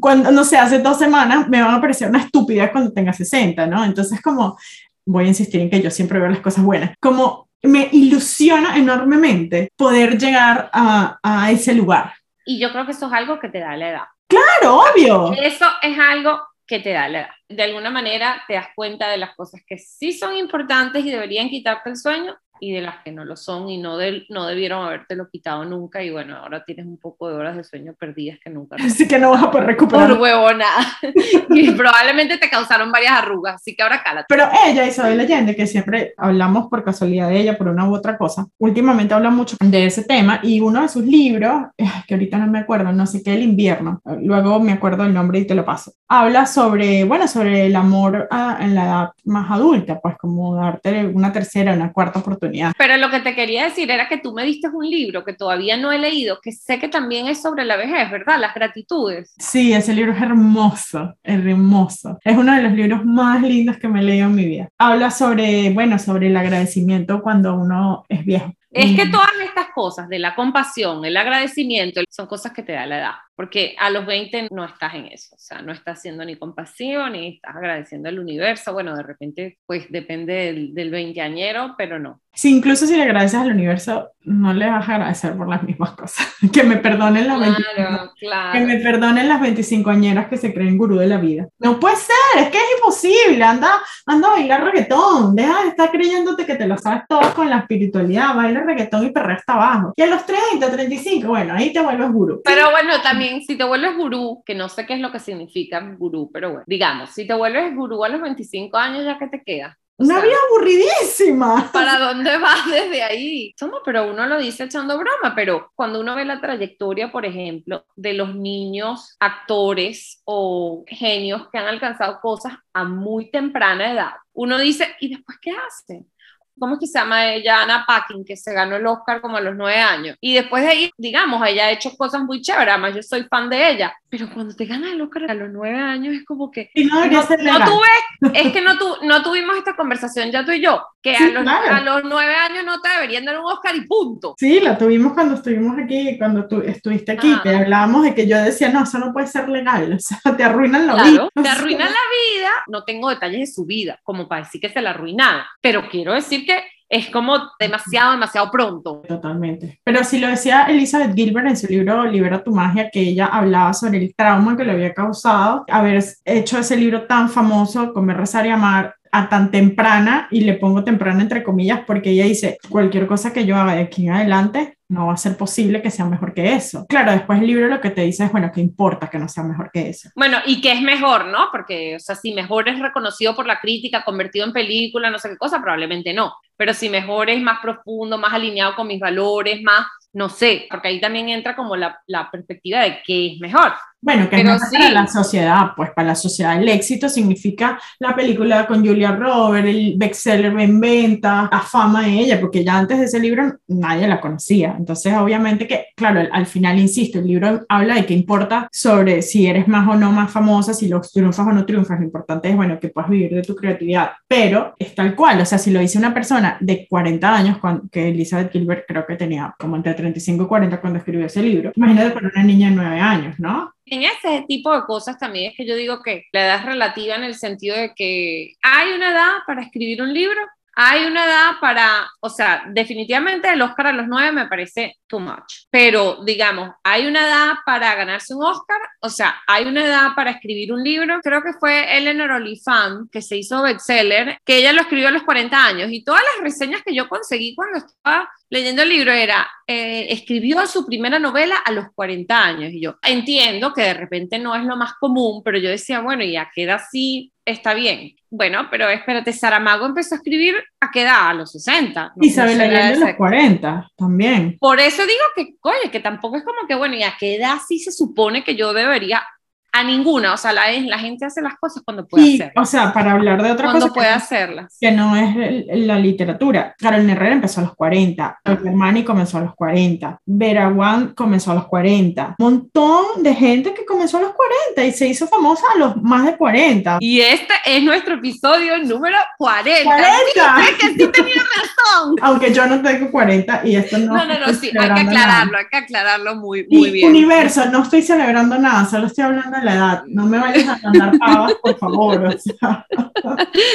cuando, 0.00 0.32
no 0.32 0.42
sé, 0.42 0.58
hace 0.58 0.80
dos 0.80 0.98
semanas 0.98 1.48
me 1.48 1.62
van 1.62 1.74
a 1.74 1.80
parecer 1.80 2.08
una 2.08 2.18
estupidez 2.18 2.70
cuando 2.72 2.92
tenga 2.92 3.12
60, 3.12 3.66
¿no? 3.68 3.84
Entonces 3.84 4.20
como, 4.20 4.58
voy 5.06 5.26
a 5.26 5.28
insistir 5.28 5.60
en 5.60 5.70
que 5.70 5.80
yo 5.80 5.90
siempre 5.90 6.18
veo 6.18 6.28
las 6.28 6.40
cosas 6.40 6.64
buenas, 6.64 6.96
como 6.98 7.48
me 7.62 7.88
ilusiona 7.92 8.76
enormemente 8.76 9.70
poder 9.76 10.18
llegar 10.18 10.70
a, 10.72 11.18
a 11.22 11.52
ese 11.52 11.72
lugar. 11.72 12.14
Y 12.44 12.58
yo 12.58 12.72
creo 12.72 12.84
que 12.84 12.92
eso 12.92 13.06
es 13.06 13.12
algo 13.12 13.38
que 13.38 13.48
te 13.48 13.60
da 13.60 13.76
la 13.76 13.90
edad. 13.90 14.04
Claro, 14.26 14.80
obvio. 14.80 15.32
Eso 15.40 15.66
es 15.82 15.96
algo 15.96 16.40
que 16.66 16.80
te 16.80 16.90
da 16.90 17.08
la 17.08 17.20
edad. 17.20 17.30
De 17.48 17.62
alguna 17.62 17.90
manera 17.90 18.42
te 18.46 18.54
das 18.54 18.68
cuenta 18.74 19.08
de 19.08 19.16
las 19.16 19.34
cosas 19.34 19.62
que 19.66 19.78
sí 19.78 20.12
son 20.12 20.36
importantes 20.36 21.04
y 21.04 21.10
deberían 21.10 21.48
quitarte 21.48 21.90
el 21.90 21.96
sueño 21.96 22.36
y 22.62 22.70
de 22.70 22.80
las 22.80 23.02
que 23.02 23.10
no 23.10 23.24
lo 23.24 23.36
son 23.36 23.68
y 23.68 23.76
no, 23.76 23.96
de, 23.96 24.24
no 24.28 24.46
debieron 24.46 24.86
habértelo 24.86 25.28
quitado 25.28 25.64
nunca 25.64 26.00
y 26.04 26.10
bueno, 26.10 26.36
ahora 26.36 26.64
tienes 26.64 26.86
un 26.86 26.96
poco 26.96 27.28
de 27.28 27.34
horas 27.34 27.56
de 27.56 27.64
sueño 27.64 27.92
perdidas 27.98 28.38
que 28.38 28.50
nunca. 28.50 28.76
Así 28.80 29.08
que 29.08 29.18
no 29.18 29.32
vas 29.32 29.42
a 29.42 29.50
poder 29.50 29.66
recuperar. 29.66 30.10
Por 30.10 30.20
huevona. 30.20 30.66
y 31.50 31.72
probablemente 31.72 32.38
te 32.38 32.48
causaron 32.48 32.92
varias 32.92 33.14
arrugas, 33.14 33.56
así 33.56 33.74
que 33.74 33.82
ahora 33.82 34.00
cálate. 34.02 34.26
Pero 34.28 34.48
ella, 34.64 34.86
Isabel 34.86 35.18
Allende, 35.18 35.56
que 35.56 35.66
siempre 35.66 36.14
hablamos 36.16 36.68
por 36.68 36.84
casualidad 36.84 37.30
de 37.30 37.40
ella, 37.40 37.58
por 37.58 37.66
una 37.66 37.88
u 37.88 37.94
otra 37.94 38.16
cosa, 38.16 38.46
últimamente 38.58 39.12
habla 39.12 39.30
mucho 39.30 39.56
de 39.58 39.86
ese 39.86 40.04
tema 40.04 40.38
y 40.42 40.60
uno 40.60 40.82
de 40.82 40.88
sus 40.88 41.04
libros, 41.04 41.66
que 42.06 42.14
ahorita 42.14 42.38
no 42.38 42.46
me 42.46 42.60
acuerdo, 42.60 42.92
no 42.92 43.06
sé 43.06 43.22
qué, 43.24 43.34
El 43.34 43.42
invierno, 43.42 44.00
luego 44.20 44.60
me 44.60 44.72
acuerdo 44.72 45.04
el 45.04 45.12
nombre 45.12 45.40
y 45.40 45.46
te 45.46 45.54
lo 45.54 45.64
paso, 45.64 45.92
habla 46.08 46.46
sobre, 46.46 47.04
bueno, 47.04 47.26
sobre 47.26 47.66
el 47.66 47.74
amor 47.74 48.28
en 48.60 48.74
la 48.74 48.84
edad 48.84 49.10
más 49.24 49.50
adulta, 49.50 50.00
pues 50.00 50.16
como 50.16 50.54
darte 50.54 51.06
una 51.06 51.32
tercera, 51.32 51.72
una 51.72 51.92
cuarta 51.92 52.20
oportunidad 52.20 52.51
pero 52.78 52.96
lo 52.96 53.10
que 53.10 53.20
te 53.20 53.34
quería 53.34 53.64
decir 53.64 53.90
era 53.90 54.08
que 54.08 54.18
tú 54.18 54.32
me 54.32 54.44
diste 54.44 54.68
un 54.68 54.88
libro 54.88 55.24
que 55.24 55.32
todavía 55.32 55.76
no 55.76 55.92
he 55.92 55.98
leído, 55.98 56.40
que 56.42 56.52
sé 56.52 56.78
que 56.78 56.88
también 56.88 57.26
es 57.26 57.42
sobre 57.42 57.64
la 57.64 57.76
vejez, 57.76 58.10
¿verdad? 58.10 58.38
Las 58.38 58.54
gratitudes. 58.54 59.34
Sí, 59.38 59.72
ese 59.72 59.94
libro 59.94 60.12
es 60.12 60.22
hermoso, 60.22 61.14
hermoso. 61.22 62.18
Es 62.24 62.36
uno 62.36 62.54
de 62.54 62.62
los 62.62 62.72
libros 62.72 63.04
más 63.04 63.42
lindos 63.42 63.76
que 63.78 63.88
me 63.88 64.00
he 64.00 64.02
leído 64.02 64.26
en 64.26 64.34
mi 64.34 64.46
vida. 64.46 64.68
Habla 64.78 65.10
sobre, 65.10 65.70
bueno, 65.70 65.98
sobre 65.98 66.28
el 66.28 66.36
agradecimiento 66.36 67.22
cuando 67.22 67.54
uno 67.54 68.04
es 68.08 68.24
viejo. 68.24 68.52
Es 68.72 68.96
que 68.96 69.06
todas 69.06 69.28
estas 69.44 69.66
cosas 69.74 70.08
de 70.08 70.18
la 70.18 70.34
compasión, 70.34 71.04
el 71.04 71.16
agradecimiento, 71.16 72.00
son 72.08 72.26
cosas 72.26 72.52
que 72.52 72.62
te 72.62 72.72
da 72.72 72.86
la 72.86 72.98
edad, 72.98 73.12
porque 73.34 73.74
a 73.78 73.90
los 73.90 74.06
20 74.06 74.48
no 74.50 74.64
estás 74.64 74.94
en 74.94 75.06
eso, 75.06 75.34
o 75.34 75.38
sea, 75.38 75.62
no 75.62 75.72
estás 75.72 76.02
siendo 76.02 76.24
ni 76.24 76.36
compasión, 76.36 77.12
ni 77.12 77.34
estás 77.34 77.56
agradeciendo 77.56 78.08
al 78.08 78.18
universo, 78.18 78.72
bueno, 78.72 78.96
de 78.96 79.02
repente, 79.02 79.58
pues 79.66 79.90
depende 79.90 80.32
del, 80.32 80.74
del 80.74 80.90
veinteañero, 80.90 81.74
pero 81.76 81.98
no. 81.98 82.20
Sí, 82.34 82.56
incluso 82.56 82.86
si 82.86 82.96
le 82.96 83.02
agradeces 83.02 83.38
al 83.38 83.52
universo, 83.52 84.12
no 84.22 84.54
le 84.54 84.66
vas 84.66 84.88
a 84.88 84.94
agradecer 84.94 85.36
por 85.36 85.48
las 85.48 85.62
mismas 85.62 85.90
cosas. 85.90 86.26
que 86.52 86.62
me 86.62 86.76
perdonen 86.76 87.26
las 87.26 87.38
claro, 87.38 88.12
claro. 88.18 88.52
que 88.52 88.64
me 88.64 88.78
perdonen 88.78 89.28
las 89.28 89.40
25 89.40 89.90
añeras 89.90 90.28
que 90.28 90.38
se 90.38 90.54
creen 90.54 90.78
gurú 90.78 90.96
de 90.96 91.08
la 91.08 91.18
vida. 91.18 91.48
No 91.58 91.78
puede 91.78 91.96
ser, 91.96 92.42
es 92.42 92.48
que 92.48 92.56
es 92.56 92.64
imposible. 92.78 93.44
Anda, 93.44 93.80
anda 94.06 94.28
a 94.28 94.32
bailar 94.32 94.64
reggaetón, 94.64 95.36
deja 95.36 95.62
de 95.62 95.68
estar 95.68 95.90
creyéndote 95.90 96.46
que 96.46 96.54
te 96.54 96.66
lo 96.66 96.78
sabes 96.78 97.02
todo 97.06 97.34
con 97.34 97.50
la 97.50 97.58
espiritualidad, 97.58 98.34
baila 98.34 98.60
reggaetón 98.60 99.04
y 99.04 99.10
perrea 99.10 99.36
hasta 99.36 99.52
abajo. 99.52 99.92
Y 99.94 100.02
a 100.02 100.06
los 100.06 100.24
30, 100.24 100.70
35, 100.70 101.28
bueno, 101.28 101.54
ahí 101.54 101.70
te 101.70 101.80
vuelves 101.80 102.10
gurú. 102.10 102.40
Pero 102.44 102.70
bueno, 102.70 103.00
también 103.02 103.21
si 103.46 103.56
te 103.56 103.64
vuelves 103.64 103.96
gurú, 103.96 104.42
que 104.44 104.54
no 104.54 104.68
sé 104.68 104.86
qué 104.86 104.94
es 104.94 105.00
lo 105.00 105.12
que 105.12 105.18
significa 105.18 105.80
gurú, 105.98 106.30
pero 106.32 106.50
bueno, 106.50 106.64
digamos, 106.66 107.10
si 107.10 107.26
te 107.26 107.34
vuelves 107.34 107.74
gurú 107.74 108.04
a 108.04 108.08
los 108.08 108.20
25 108.20 108.76
años, 108.76 109.04
¿ya 109.04 109.18
que 109.18 109.28
te 109.28 109.42
queda? 109.42 109.78
Una 109.98 110.20
vida 110.20 110.34
aburridísima. 110.48 111.70
¿Para 111.72 111.98
dónde 111.98 112.36
vas 112.38 112.66
desde 112.70 113.02
ahí? 113.02 113.54
No, 113.60 113.70
pero 113.84 114.10
uno 114.10 114.26
lo 114.26 114.38
dice 114.38 114.64
echando 114.64 114.98
broma, 114.98 115.34
pero 115.34 115.70
cuando 115.74 116.00
uno 116.00 116.16
ve 116.16 116.24
la 116.24 116.40
trayectoria, 116.40 117.12
por 117.12 117.24
ejemplo, 117.24 117.86
de 117.94 118.14
los 118.14 118.34
niños 118.34 119.16
actores 119.20 120.20
o 120.24 120.84
genios 120.88 121.48
que 121.50 121.58
han 121.58 121.66
alcanzado 121.66 122.18
cosas 122.20 122.54
a 122.72 122.84
muy 122.84 123.30
temprana 123.30 123.92
edad, 123.92 124.12
uno 124.32 124.58
dice, 124.58 124.88
¿y 124.98 125.10
después 125.10 125.38
qué 125.40 125.52
hacen? 125.52 126.06
¿Cómo 126.62 126.74
es 126.74 126.78
que 126.80 126.86
se 126.86 127.00
llama 127.00 127.26
ella? 127.32 127.60
Ana 127.60 127.84
Packing, 127.84 128.24
que 128.24 128.36
se 128.36 128.52
ganó 128.52 128.76
el 128.76 128.86
Oscar 128.86 129.20
como 129.20 129.36
a 129.36 129.40
los 129.40 129.56
nueve 129.56 129.80
años. 129.80 130.16
Y 130.20 130.34
después 130.34 130.62
de 130.62 130.70
ahí, 130.70 130.90
digamos, 130.96 131.44
ella 131.44 131.66
ha 131.66 131.70
hecho 131.72 131.90
cosas 131.96 132.22
muy 132.22 132.40
chéveres, 132.40 132.74
además 132.74 132.94
yo 132.94 133.02
soy 133.02 133.24
fan 133.24 133.50
de 133.50 133.68
ella. 133.68 133.92
Pero 134.08 134.28
cuando 134.32 134.54
te 134.54 134.66
ganas 134.66 134.92
el 134.92 135.00
Oscar 135.00 135.28
a 135.28 135.34
los 135.34 135.50
nueve 135.50 135.76
años 135.76 136.14
es 136.14 136.24
como 136.24 136.52
que... 136.52 136.70
no, 136.76 137.04
no, 137.06 137.24
tuve, 137.26 138.32
es 138.34 138.52
que 138.52 138.60
no, 138.60 138.78
tu, 138.78 139.04
no 139.04 139.22
tuvimos 139.24 139.56
esta 139.56 139.74
conversación 139.74 140.30
ya 140.30 140.44
tú 140.44 140.52
y 140.52 140.62
yo, 140.62 140.86
que 141.02 141.16
a, 141.16 141.30
los, 141.30 141.46
a, 141.48 141.80
los, 141.80 142.04
nueve 142.04 142.34
años 142.34 142.64
no 142.64 142.80
te 142.80 142.90
deberían 142.90 143.24
dar 143.24 143.40
un 143.40 143.46
Oscar 143.46 143.74
y 143.74 143.80
punto. 143.86 144.34
Sí, 144.38 144.60
la 144.60 144.78
tuvimos 144.78 145.14
cuando 145.14 145.34
estuvimos 145.34 145.76
aquí, 145.82 146.16
cuando 146.16 146.46
tú 146.46 146.60
estuviste 146.60 147.10
aquí, 147.10 147.34
que 147.42 147.56
hablábamos 147.56 148.04
de 148.04 148.14
que 148.14 148.28
yo 148.28 148.36
decía, 148.40 148.68
no, 148.68 148.84
eso 148.84 148.98
no 148.98 149.12
puede 149.12 149.26
ser 149.26 149.48
legal, 149.48 149.92
o 149.96 149.98
sea, 149.98 150.36
te 150.36 150.44
arruinan 150.44 150.86
la 150.86 151.02
vida. 151.02 151.28
Te 151.42 151.48
arruinan 151.48 151.88
la 151.88 152.38
vida, 152.38 152.50
no 152.68 152.84
tengo 152.84 153.08
detalles 153.08 153.40
de 153.40 153.46
su 153.46 153.64
vida, 153.64 153.98
como 154.04 154.28
para 154.28 154.42
decir 154.42 154.60
que 154.60 154.68
se 154.68 154.80
la 154.80 154.90
arruinaron, 154.90 155.42
pero 155.60 155.88
quiero 155.88 156.12
decir 156.12 156.44
que 156.44 156.51
es 156.88 157.08
como 157.08 157.38
demasiado, 157.58 158.12
demasiado 158.12 158.50
pronto. 158.50 159.02
Totalmente. 159.08 159.80
Pero 159.82 160.04
si 160.04 160.18
lo 160.18 160.28
decía 160.28 160.64
Elizabeth 160.64 161.14
Gilbert 161.14 161.46
en 161.48 161.56
su 161.56 161.66
libro 161.66 162.04
Libera 162.04 162.44
tu 162.44 162.54
magia, 162.54 162.90
que 162.90 163.00
ella 163.00 163.26
hablaba 163.26 163.72
sobre 163.72 163.96
el 163.96 164.14
trauma 164.14 164.56
que 164.56 164.64
le 164.64 164.72
había 164.72 164.92
causado 164.92 165.64
haber 165.68 166.04
hecho 166.26 166.58
ese 166.58 166.76
libro 166.76 167.06
tan 167.06 167.30
famoso, 167.30 167.94
Comer, 167.94 168.18
Rezar 168.18 168.44
y 168.44 168.50
Amar, 168.50 168.94
a 169.12 169.28
tan 169.28 169.50
temprana, 169.50 170.26
y 170.30 170.40
le 170.40 170.54
pongo 170.54 170.82
temprana 170.82 171.20
entre 171.20 171.42
comillas, 171.42 171.80
porque 171.86 172.10
ella 172.10 172.24
dice, 172.24 172.56
cualquier 172.70 173.06
cosa 173.06 173.32
que 173.32 173.44
yo 173.44 173.56
haga 173.56 173.74
de 173.74 173.82
aquí 173.82 174.06
en 174.06 174.14
adelante 174.14 174.78
no 174.88 175.06
va 175.06 175.14
a 175.14 175.18
ser 175.18 175.36
posible 175.36 175.82
que 175.82 175.90
sea 175.90 176.04
mejor 176.06 176.34
que 176.34 176.54
eso. 176.54 176.86
Claro, 176.88 177.12
después 177.12 177.40
el 177.40 177.46
libro 177.46 177.68
lo 177.68 177.80
que 177.80 177.90
te 177.90 178.02
dice 178.02 178.24
es, 178.24 178.32
bueno, 178.32 178.50
¿qué 178.52 178.60
importa 178.60 179.08
que 179.08 179.18
no 179.18 179.28
sea 179.28 179.42
mejor 179.42 179.70
que 179.70 179.90
eso? 179.90 180.10
Bueno, 180.14 180.38
y 180.46 180.60
que 180.60 180.72
es 180.72 180.82
mejor, 180.82 181.26
¿no? 181.26 181.48
Porque, 181.50 181.96
o 181.96 182.00
sea, 182.00 182.14
si 182.14 182.32
mejor 182.32 182.68
es 182.68 182.78
reconocido 182.78 183.34
por 183.34 183.46
la 183.46 183.60
crítica, 183.60 184.04
convertido 184.04 184.46
en 184.46 184.52
película, 184.52 185.10
no 185.10 185.18
sé 185.18 185.30
qué 185.30 185.36
cosa, 185.36 185.60
probablemente 185.60 186.12
no. 186.12 186.34
Pero 186.56 186.72
si 186.74 186.88
mejor 186.88 187.30
es 187.30 187.40
más 187.40 187.60
profundo, 187.60 188.18
más 188.18 188.32
alineado 188.32 188.74
con 188.74 188.86
mis 188.86 189.00
valores, 189.00 189.62
más, 189.62 189.86
no 190.12 190.28
sé, 190.28 190.66
porque 190.70 190.88
ahí 190.88 191.00
también 191.00 191.28
entra 191.28 191.56
como 191.56 191.76
la, 191.76 192.00
la 192.06 192.30
perspectiva 192.30 192.80
de 192.80 193.00
qué 193.04 193.34
es 193.34 193.40
mejor. 193.40 193.72
Bueno, 194.04 194.28
que 194.28 194.40
es 194.40 194.42
para 194.44 194.90
la 194.90 195.06
sociedad, 195.06 195.70
pues 195.76 195.90
para 195.90 196.08
la 196.08 196.14
sociedad 196.16 196.60
el 196.60 196.68
éxito 196.68 197.08
significa 197.08 197.80
la 198.00 198.16
película 198.16 198.66
con 198.66 198.84
Julia 198.84 199.12
Roberts, 199.12 199.68
el 199.68 199.94
bestseller 199.96 200.58
en 200.58 200.80
venta, 200.80 201.48
la 201.50 201.60
fama 201.60 202.02
de 202.02 202.18
ella, 202.18 202.40
porque 202.40 202.64
ya 202.64 202.78
antes 202.78 202.98
de 202.98 203.04
ese 203.04 203.20
libro 203.20 203.58
nadie 203.68 204.08
la 204.08 204.20
conocía. 204.20 204.74
Entonces, 204.76 205.14
obviamente 205.14 205.68
que, 205.68 205.86
claro, 205.94 206.28
al, 206.32 206.46
final, 206.46 206.80
insisto, 206.80 207.20
el 207.20 207.28
libro 207.28 207.60
habla 207.68 207.94
de 207.94 208.04
qué 208.04 208.12
importa 208.14 208.68
sobre 208.72 209.22
si 209.22 209.46
eres 209.46 209.68
más 209.68 209.88
o 209.88 209.94
no 209.94 210.10
más 210.10 210.32
famosa, 210.32 210.74
si 210.74 210.88
los 210.88 211.12
triunfas 211.12 211.46
o 211.46 211.52
no 211.52 211.64
triunfas. 211.64 212.00
Lo 212.00 212.04
importante 212.04 212.50
es, 212.50 212.56
bueno, 212.56 212.80
que 212.80 212.88
puedas 212.88 213.08
vivir 213.08 213.32
de 213.32 213.42
tu 213.42 213.54
creatividad. 213.54 214.10
Pero 214.26 214.74
es 214.80 214.96
tal 214.96 215.14
cual, 215.14 215.40
o 215.40 215.46
sea, 215.46 215.58
si 215.58 215.70
lo 215.70 215.78
dice 215.78 215.98
una 215.98 216.12
persona 216.12 216.56
de 216.58 216.88
40 216.88 217.36
años, 217.36 217.58
que 217.92 218.08
Elizabeth 218.08 218.50
Gilbert 218.50 218.84
creo 218.88 219.06
que 219.06 219.14
tenía 219.14 219.54
como 219.56 219.76
entre 219.76 219.94
35 219.94 220.42
y 220.42 220.46
40 220.46 220.80
cuando 220.80 220.98
escribió 220.98 221.26
ese 221.26 221.40
libro, 221.40 221.70
imagínate 221.76 222.10
para 222.10 222.30
una 222.34 222.42
niña 222.42 222.70
de 222.70 222.74
9 222.74 222.98
años, 222.98 223.38
¿no? 223.38 223.72
En 223.84 224.04
ese 224.04 224.44
tipo 224.46 224.72
de 224.74 224.84
cosas 224.84 225.18
también 225.18 225.50
es 225.50 225.56
que 225.56 225.66
yo 225.66 225.74
digo 225.74 226.02
que 226.02 226.24
la 226.32 226.46
edad 226.46 226.60
es 226.60 226.66
relativa 226.66 227.16
en 227.16 227.24
el 227.24 227.34
sentido 227.34 227.76
de 227.76 227.92
que 227.94 228.54
hay 228.62 228.92
una 228.92 229.10
edad 229.10 229.32
para 229.46 229.62
escribir 229.62 230.02
un 230.02 230.14
libro, 230.14 230.40
hay 230.74 231.04
una 231.04 231.24
edad 231.26 231.52
para, 231.60 232.10
o 232.20 232.30
sea, 232.30 232.64
definitivamente 232.68 233.50
el 233.50 233.60
Oscar 233.62 233.88
a 233.88 233.92
los 233.92 234.06
nueve 234.08 234.32
me 234.32 234.46
parece 234.46 234.96
too 235.06 235.20
much, 235.20 235.66
pero 235.70 236.24
digamos, 236.24 236.70
hay 236.82 237.06
una 237.06 237.26
edad 237.26 237.54
para 237.66 237.94
ganarse 237.94 238.34
un 238.34 238.44
Oscar, 238.44 238.78
o 239.00 239.10
sea, 239.10 239.34
hay 239.46 239.66
una 239.66 239.84
edad 239.84 240.08
para 240.16 240.30
escribir 240.30 240.72
un 240.72 240.82
libro, 240.82 241.20
creo 241.22 241.42
que 241.42 241.52
fue 241.52 241.96
Eleanor 241.96 242.32
Oliphant, 242.32 243.10
que 243.10 243.20
se 243.20 243.36
hizo 243.36 243.62
bestseller, 243.62 244.38
que 244.44 244.56
ella 244.56 244.72
lo 244.72 244.82
escribió 244.82 245.08
a 245.08 245.12
los 245.12 245.24
40 245.24 245.64
años 245.64 245.90
y 245.92 246.02
todas 246.04 246.22
las 246.22 246.44
reseñas 246.44 246.82
que 246.82 246.94
yo 246.94 247.08
conseguí 247.08 247.54
cuando 247.54 247.78
estaba 247.78 248.30
leyendo 248.48 248.82
el 248.82 248.88
libro 248.88 249.12
era, 249.12 249.50
eh, 249.66 250.06
escribió 250.10 250.66
su 250.66 250.86
primera 250.86 251.18
novela 251.18 251.56
a 251.56 251.72
los 251.72 251.86
40 251.94 252.44
años 252.44 252.70
y 252.72 252.82
yo 252.82 252.96
entiendo 253.02 253.72
que 253.72 253.82
de 253.82 253.94
repente 253.94 254.38
no 254.38 254.54
es 254.54 254.64
lo 254.64 254.76
más 254.76 254.94
común, 255.00 255.42
pero 255.44 255.58
yo 255.58 255.70
decía, 255.70 256.00
bueno, 256.00 256.22
y 256.24 256.36
a 256.36 256.50
qué 256.54 256.64
edad 256.64 256.80
sí 256.90 257.31
está 257.44 257.74
bien. 257.74 258.14
Bueno, 258.30 258.68
pero 258.70 258.88
espérate, 258.88 259.32
Saramago 259.32 259.86
empezó 259.86 260.14
a 260.14 260.18
escribir 260.18 260.54
a 260.80 260.90
qué 260.90 261.02
edad, 261.02 261.30
a 261.30 261.34
los 261.34 261.52
60. 261.52 262.12
No 262.16 262.26
Isabel 262.26 262.60
Allende 262.60 263.04
a 263.04 263.08
los 263.08 263.16
40 263.16 263.90
también. 263.96 264.56
Por 264.58 264.80
eso 264.80 265.02
digo 265.02 265.22
que, 265.36 265.54
oye, 265.60 265.90
que 265.90 266.00
tampoco 266.00 266.36
es 266.36 266.44
como 266.44 266.66
que, 266.66 266.74
bueno, 266.74 266.94
¿y 266.94 267.02
a 267.02 267.14
qué 267.18 267.36
edad 267.36 267.56
sí 267.66 267.78
se 267.78 267.92
supone 267.92 268.42
que 268.44 268.56
yo 268.56 268.72
debería 268.72 269.22
a 269.74 269.82
ninguna, 269.82 270.34
o 270.34 270.36
sea, 270.36 270.52
la, 270.52 270.70
la 270.70 270.98
gente 270.98 271.24
hace 271.24 271.40
las 271.40 271.54
cosas 271.58 271.82
cuando 271.84 272.06
puede 272.06 272.24
sí, 272.24 272.34
hacerlas. 272.34 272.68
O 272.68 272.70
sea, 272.70 272.92
para 272.92 273.12
hablar 273.12 273.42
de 273.42 273.52
otra 273.52 273.68
cuando 273.68 273.88
cosa. 273.88 273.94
puede 273.94 274.08
hacerlas. 274.10 274.76
Que 274.78 274.92
no 274.92 275.16
es 275.16 275.64
la 275.68 275.98
literatura. 275.98 276.74
Carolina 276.78 277.12
Herrera 277.12 277.34
empezó 277.34 277.60
a 277.60 277.64
los 277.64 277.74
40, 277.74 278.40
Hermani 278.44 279.02
comenzó 279.02 279.38
a 279.38 279.40
los 279.40 279.54
40, 279.54 280.20
Vera 280.26 280.68
Wang 280.68 281.14
comenzó 281.14 281.52
a 281.52 281.54
los 281.54 281.66
40. 281.68 282.36
Un 282.38 282.44
montón 282.44 283.22
de 283.22 283.34
gente 283.34 283.72
que 283.72 283.86
comenzó 283.86 284.18
a 284.18 284.22
los 284.22 284.32
40 284.32 284.84
y 284.84 284.92
se 284.92 285.08
hizo 285.08 285.26
famosa 285.26 285.64
a 285.74 285.78
los 285.78 285.96
más 286.02 286.26
de 286.26 286.36
40. 286.36 286.98
Y 287.00 287.20
este 287.20 287.54
es 287.64 287.82
nuestro 287.82 288.16
episodio 288.16 288.76
número 288.78 289.16
40. 289.38 289.84
40. 289.84 290.12
Sí, 290.22 290.74
que 290.78 290.86
sí 290.88 291.12
tenía 291.12 291.34
razón. 291.34 292.16
Aunque 292.20 292.52
yo 292.52 292.66
no 292.66 292.82
tengo 292.82 293.10
40 293.10 293.62
y 293.64 293.76
esto 293.76 293.96
no. 293.98 294.16
No, 294.16 294.26
no, 294.26 294.38
no, 294.38 294.52
sí, 294.52 294.70
hay 294.78 294.94
que 294.94 295.00
aclararlo, 295.00 295.52
nada. 295.52 295.58
hay 295.58 295.66
que 295.70 295.76
aclararlo 295.78 296.36
muy, 296.36 296.66
muy 296.70 296.88
y 296.88 296.92
bien. 296.92 297.08
Universo, 297.08 297.64
no 297.66 297.82
estoy 297.82 298.02
celebrando 298.02 298.58
nada, 298.58 298.84
solo 298.84 299.06
estoy 299.06 299.24
hablando 299.24 299.61
la 299.62 299.74
edad. 299.74 300.04
No 300.06 300.26
me 300.26 300.38
vayas 300.38 300.68
a 300.68 300.78
mandar 300.82 301.18
pavas, 301.18 301.54
por 301.62 301.78
favor. 301.78 302.24
O 302.26 302.38
sea. 302.38 302.86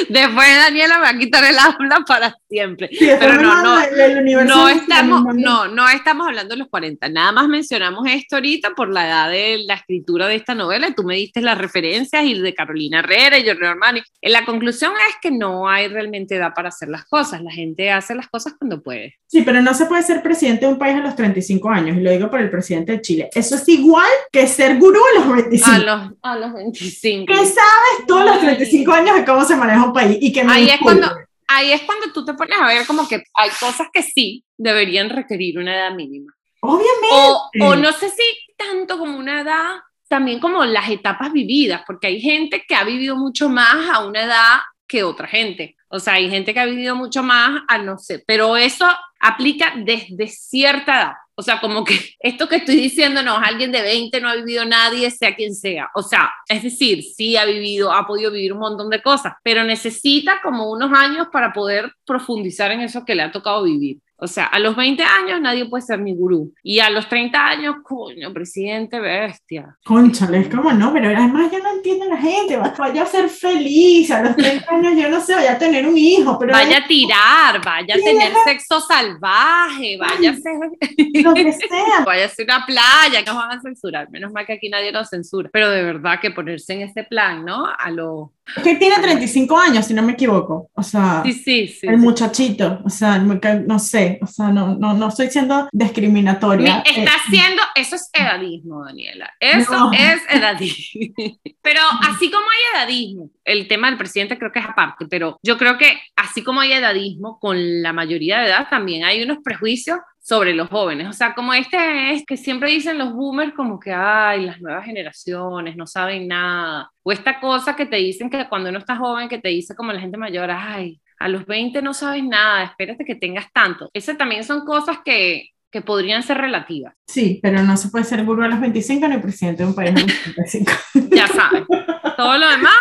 Después 0.08 0.56
Daniela 0.56 0.96
me 0.96 1.02
va 1.02 1.08
a 1.10 1.18
quitar 1.18 1.44
el 1.44 1.58
habla 1.58 2.04
para 2.06 2.36
siempre. 2.48 2.88
Sí, 2.92 3.08
Pero 3.18 3.34
no, 3.34 3.62
no, 3.62 4.44
no, 4.44 4.68
estamos, 4.68 5.34
no, 5.34 5.68
no 5.68 5.88
estamos 5.88 6.26
hablando 6.28 6.54
de 6.54 6.58
los 6.58 6.68
40. 6.68 7.08
Nada 7.08 7.32
más 7.32 7.48
mencionamos 7.48 8.06
esto 8.08 8.36
ahorita 8.36 8.70
por 8.70 8.88
la 8.88 9.06
edad 9.06 9.30
de 9.30 9.64
la 9.66 9.74
escritura 9.74 10.28
de 10.28 10.36
esta 10.36 10.54
novela. 10.54 10.92
Tú 10.94 11.04
me 11.04 11.16
diste 11.16 11.40
las 11.40 11.58
referencias 11.58 12.24
y 12.24 12.38
de 12.38 12.54
Carolina 12.54 13.00
Herrera 13.00 13.38
y 13.38 13.42
Giorgio 13.42 13.68
Armani. 13.68 14.02
La 14.22 14.44
conclusión 14.44 14.92
es 15.08 15.16
que 15.20 15.30
no 15.30 15.68
hay 15.68 15.88
realmente 15.88 16.36
edad 16.36 16.52
para 16.54 16.68
hacer 16.68 16.88
las 16.88 17.04
cosas. 17.04 17.42
La 17.42 17.52
gente 17.52 17.90
hace 17.90 18.14
las 18.14 18.28
cosas 18.28 18.54
cuando 18.58 18.82
puede. 18.82 19.16
Sí, 19.26 19.42
pero 19.42 19.60
no 19.62 19.74
se 19.74 19.86
puede 19.86 20.02
ser 20.02 20.22
presidente 20.22 20.66
de 20.66 20.72
un 20.72 20.78
país 20.78 20.96
a 20.96 21.00
los 21.00 21.16
35 21.16 21.68
años. 21.68 21.96
Y 21.96 22.00
lo 22.00 22.10
digo 22.10 22.30
por 22.30 22.40
el 22.40 22.50
presidente 22.50 22.92
de 22.92 23.00
Chile. 23.02 23.30
Eso 23.34 23.56
es 23.56 23.68
igual 23.68 24.08
que 24.32 24.46
ser 24.46 24.78
gurú 24.78 25.00
a 25.14 25.18
los 25.18 25.36
25. 25.36 25.70
A 25.78 25.96
los, 25.96 26.12
a 26.22 26.36
los 26.36 26.52
25. 26.52 27.32
¿Qué 27.32 27.38
sabes 27.38 28.06
tú 28.06 28.16
a 28.16 28.24
los 28.24 28.40
35 28.40 28.92
años 28.92 29.16
de 29.16 29.24
cómo 29.24 29.44
se 29.44 29.56
maneja 29.56 29.84
un 29.84 29.92
país? 29.92 30.18
Y 30.20 30.32
que 30.32 30.44
me 30.44 30.52
ahí, 30.52 30.68
es 30.68 30.80
cuando, 30.80 31.10
ahí 31.46 31.72
es 31.72 31.82
cuando 31.82 32.12
tú 32.12 32.24
te 32.24 32.34
pones 32.34 32.58
a 32.58 32.66
ver 32.66 32.86
como 32.86 33.08
que 33.08 33.22
hay 33.34 33.50
cosas 33.60 33.88
que 33.92 34.02
sí 34.02 34.44
deberían 34.56 35.10
requerir 35.10 35.58
una 35.58 35.74
edad 35.74 35.94
mínima. 35.94 36.32
Obviamente. 36.60 37.08
O, 37.10 37.50
o 37.62 37.76
no 37.76 37.92
sé 37.92 38.10
si 38.10 38.22
tanto 38.56 38.98
como 38.98 39.16
una 39.18 39.40
edad, 39.40 39.76
también 40.08 40.40
como 40.40 40.64
las 40.64 40.88
etapas 40.90 41.32
vividas, 41.32 41.82
porque 41.86 42.08
hay 42.08 42.20
gente 42.20 42.64
que 42.66 42.74
ha 42.74 42.84
vivido 42.84 43.16
mucho 43.16 43.48
más 43.48 43.88
a 43.90 44.04
una 44.04 44.24
edad 44.24 44.58
que 44.86 45.04
otra 45.04 45.28
gente. 45.28 45.76
O 45.88 45.98
sea, 45.98 46.14
hay 46.14 46.28
gente 46.30 46.52
que 46.52 46.60
ha 46.60 46.66
vivido 46.66 46.94
mucho 46.94 47.22
más 47.22 47.62
a 47.68 47.78
no 47.78 47.98
sé, 47.98 48.22
pero 48.26 48.56
eso 48.56 48.86
aplica 49.20 49.74
desde 49.76 50.28
cierta 50.28 50.96
edad. 50.96 51.12
O 51.34 51.42
sea, 51.42 51.60
como 51.60 51.84
que 51.84 51.94
esto 52.20 52.48
que 52.48 52.56
estoy 52.56 52.76
diciendo 52.76 53.22
no 53.22 53.36
alguien 53.36 53.70
de 53.70 53.80
20, 53.80 54.20
no 54.20 54.28
ha 54.28 54.34
vivido 54.34 54.64
nadie, 54.64 55.10
sea 55.10 55.34
quien 55.34 55.54
sea. 55.54 55.88
O 55.94 56.02
sea, 56.02 56.30
es 56.48 56.62
decir, 56.62 57.02
sí 57.02 57.36
ha 57.36 57.44
vivido, 57.44 57.92
ha 57.92 58.06
podido 58.06 58.30
vivir 58.30 58.52
un 58.52 58.58
montón 58.58 58.90
de 58.90 59.02
cosas, 59.02 59.34
pero 59.42 59.64
necesita 59.64 60.40
como 60.42 60.70
unos 60.70 60.92
años 60.92 61.28
para 61.32 61.52
poder 61.52 61.92
profundizar 62.04 62.70
en 62.72 62.80
eso 62.80 63.04
que 63.04 63.14
le 63.14 63.22
ha 63.22 63.32
tocado 63.32 63.62
vivir. 63.62 63.98
O 64.20 64.26
sea, 64.26 64.46
a 64.46 64.58
los 64.58 64.74
20 64.74 65.00
años 65.02 65.40
nadie 65.40 65.66
puede 65.66 65.82
ser 65.82 66.00
mi 66.00 66.14
gurú. 66.14 66.52
Y 66.64 66.80
a 66.80 66.90
los 66.90 67.08
30 67.08 67.46
años, 67.46 67.76
coño, 67.84 68.32
presidente 68.32 68.98
bestia. 68.98 69.76
Conchale, 69.84 70.40
es 70.40 70.48
como 70.48 70.72
no, 70.72 70.92
pero 70.92 71.16
además 71.16 71.52
yo 71.52 71.60
no 71.60 71.70
entiendo 71.70 72.04
a 72.04 72.08
la 72.08 72.16
gente. 72.16 72.56
Vaya 72.56 73.02
a 73.04 73.06
ser 73.06 73.28
feliz. 73.28 74.10
A 74.10 74.22
los 74.22 74.34
30 74.34 74.74
años 74.74 74.94
yo 74.96 75.08
no 75.08 75.20
sé, 75.20 75.36
vaya 75.36 75.52
a 75.52 75.58
tener 75.58 75.86
un 75.86 75.96
hijo. 75.96 76.36
Pero 76.36 76.52
vaya 76.52 76.78
a 76.78 76.86
tirar, 76.88 77.64
vaya 77.64 77.94
a 77.94 77.98
tener 77.98 78.32
sexo 78.44 78.80
salvaje, 78.80 79.96
vaya 79.98 80.30
a 80.30 80.34
ser. 80.34 80.58
Lo 81.22 81.34
que 81.34 81.52
sea. 81.52 81.68
Vaya 82.04 82.26
a 82.26 82.28
ser 82.28 82.46
una 82.46 82.64
playa, 82.64 83.24
que 83.24 83.26
nos 83.26 83.36
van 83.36 83.58
a 83.58 83.60
censurar. 83.60 84.10
Menos 84.10 84.32
mal 84.32 84.46
que 84.46 84.54
aquí 84.54 84.68
nadie 84.68 84.92
nos 84.92 85.08
censura. 85.08 85.50
Pero 85.52 85.70
de 85.70 85.82
verdad 85.82 86.20
que 86.20 86.30
ponerse 86.30 86.72
en 86.72 86.82
ese 86.82 87.04
plan, 87.04 87.44
¿no? 87.44 87.66
A 87.66 87.90
lo. 87.90 88.32
Que 88.62 88.76
tiene 88.76 88.96
35 88.96 89.58
años, 89.58 89.86
si 89.86 89.94
no 89.94 90.02
me 90.02 90.12
equivoco. 90.12 90.70
O 90.74 90.82
sea, 90.82 91.22
sí, 91.24 91.32
sí, 91.32 91.68
sí, 91.68 91.86
el 91.86 91.98
muchachito. 91.98 92.80
O 92.84 92.90
sea, 92.90 93.18
no 93.18 93.78
sé. 93.78 94.07
O 94.22 94.26
sea, 94.26 94.48
no, 94.48 94.76
no, 94.76 94.94
no 94.94 95.08
estoy 95.08 95.28
siendo 95.28 95.68
discriminatoria. 95.72 96.82
Está 96.86 97.02
eh, 97.02 97.30
siendo, 97.30 97.62
eso 97.74 97.96
es 97.96 98.10
edadismo, 98.12 98.84
Daniela. 98.84 99.32
Eso 99.40 99.72
no. 99.72 99.92
es 99.92 100.22
edadismo. 100.28 101.00
Pero 101.62 101.80
así 102.08 102.30
como 102.30 102.46
hay 102.46 102.80
edadismo, 102.82 103.30
el 103.44 103.68
tema 103.68 103.88
del 103.88 103.98
presidente 103.98 104.38
creo 104.38 104.52
que 104.52 104.60
es 104.60 104.66
aparte, 104.66 105.06
pero 105.06 105.38
yo 105.42 105.58
creo 105.58 105.76
que 105.76 105.98
así 106.16 106.42
como 106.42 106.60
hay 106.60 106.72
edadismo 106.72 107.38
con 107.38 107.82
la 107.82 107.92
mayoría 107.92 108.40
de 108.40 108.46
edad, 108.46 108.68
también 108.70 109.04
hay 109.04 109.22
unos 109.22 109.38
prejuicios 109.44 109.98
sobre 110.28 110.54
los 110.54 110.68
jóvenes. 110.68 111.08
O 111.08 111.12
sea, 111.12 111.34
como 111.34 111.54
este 111.54 112.12
es 112.12 112.24
que 112.26 112.36
siempre 112.36 112.70
dicen 112.70 112.98
los 112.98 113.14
boomers 113.14 113.54
como 113.54 113.80
que, 113.80 113.92
ay, 113.92 114.44
las 114.44 114.60
nuevas 114.60 114.84
generaciones 114.84 115.74
no 115.74 115.86
saben 115.86 116.28
nada. 116.28 116.90
O 117.02 117.12
esta 117.12 117.40
cosa 117.40 117.74
que 117.74 117.86
te 117.86 117.96
dicen 117.96 118.28
que 118.28 118.46
cuando 118.46 118.68
uno 118.68 118.78
está 118.78 118.96
joven, 118.96 119.28
que 119.28 119.38
te 119.38 119.48
dice 119.48 119.74
como 119.74 119.90
la 119.92 120.00
gente 120.00 120.18
mayor, 120.18 120.50
ay, 120.50 121.00
a 121.18 121.28
los 121.28 121.46
20 121.46 121.82
no 121.82 121.94
sabes 121.94 122.24
nada, 122.24 122.64
espérate 122.64 123.04
que 123.04 123.14
tengas 123.14 123.52
tanto. 123.52 123.90
Esas 123.92 124.16
también 124.16 124.44
son 124.44 124.64
cosas 124.64 124.98
que, 125.04 125.50
que 125.70 125.82
podrían 125.82 126.22
ser 126.22 126.38
relativas. 126.38 126.94
Sí, 127.06 127.40
pero 127.42 127.62
no 127.62 127.76
se 127.76 127.88
puede 127.88 128.04
ser 128.04 128.24
gurú 128.24 128.42
a 128.42 128.48
los 128.48 128.60
25 128.60 129.08
ni 129.08 129.18
presidente 129.18 129.62
de 129.62 129.68
un 129.68 129.74
país 129.74 129.90
a 129.90 130.00
los 130.00 130.06
25. 130.06 130.72
ya 131.16 131.26
sabes. 131.26 131.64
Todo 132.16 132.38
lo 132.38 132.48
demás. 132.48 132.74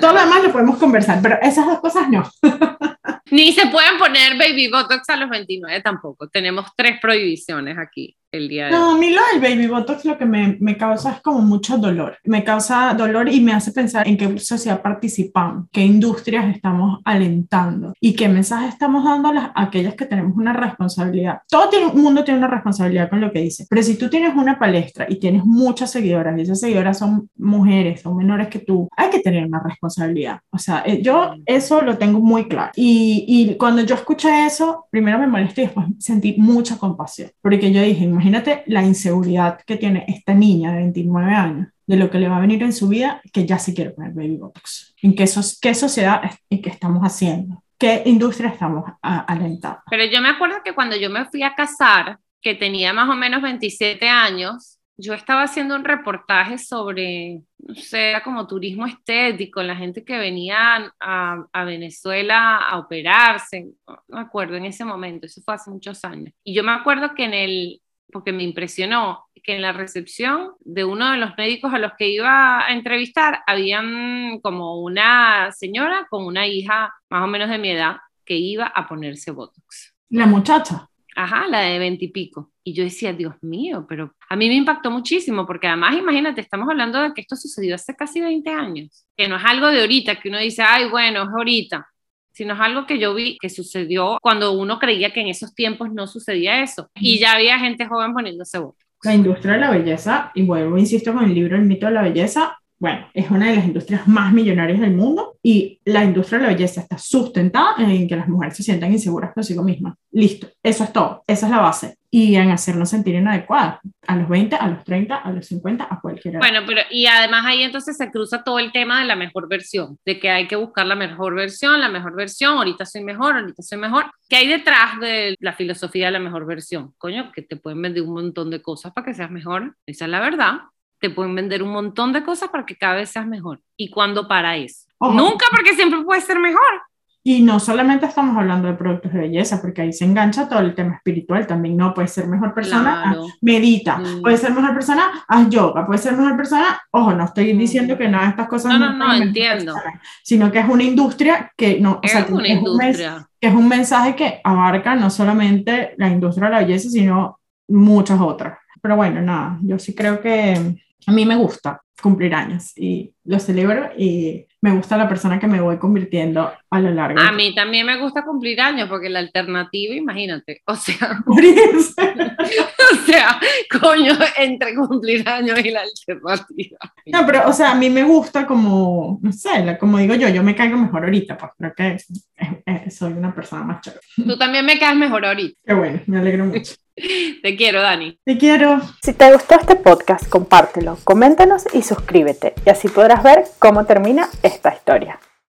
Todo 0.00 0.12
lo 0.12 0.20
demás 0.20 0.42
lo 0.44 0.52
podemos 0.52 0.76
conversar, 0.76 1.20
pero 1.22 1.38
esas 1.40 1.66
dos 1.66 1.80
cosas 1.80 2.08
no. 2.08 2.28
Ni 3.30 3.52
se 3.52 3.66
pueden 3.68 3.98
poner 3.98 4.36
baby 4.36 4.68
botox 4.68 5.08
a 5.08 5.16
los 5.16 5.30
29 5.30 5.80
tampoco. 5.82 6.28
Tenemos 6.28 6.66
tres 6.76 6.98
prohibiciones 7.00 7.78
aquí 7.78 8.16
el 8.32 8.48
día 8.48 8.66
de 8.66 8.72
No, 8.72 8.92
a 8.92 8.98
mí 8.98 9.10
lo 9.10 9.20
del 9.32 9.40
baby 9.40 9.66
botox 9.66 10.04
lo 10.04 10.16
que 10.16 10.24
me, 10.24 10.56
me, 10.60 10.76
causa 10.76 11.12
es 11.12 11.20
como 11.20 11.40
mucho 11.40 11.78
dolor. 11.78 12.18
Me 12.24 12.44
causa 12.44 12.94
dolor 12.94 13.28
y 13.28 13.40
me 13.40 13.52
hace 13.52 13.72
pensar 13.72 14.06
en 14.06 14.16
qué 14.16 14.38
sociedad 14.38 14.82
participamos, 14.82 15.66
qué 15.72 15.84
industrias 15.84 16.54
estamos 16.54 17.00
alentando 17.04 17.92
y 18.00 18.14
qué 18.14 18.28
mensajes 18.28 18.74
estamos 18.74 19.04
dando 19.04 19.28
a, 19.28 19.34
las, 19.34 19.44
a 19.54 19.62
aquellas 19.62 19.94
que 19.94 20.06
tenemos 20.06 20.36
una 20.36 20.52
responsabilidad. 20.52 21.40
Todo 21.48 21.70
el 21.72 21.94
mundo 21.94 22.24
tiene 22.24 22.38
una 22.38 22.48
responsabilidad 22.48 23.10
con 23.10 23.20
lo 23.20 23.32
que 23.32 23.40
dice, 23.40 23.66
pero 23.68 23.82
si 23.82 23.96
tú 23.96 24.08
tienes 24.08 24.34
una 24.34 24.58
palestra 24.58 25.06
y 25.08 25.18
tienes 25.18 25.44
muchas 25.44 25.90
seguidoras 25.90 26.38
y 26.38 26.42
esas 26.42 26.60
seguidoras 26.60 26.98
son 26.98 27.28
mujeres, 27.36 28.02
son 28.02 28.16
menores 28.16 28.48
que 28.48 28.60
tú, 28.60 28.88
hay 28.96 29.10
que 29.10 29.20
tener 29.20 29.46
una 29.46 29.62
responsabilidad. 29.62 30.40
O 30.50 30.58
sea, 30.58 30.86
yo 30.86 31.34
eso 31.46 31.82
lo 31.82 31.98
tengo 31.98 32.20
muy 32.20 32.46
claro. 32.48 32.70
Y, 32.76 33.19
y 33.26 33.56
cuando 33.56 33.82
yo 33.82 33.94
escuché 33.94 34.46
eso, 34.46 34.86
primero 34.90 35.18
me 35.18 35.26
molesté 35.26 35.62
y 35.62 35.64
después 35.66 35.86
sentí 35.98 36.34
mucha 36.38 36.78
compasión, 36.78 37.30
porque 37.40 37.72
yo 37.72 37.82
dije, 37.82 38.04
imagínate 38.04 38.62
la 38.66 38.82
inseguridad 38.82 39.60
que 39.66 39.76
tiene 39.76 40.04
esta 40.08 40.34
niña 40.34 40.72
de 40.72 40.78
29 40.78 41.32
años 41.32 41.68
de 41.86 41.96
lo 41.96 42.10
que 42.10 42.18
le 42.18 42.28
va 42.28 42.36
a 42.36 42.40
venir 42.40 42.62
en 42.62 42.72
su 42.72 42.88
vida 42.88 43.20
que 43.32 43.46
ya 43.46 43.58
se 43.58 43.74
quiere 43.74 43.90
poner 43.90 44.12
baby 44.12 44.36
botox. 44.36 44.94
¿En 45.02 45.14
qué, 45.14 45.26
so 45.26 45.40
qué 45.60 45.74
sociedad 45.74 46.22
y 46.48 46.60
qué 46.60 46.70
estamos 46.70 47.02
haciendo? 47.02 47.62
¿Qué 47.78 48.02
industria 48.06 48.50
estamos 48.50 48.84
alentando? 49.02 49.80
Pero 49.90 50.04
yo 50.04 50.20
me 50.20 50.28
acuerdo 50.28 50.56
que 50.64 50.74
cuando 50.74 50.96
yo 50.96 51.10
me 51.10 51.24
fui 51.26 51.42
a 51.42 51.54
casar, 51.54 52.18
que 52.42 52.54
tenía 52.54 52.92
más 52.92 53.08
o 53.08 53.16
menos 53.16 53.42
27 53.42 54.08
años, 54.08 54.79
yo 55.00 55.14
estaba 55.14 55.42
haciendo 55.42 55.74
un 55.74 55.84
reportaje 55.84 56.58
sobre, 56.58 57.42
no 57.58 57.74
sé, 57.74 58.10
era 58.10 58.22
como 58.22 58.46
turismo 58.46 58.86
estético, 58.86 59.62
la 59.62 59.76
gente 59.76 60.04
que 60.04 60.18
venía 60.18 60.92
a, 61.00 61.44
a, 61.52 61.64
Venezuela 61.64 62.58
a 62.58 62.78
operarse, 62.78 63.68
no 63.86 64.02
me 64.08 64.20
acuerdo 64.20 64.56
en 64.56 64.66
ese 64.66 64.84
momento, 64.84 65.26
eso 65.26 65.40
fue 65.42 65.54
hace 65.54 65.70
muchos 65.70 66.04
años. 66.04 66.32
Y 66.44 66.54
yo 66.54 66.62
me 66.62 66.72
acuerdo 66.72 67.14
que 67.14 67.24
en 67.24 67.34
el, 67.34 67.82
porque 68.12 68.32
me 68.32 68.42
impresionó, 68.42 69.26
que 69.42 69.54
en 69.56 69.62
la 69.62 69.72
recepción 69.72 70.52
de 70.60 70.84
uno 70.84 71.10
de 71.10 71.16
los 71.16 71.36
médicos 71.36 71.72
a 71.72 71.78
los 71.78 71.92
que 71.98 72.08
iba 72.08 72.66
a 72.66 72.72
entrevistar, 72.72 73.40
habían 73.46 74.40
como 74.40 74.80
una 74.80 75.50
señora 75.52 76.06
con 76.10 76.24
una 76.24 76.46
hija 76.46 76.94
más 77.08 77.24
o 77.24 77.26
menos 77.26 77.48
de 77.48 77.58
mi 77.58 77.70
edad 77.70 77.96
que 78.24 78.36
iba 78.36 78.66
a 78.66 78.86
ponerse 78.86 79.30
Botox. 79.30 79.94
La 80.10 80.26
muchacha. 80.26 80.88
Ajá, 81.16 81.46
la 81.48 81.60
de 81.60 81.78
20 81.78 82.04
y 82.04 82.08
pico. 82.08 82.52
Y 82.62 82.72
yo 82.72 82.84
decía, 82.84 83.12
Dios 83.12 83.34
mío, 83.42 83.86
pero 83.88 84.14
a 84.28 84.36
mí 84.36 84.48
me 84.48 84.54
impactó 84.54 84.90
muchísimo, 84.90 85.46
porque 85.46 85.66
además, 85.66 85.96
imagínate, 85.96 86.40
estamos 86.40 86.68
hablando 86.68 87.00
de 87.00 87.12
que 87.12 87.22
esto 87.22 87.36
sucedió 87.36 87.74
hace 87.74 87.94
casi 87.96 88.20
20 88.20 88.50
años, 88.50 89.06
que 89.16 89.28
no 89.28 89.36
es 89.36 89.42
algo 89.44 89.68
de 89.68 89.80
ahorita, 89.80 90.20
que 90.20 90.28
uno 90.28 90.38
dice, 90.38 90.62
ay, 90.62 90.88
bueno, 90.88 91.22
es 91.22 91.28
ahorita, 91.28 91.86
sino 92.32 92.54
es 92.54 92.60
algo 92.60 92.86
que 92.86 92.98
yo 92.98 93.14
vi 93.14 93.38
que 93.40 93.50
sucedió 93.50 94.18
cuando 94.22 94.52
uno 94.52 94.78
creía 94.78 95.12
que 95.12 95.20
en 95.20 95.28
esos 95.28 95.54
tiempos 95.54 95.92
no 95.92 96.06
sucedía 96.06 96.62
eso. 96.62 96.90
Y 96.94 97.18
ya 97.18 97.32
había 97.32 97.58
gente 97.58 97.86
joven 97.86 98.12
poniéndose 98.12 98.58
voz. 98.58 98.76
La 99.02 99.14
industria 99.14 99.54
de 99.54 99.60
la 99.60 99.70
belleza, 99.70 100.30
y 100.34 100.42
vuelvo, 100.42 100.78
insisto 100.78 101.12
con 101.12 101.24
el 101.24 101.34
libro 101.34 101.56
El 101.56 101.64
mito 101.64 101.86
de 101.86 101.92
la 101.92 102.02
belleza, 102.02 102.59
bueno, 102.80 103.10
es 103.12 103.30
una 103.30 103.50
de 103.50 103.56
las 103.56 103.66
industrias 103.66 104.08
más 104.08 104.32
millonarias 104.32 104.80
del 104.80 104.96
mundo 104.96 105.36
y 105.42 105.78
la 105.84 106.02
industria 106.02 106.38
de 106.38 106.46
la 106.46 106.52
belleza 106.54 106.80
está 106.80 106.96
sustentada 106.96 107.74
en 107.78 108.08
que 108.08 108.16
las 108.16 108.26
mujeres 108.26 108.56
se 108.56 108.62
sientan 108.62 108.90
inseguras 108.90 109.34
consigo 109.34 109.62
mismas. 109.62 109.98
Listo, 110.10 110.48
eso 110.62 110.84
es 110.84 110.92
todo, 110.92 111.22
esa 111.26 111.46
es 111.46 111.52
la 111.52 111.60
base. 111.60 111.98
Y 112.10 112.36
en 112.36 112.50
hacernos 112.50 112.88
sentir 112.88 113.14
inadecuadas, 113.16 113.80
a 114.06 114.16
los 114.16 114.28
20, 114.30 114.56
a 114.56 114.66
los 114.66 114.82
30, 114.82 115.14
a 115.14 115.30
los 115.30 115.46
50, 115.46 115.88
a 115.90 116.00
cualquier 116.00 116.34
edad. 116.34 116.40
Bueno, 116.40 116.60
pero 116.66 116.80
y 116.90 117.04
además 117.04 117.44
ahí 117.44 117.62
entonces 117.62 117.98
se 117.98 118.10
cruza 118.10 118.42
todo 118.42 118.58
el 118.58 118.72
tema 118.72 119.00
de 119.00 119.06
la 119.06 119.14
mejor 119.14 119.46
versión, 119.46 119.98
de 120.06 120.18
que 120.18 120.30
hay 120.30 120.48
que 120.48 120.56
buscar 120.56 120.86
la 120.86 120.96
mejor 120.96 121.34
versión, 121.34 121.82
la 121.82 121.90
mejor 121.90 122.16
versión, 122.16 122.56
ahorita 122.56 122.86
soy 122.86 123.04
mejor, 123.04 123.36
ahorita 123.36 123.62
soy 123.62 123.76
mejor. 123.76 124.06
¿Qué 124.26 124.36
hay 124.36 124.48
detrás 124.48 124.98
de 125.00 125.36
la 125.38 125.52
filosofía 125.52 126.06
de 126.06 126.12
la 126.12 126.18
mejor 126.18 126.46
versión? 126.46 126.94
Coño, 126.96 127.30
que 127.30 127.42
te 127.42 127.56
pueden 127.56 127.82
vender 127.82 128.04
un 128.04 128.14
montón 128.14 128.50
de 128.50 128.62
cosas 128.62 128.94
para 128.94 129.04
que 129.04 129.14
seas 129.14 129.30
mejor, 129.30 129.76
esa 129.84 130.06
es 130.06 130.10
la 130.10 130.20
verdad 130.20 130.60
te 131.00 131.10
pueden 131.10 131.34
vender 131.34 131.62
un 131.62 131.72
montón 131.72 132.12
de 132.12 132.22
cosas 132.22 132.50
para 132.50 132.66
que 132.66 132.76
cada 132.76 132.96
vez 132.96 133.10
seas 133.10 133.26
mejor. 133.26 133.60
¿Y 133.76 133.90
cuándo 133.90 134.28
para 134.28 134.56
eso? 134.56 134.86
Nunca 135.00 135.46
porque 135.50 135.74
siempre 135.74 136.02
puede 136.02 136.20
ser 136.20 136.38
mejor. 136.38 136.82
Y 137.22 137.42
no 137.42 137.60
solamente 137.60 138.06
estamos 138.06 138.34
hablando 138.34 138.66
de 138.66 138.74
productos 138.74 139.12
de 139.12 139.20
belleza, 139.20 139.60
porque 139.60 139.82
ahí 139.82 139.92
se 139.92 140.06
engancha 140.06 140.48
todo 140.48 140.60
el 140.60 140.74
tema 140.74 140.94
espiritual 140.94 141.46
también, 141.46 141.76
¿no? 141.76 141.92
Puede 141.92 142.08
ser 142.08 142.26
mejor 142.26 142.54
persona, 142.54 143.02
ah, 143.04 143.16
medita, 143.42 143.98
mm. 143.98 144.22
puede 144.22 144.38
ser 144.38 144.54
mejor 144.54 144.72
persona, 144.72 145.24
haz 145.28 145.50
yoga, 145.50 145.86
puede 145.86 145.98
ser 145.98 146.16
mejor 146.16 146.34
persona, 146.34 146.80
ojo, 146.90 147.12
no 147.12 147.24
estoy 147.24 147.52
mm. 147.52 147.58
diciendo 147.58 147.98
que 147.98 148.08
nada 148.08 148.24
de 148.24 148.30
estas 148.30 148.48
cosas 148.48 148.72
no, 148.72 148.78
no, 148.78 148.92
no, 148.96 149.12
entiendo. 149.12 149.74
sino 150.22 150.50
que 150.50 150.60
es 150.60 150.68
una 150.68 150.82
industria 150.82 151.52
que 151.58 151.78
no, 151.78 152.00
es, 152.02 152.14
una 152.30 152.48
industria. 152.48 153.28
que 153.38 153.48
es 153.48 153.54
un 153.54 153.68
mensaje 153.68 154.16
que 154.16 154.40
abarca 154.42 154.94
no 154.94 155.10
solamente 155.10 155.94
la 155.98 156.08
industria 156.08 156.48
de 156.48 156.54
la 156.54 156.60
belleza, 156.60 156.88
sino 156.88 157.38
muchas 157.68 158.18
otras. 158.18 158.58
Pero 158.80 158.96
bueno, 158.96 159.20
nada, 159.20 159.58
yo 159.60 159.78
sí 159.78 159.94
creo 159.94 160.22
que 160.22 160.80
a 161.06 161.12
mí 161.12 161.24
me 161.24 161.36
gusta 161.36 161.82
cumplir 162.00 162.34
años 162.34 162.72
y 162.76 163.12
lo 163.24 163.38
celebro 163.38 163.90
y 163.96 164.46
me 164.62 164.72
gusta 164.72 164.96
la 164.96 165.08
persona 165.08 165.38
que 165.38 165.46
me 165.46 165.60
voy 165.60 165.78
convirtiendo 165.78 166.52
a 166.70 166.80
lo 166.80 166.90
largo. 166.90 167.20
A 167.20 167.32
mí 167.32 167.54
también 167.54 167.86
me 167.86 167.98
gusta 167.98 168.24
cumplir 168.24 168.60
años 168.60 168.88
porque 168.88 169.08
la 169.08 169.20
alternativa, 169.20 169.94
imagínate, 169.94 170.62
o 170.66 170.74
sea, 170.76 171.22
o 171.26 172.96
sea, 173.06 173.40
coño, 173.80 174.12
entre 174.36 174.74
cumplir 174.74 175.26
años 175.28 175.58
y 175.64 175.70
la 175.70 175.82
alternativa. 175.82 176.78
No, 177.06 177.26
pero 177.26 177.48
o 177.48 177.52
sea, 177.52 177.72
a 177.72 177.74
mí 177.74 177.88
me 177.88 178.02
gusta 178.02 178.46
como, 178.46 179.18
no 179.22 179.32
sé, 179.32 179.76
como 179.78 179.98
digo 179.98 180.14
yo, 180.14 180.28
yo 180.28 180.42
me 180.42 180.54
caigo 180.54 180.76
mejor 180.76 181.04
ahorita, 181.04 181.36
pues 181.36 181.52
creo 181.56 181.74
que 181.74 182.90
soy 182.90 183.12
una 183.12 183.34
persona 183.34 183.64
más 183.64 183.80
chévere. 183.80 184.02
Tú 184.16 184.36
también 184.36 184.66
me 184.66 184.78
caes 184.78 184.96
mejor 184.96 185.24
ahorita. 185.24 185.58
Qué 185.64 185.74
bueno, 185.74 186.00
me 186.06 186.18
alegro 186.18 186.46
mucho. 186.46 186.74
Te 187.42 187.56
quiero, 187.56 187.80
Dani. 187.80 188.18
Te 188.24 188.38
quiero. 188.38 188.80
Si 189.02 189.12
te 189.12 189.32
gustó 189.32 189.54
este 189.54 189.76
podcast, 189.76 190.28
compártelo, 190.28 190.98
coméntanos 191.04 191.64
y 191.72 191.82
suscríbete. 191.82 192.54
Y 192.66 192.70
así 192.70 192.88
podrás 192.88 193.22
ver 193.22 193.44
cómo 193.58 193.84
termina 193.86 194.28
esta 194.42 194.74
historia. 194.74 195.18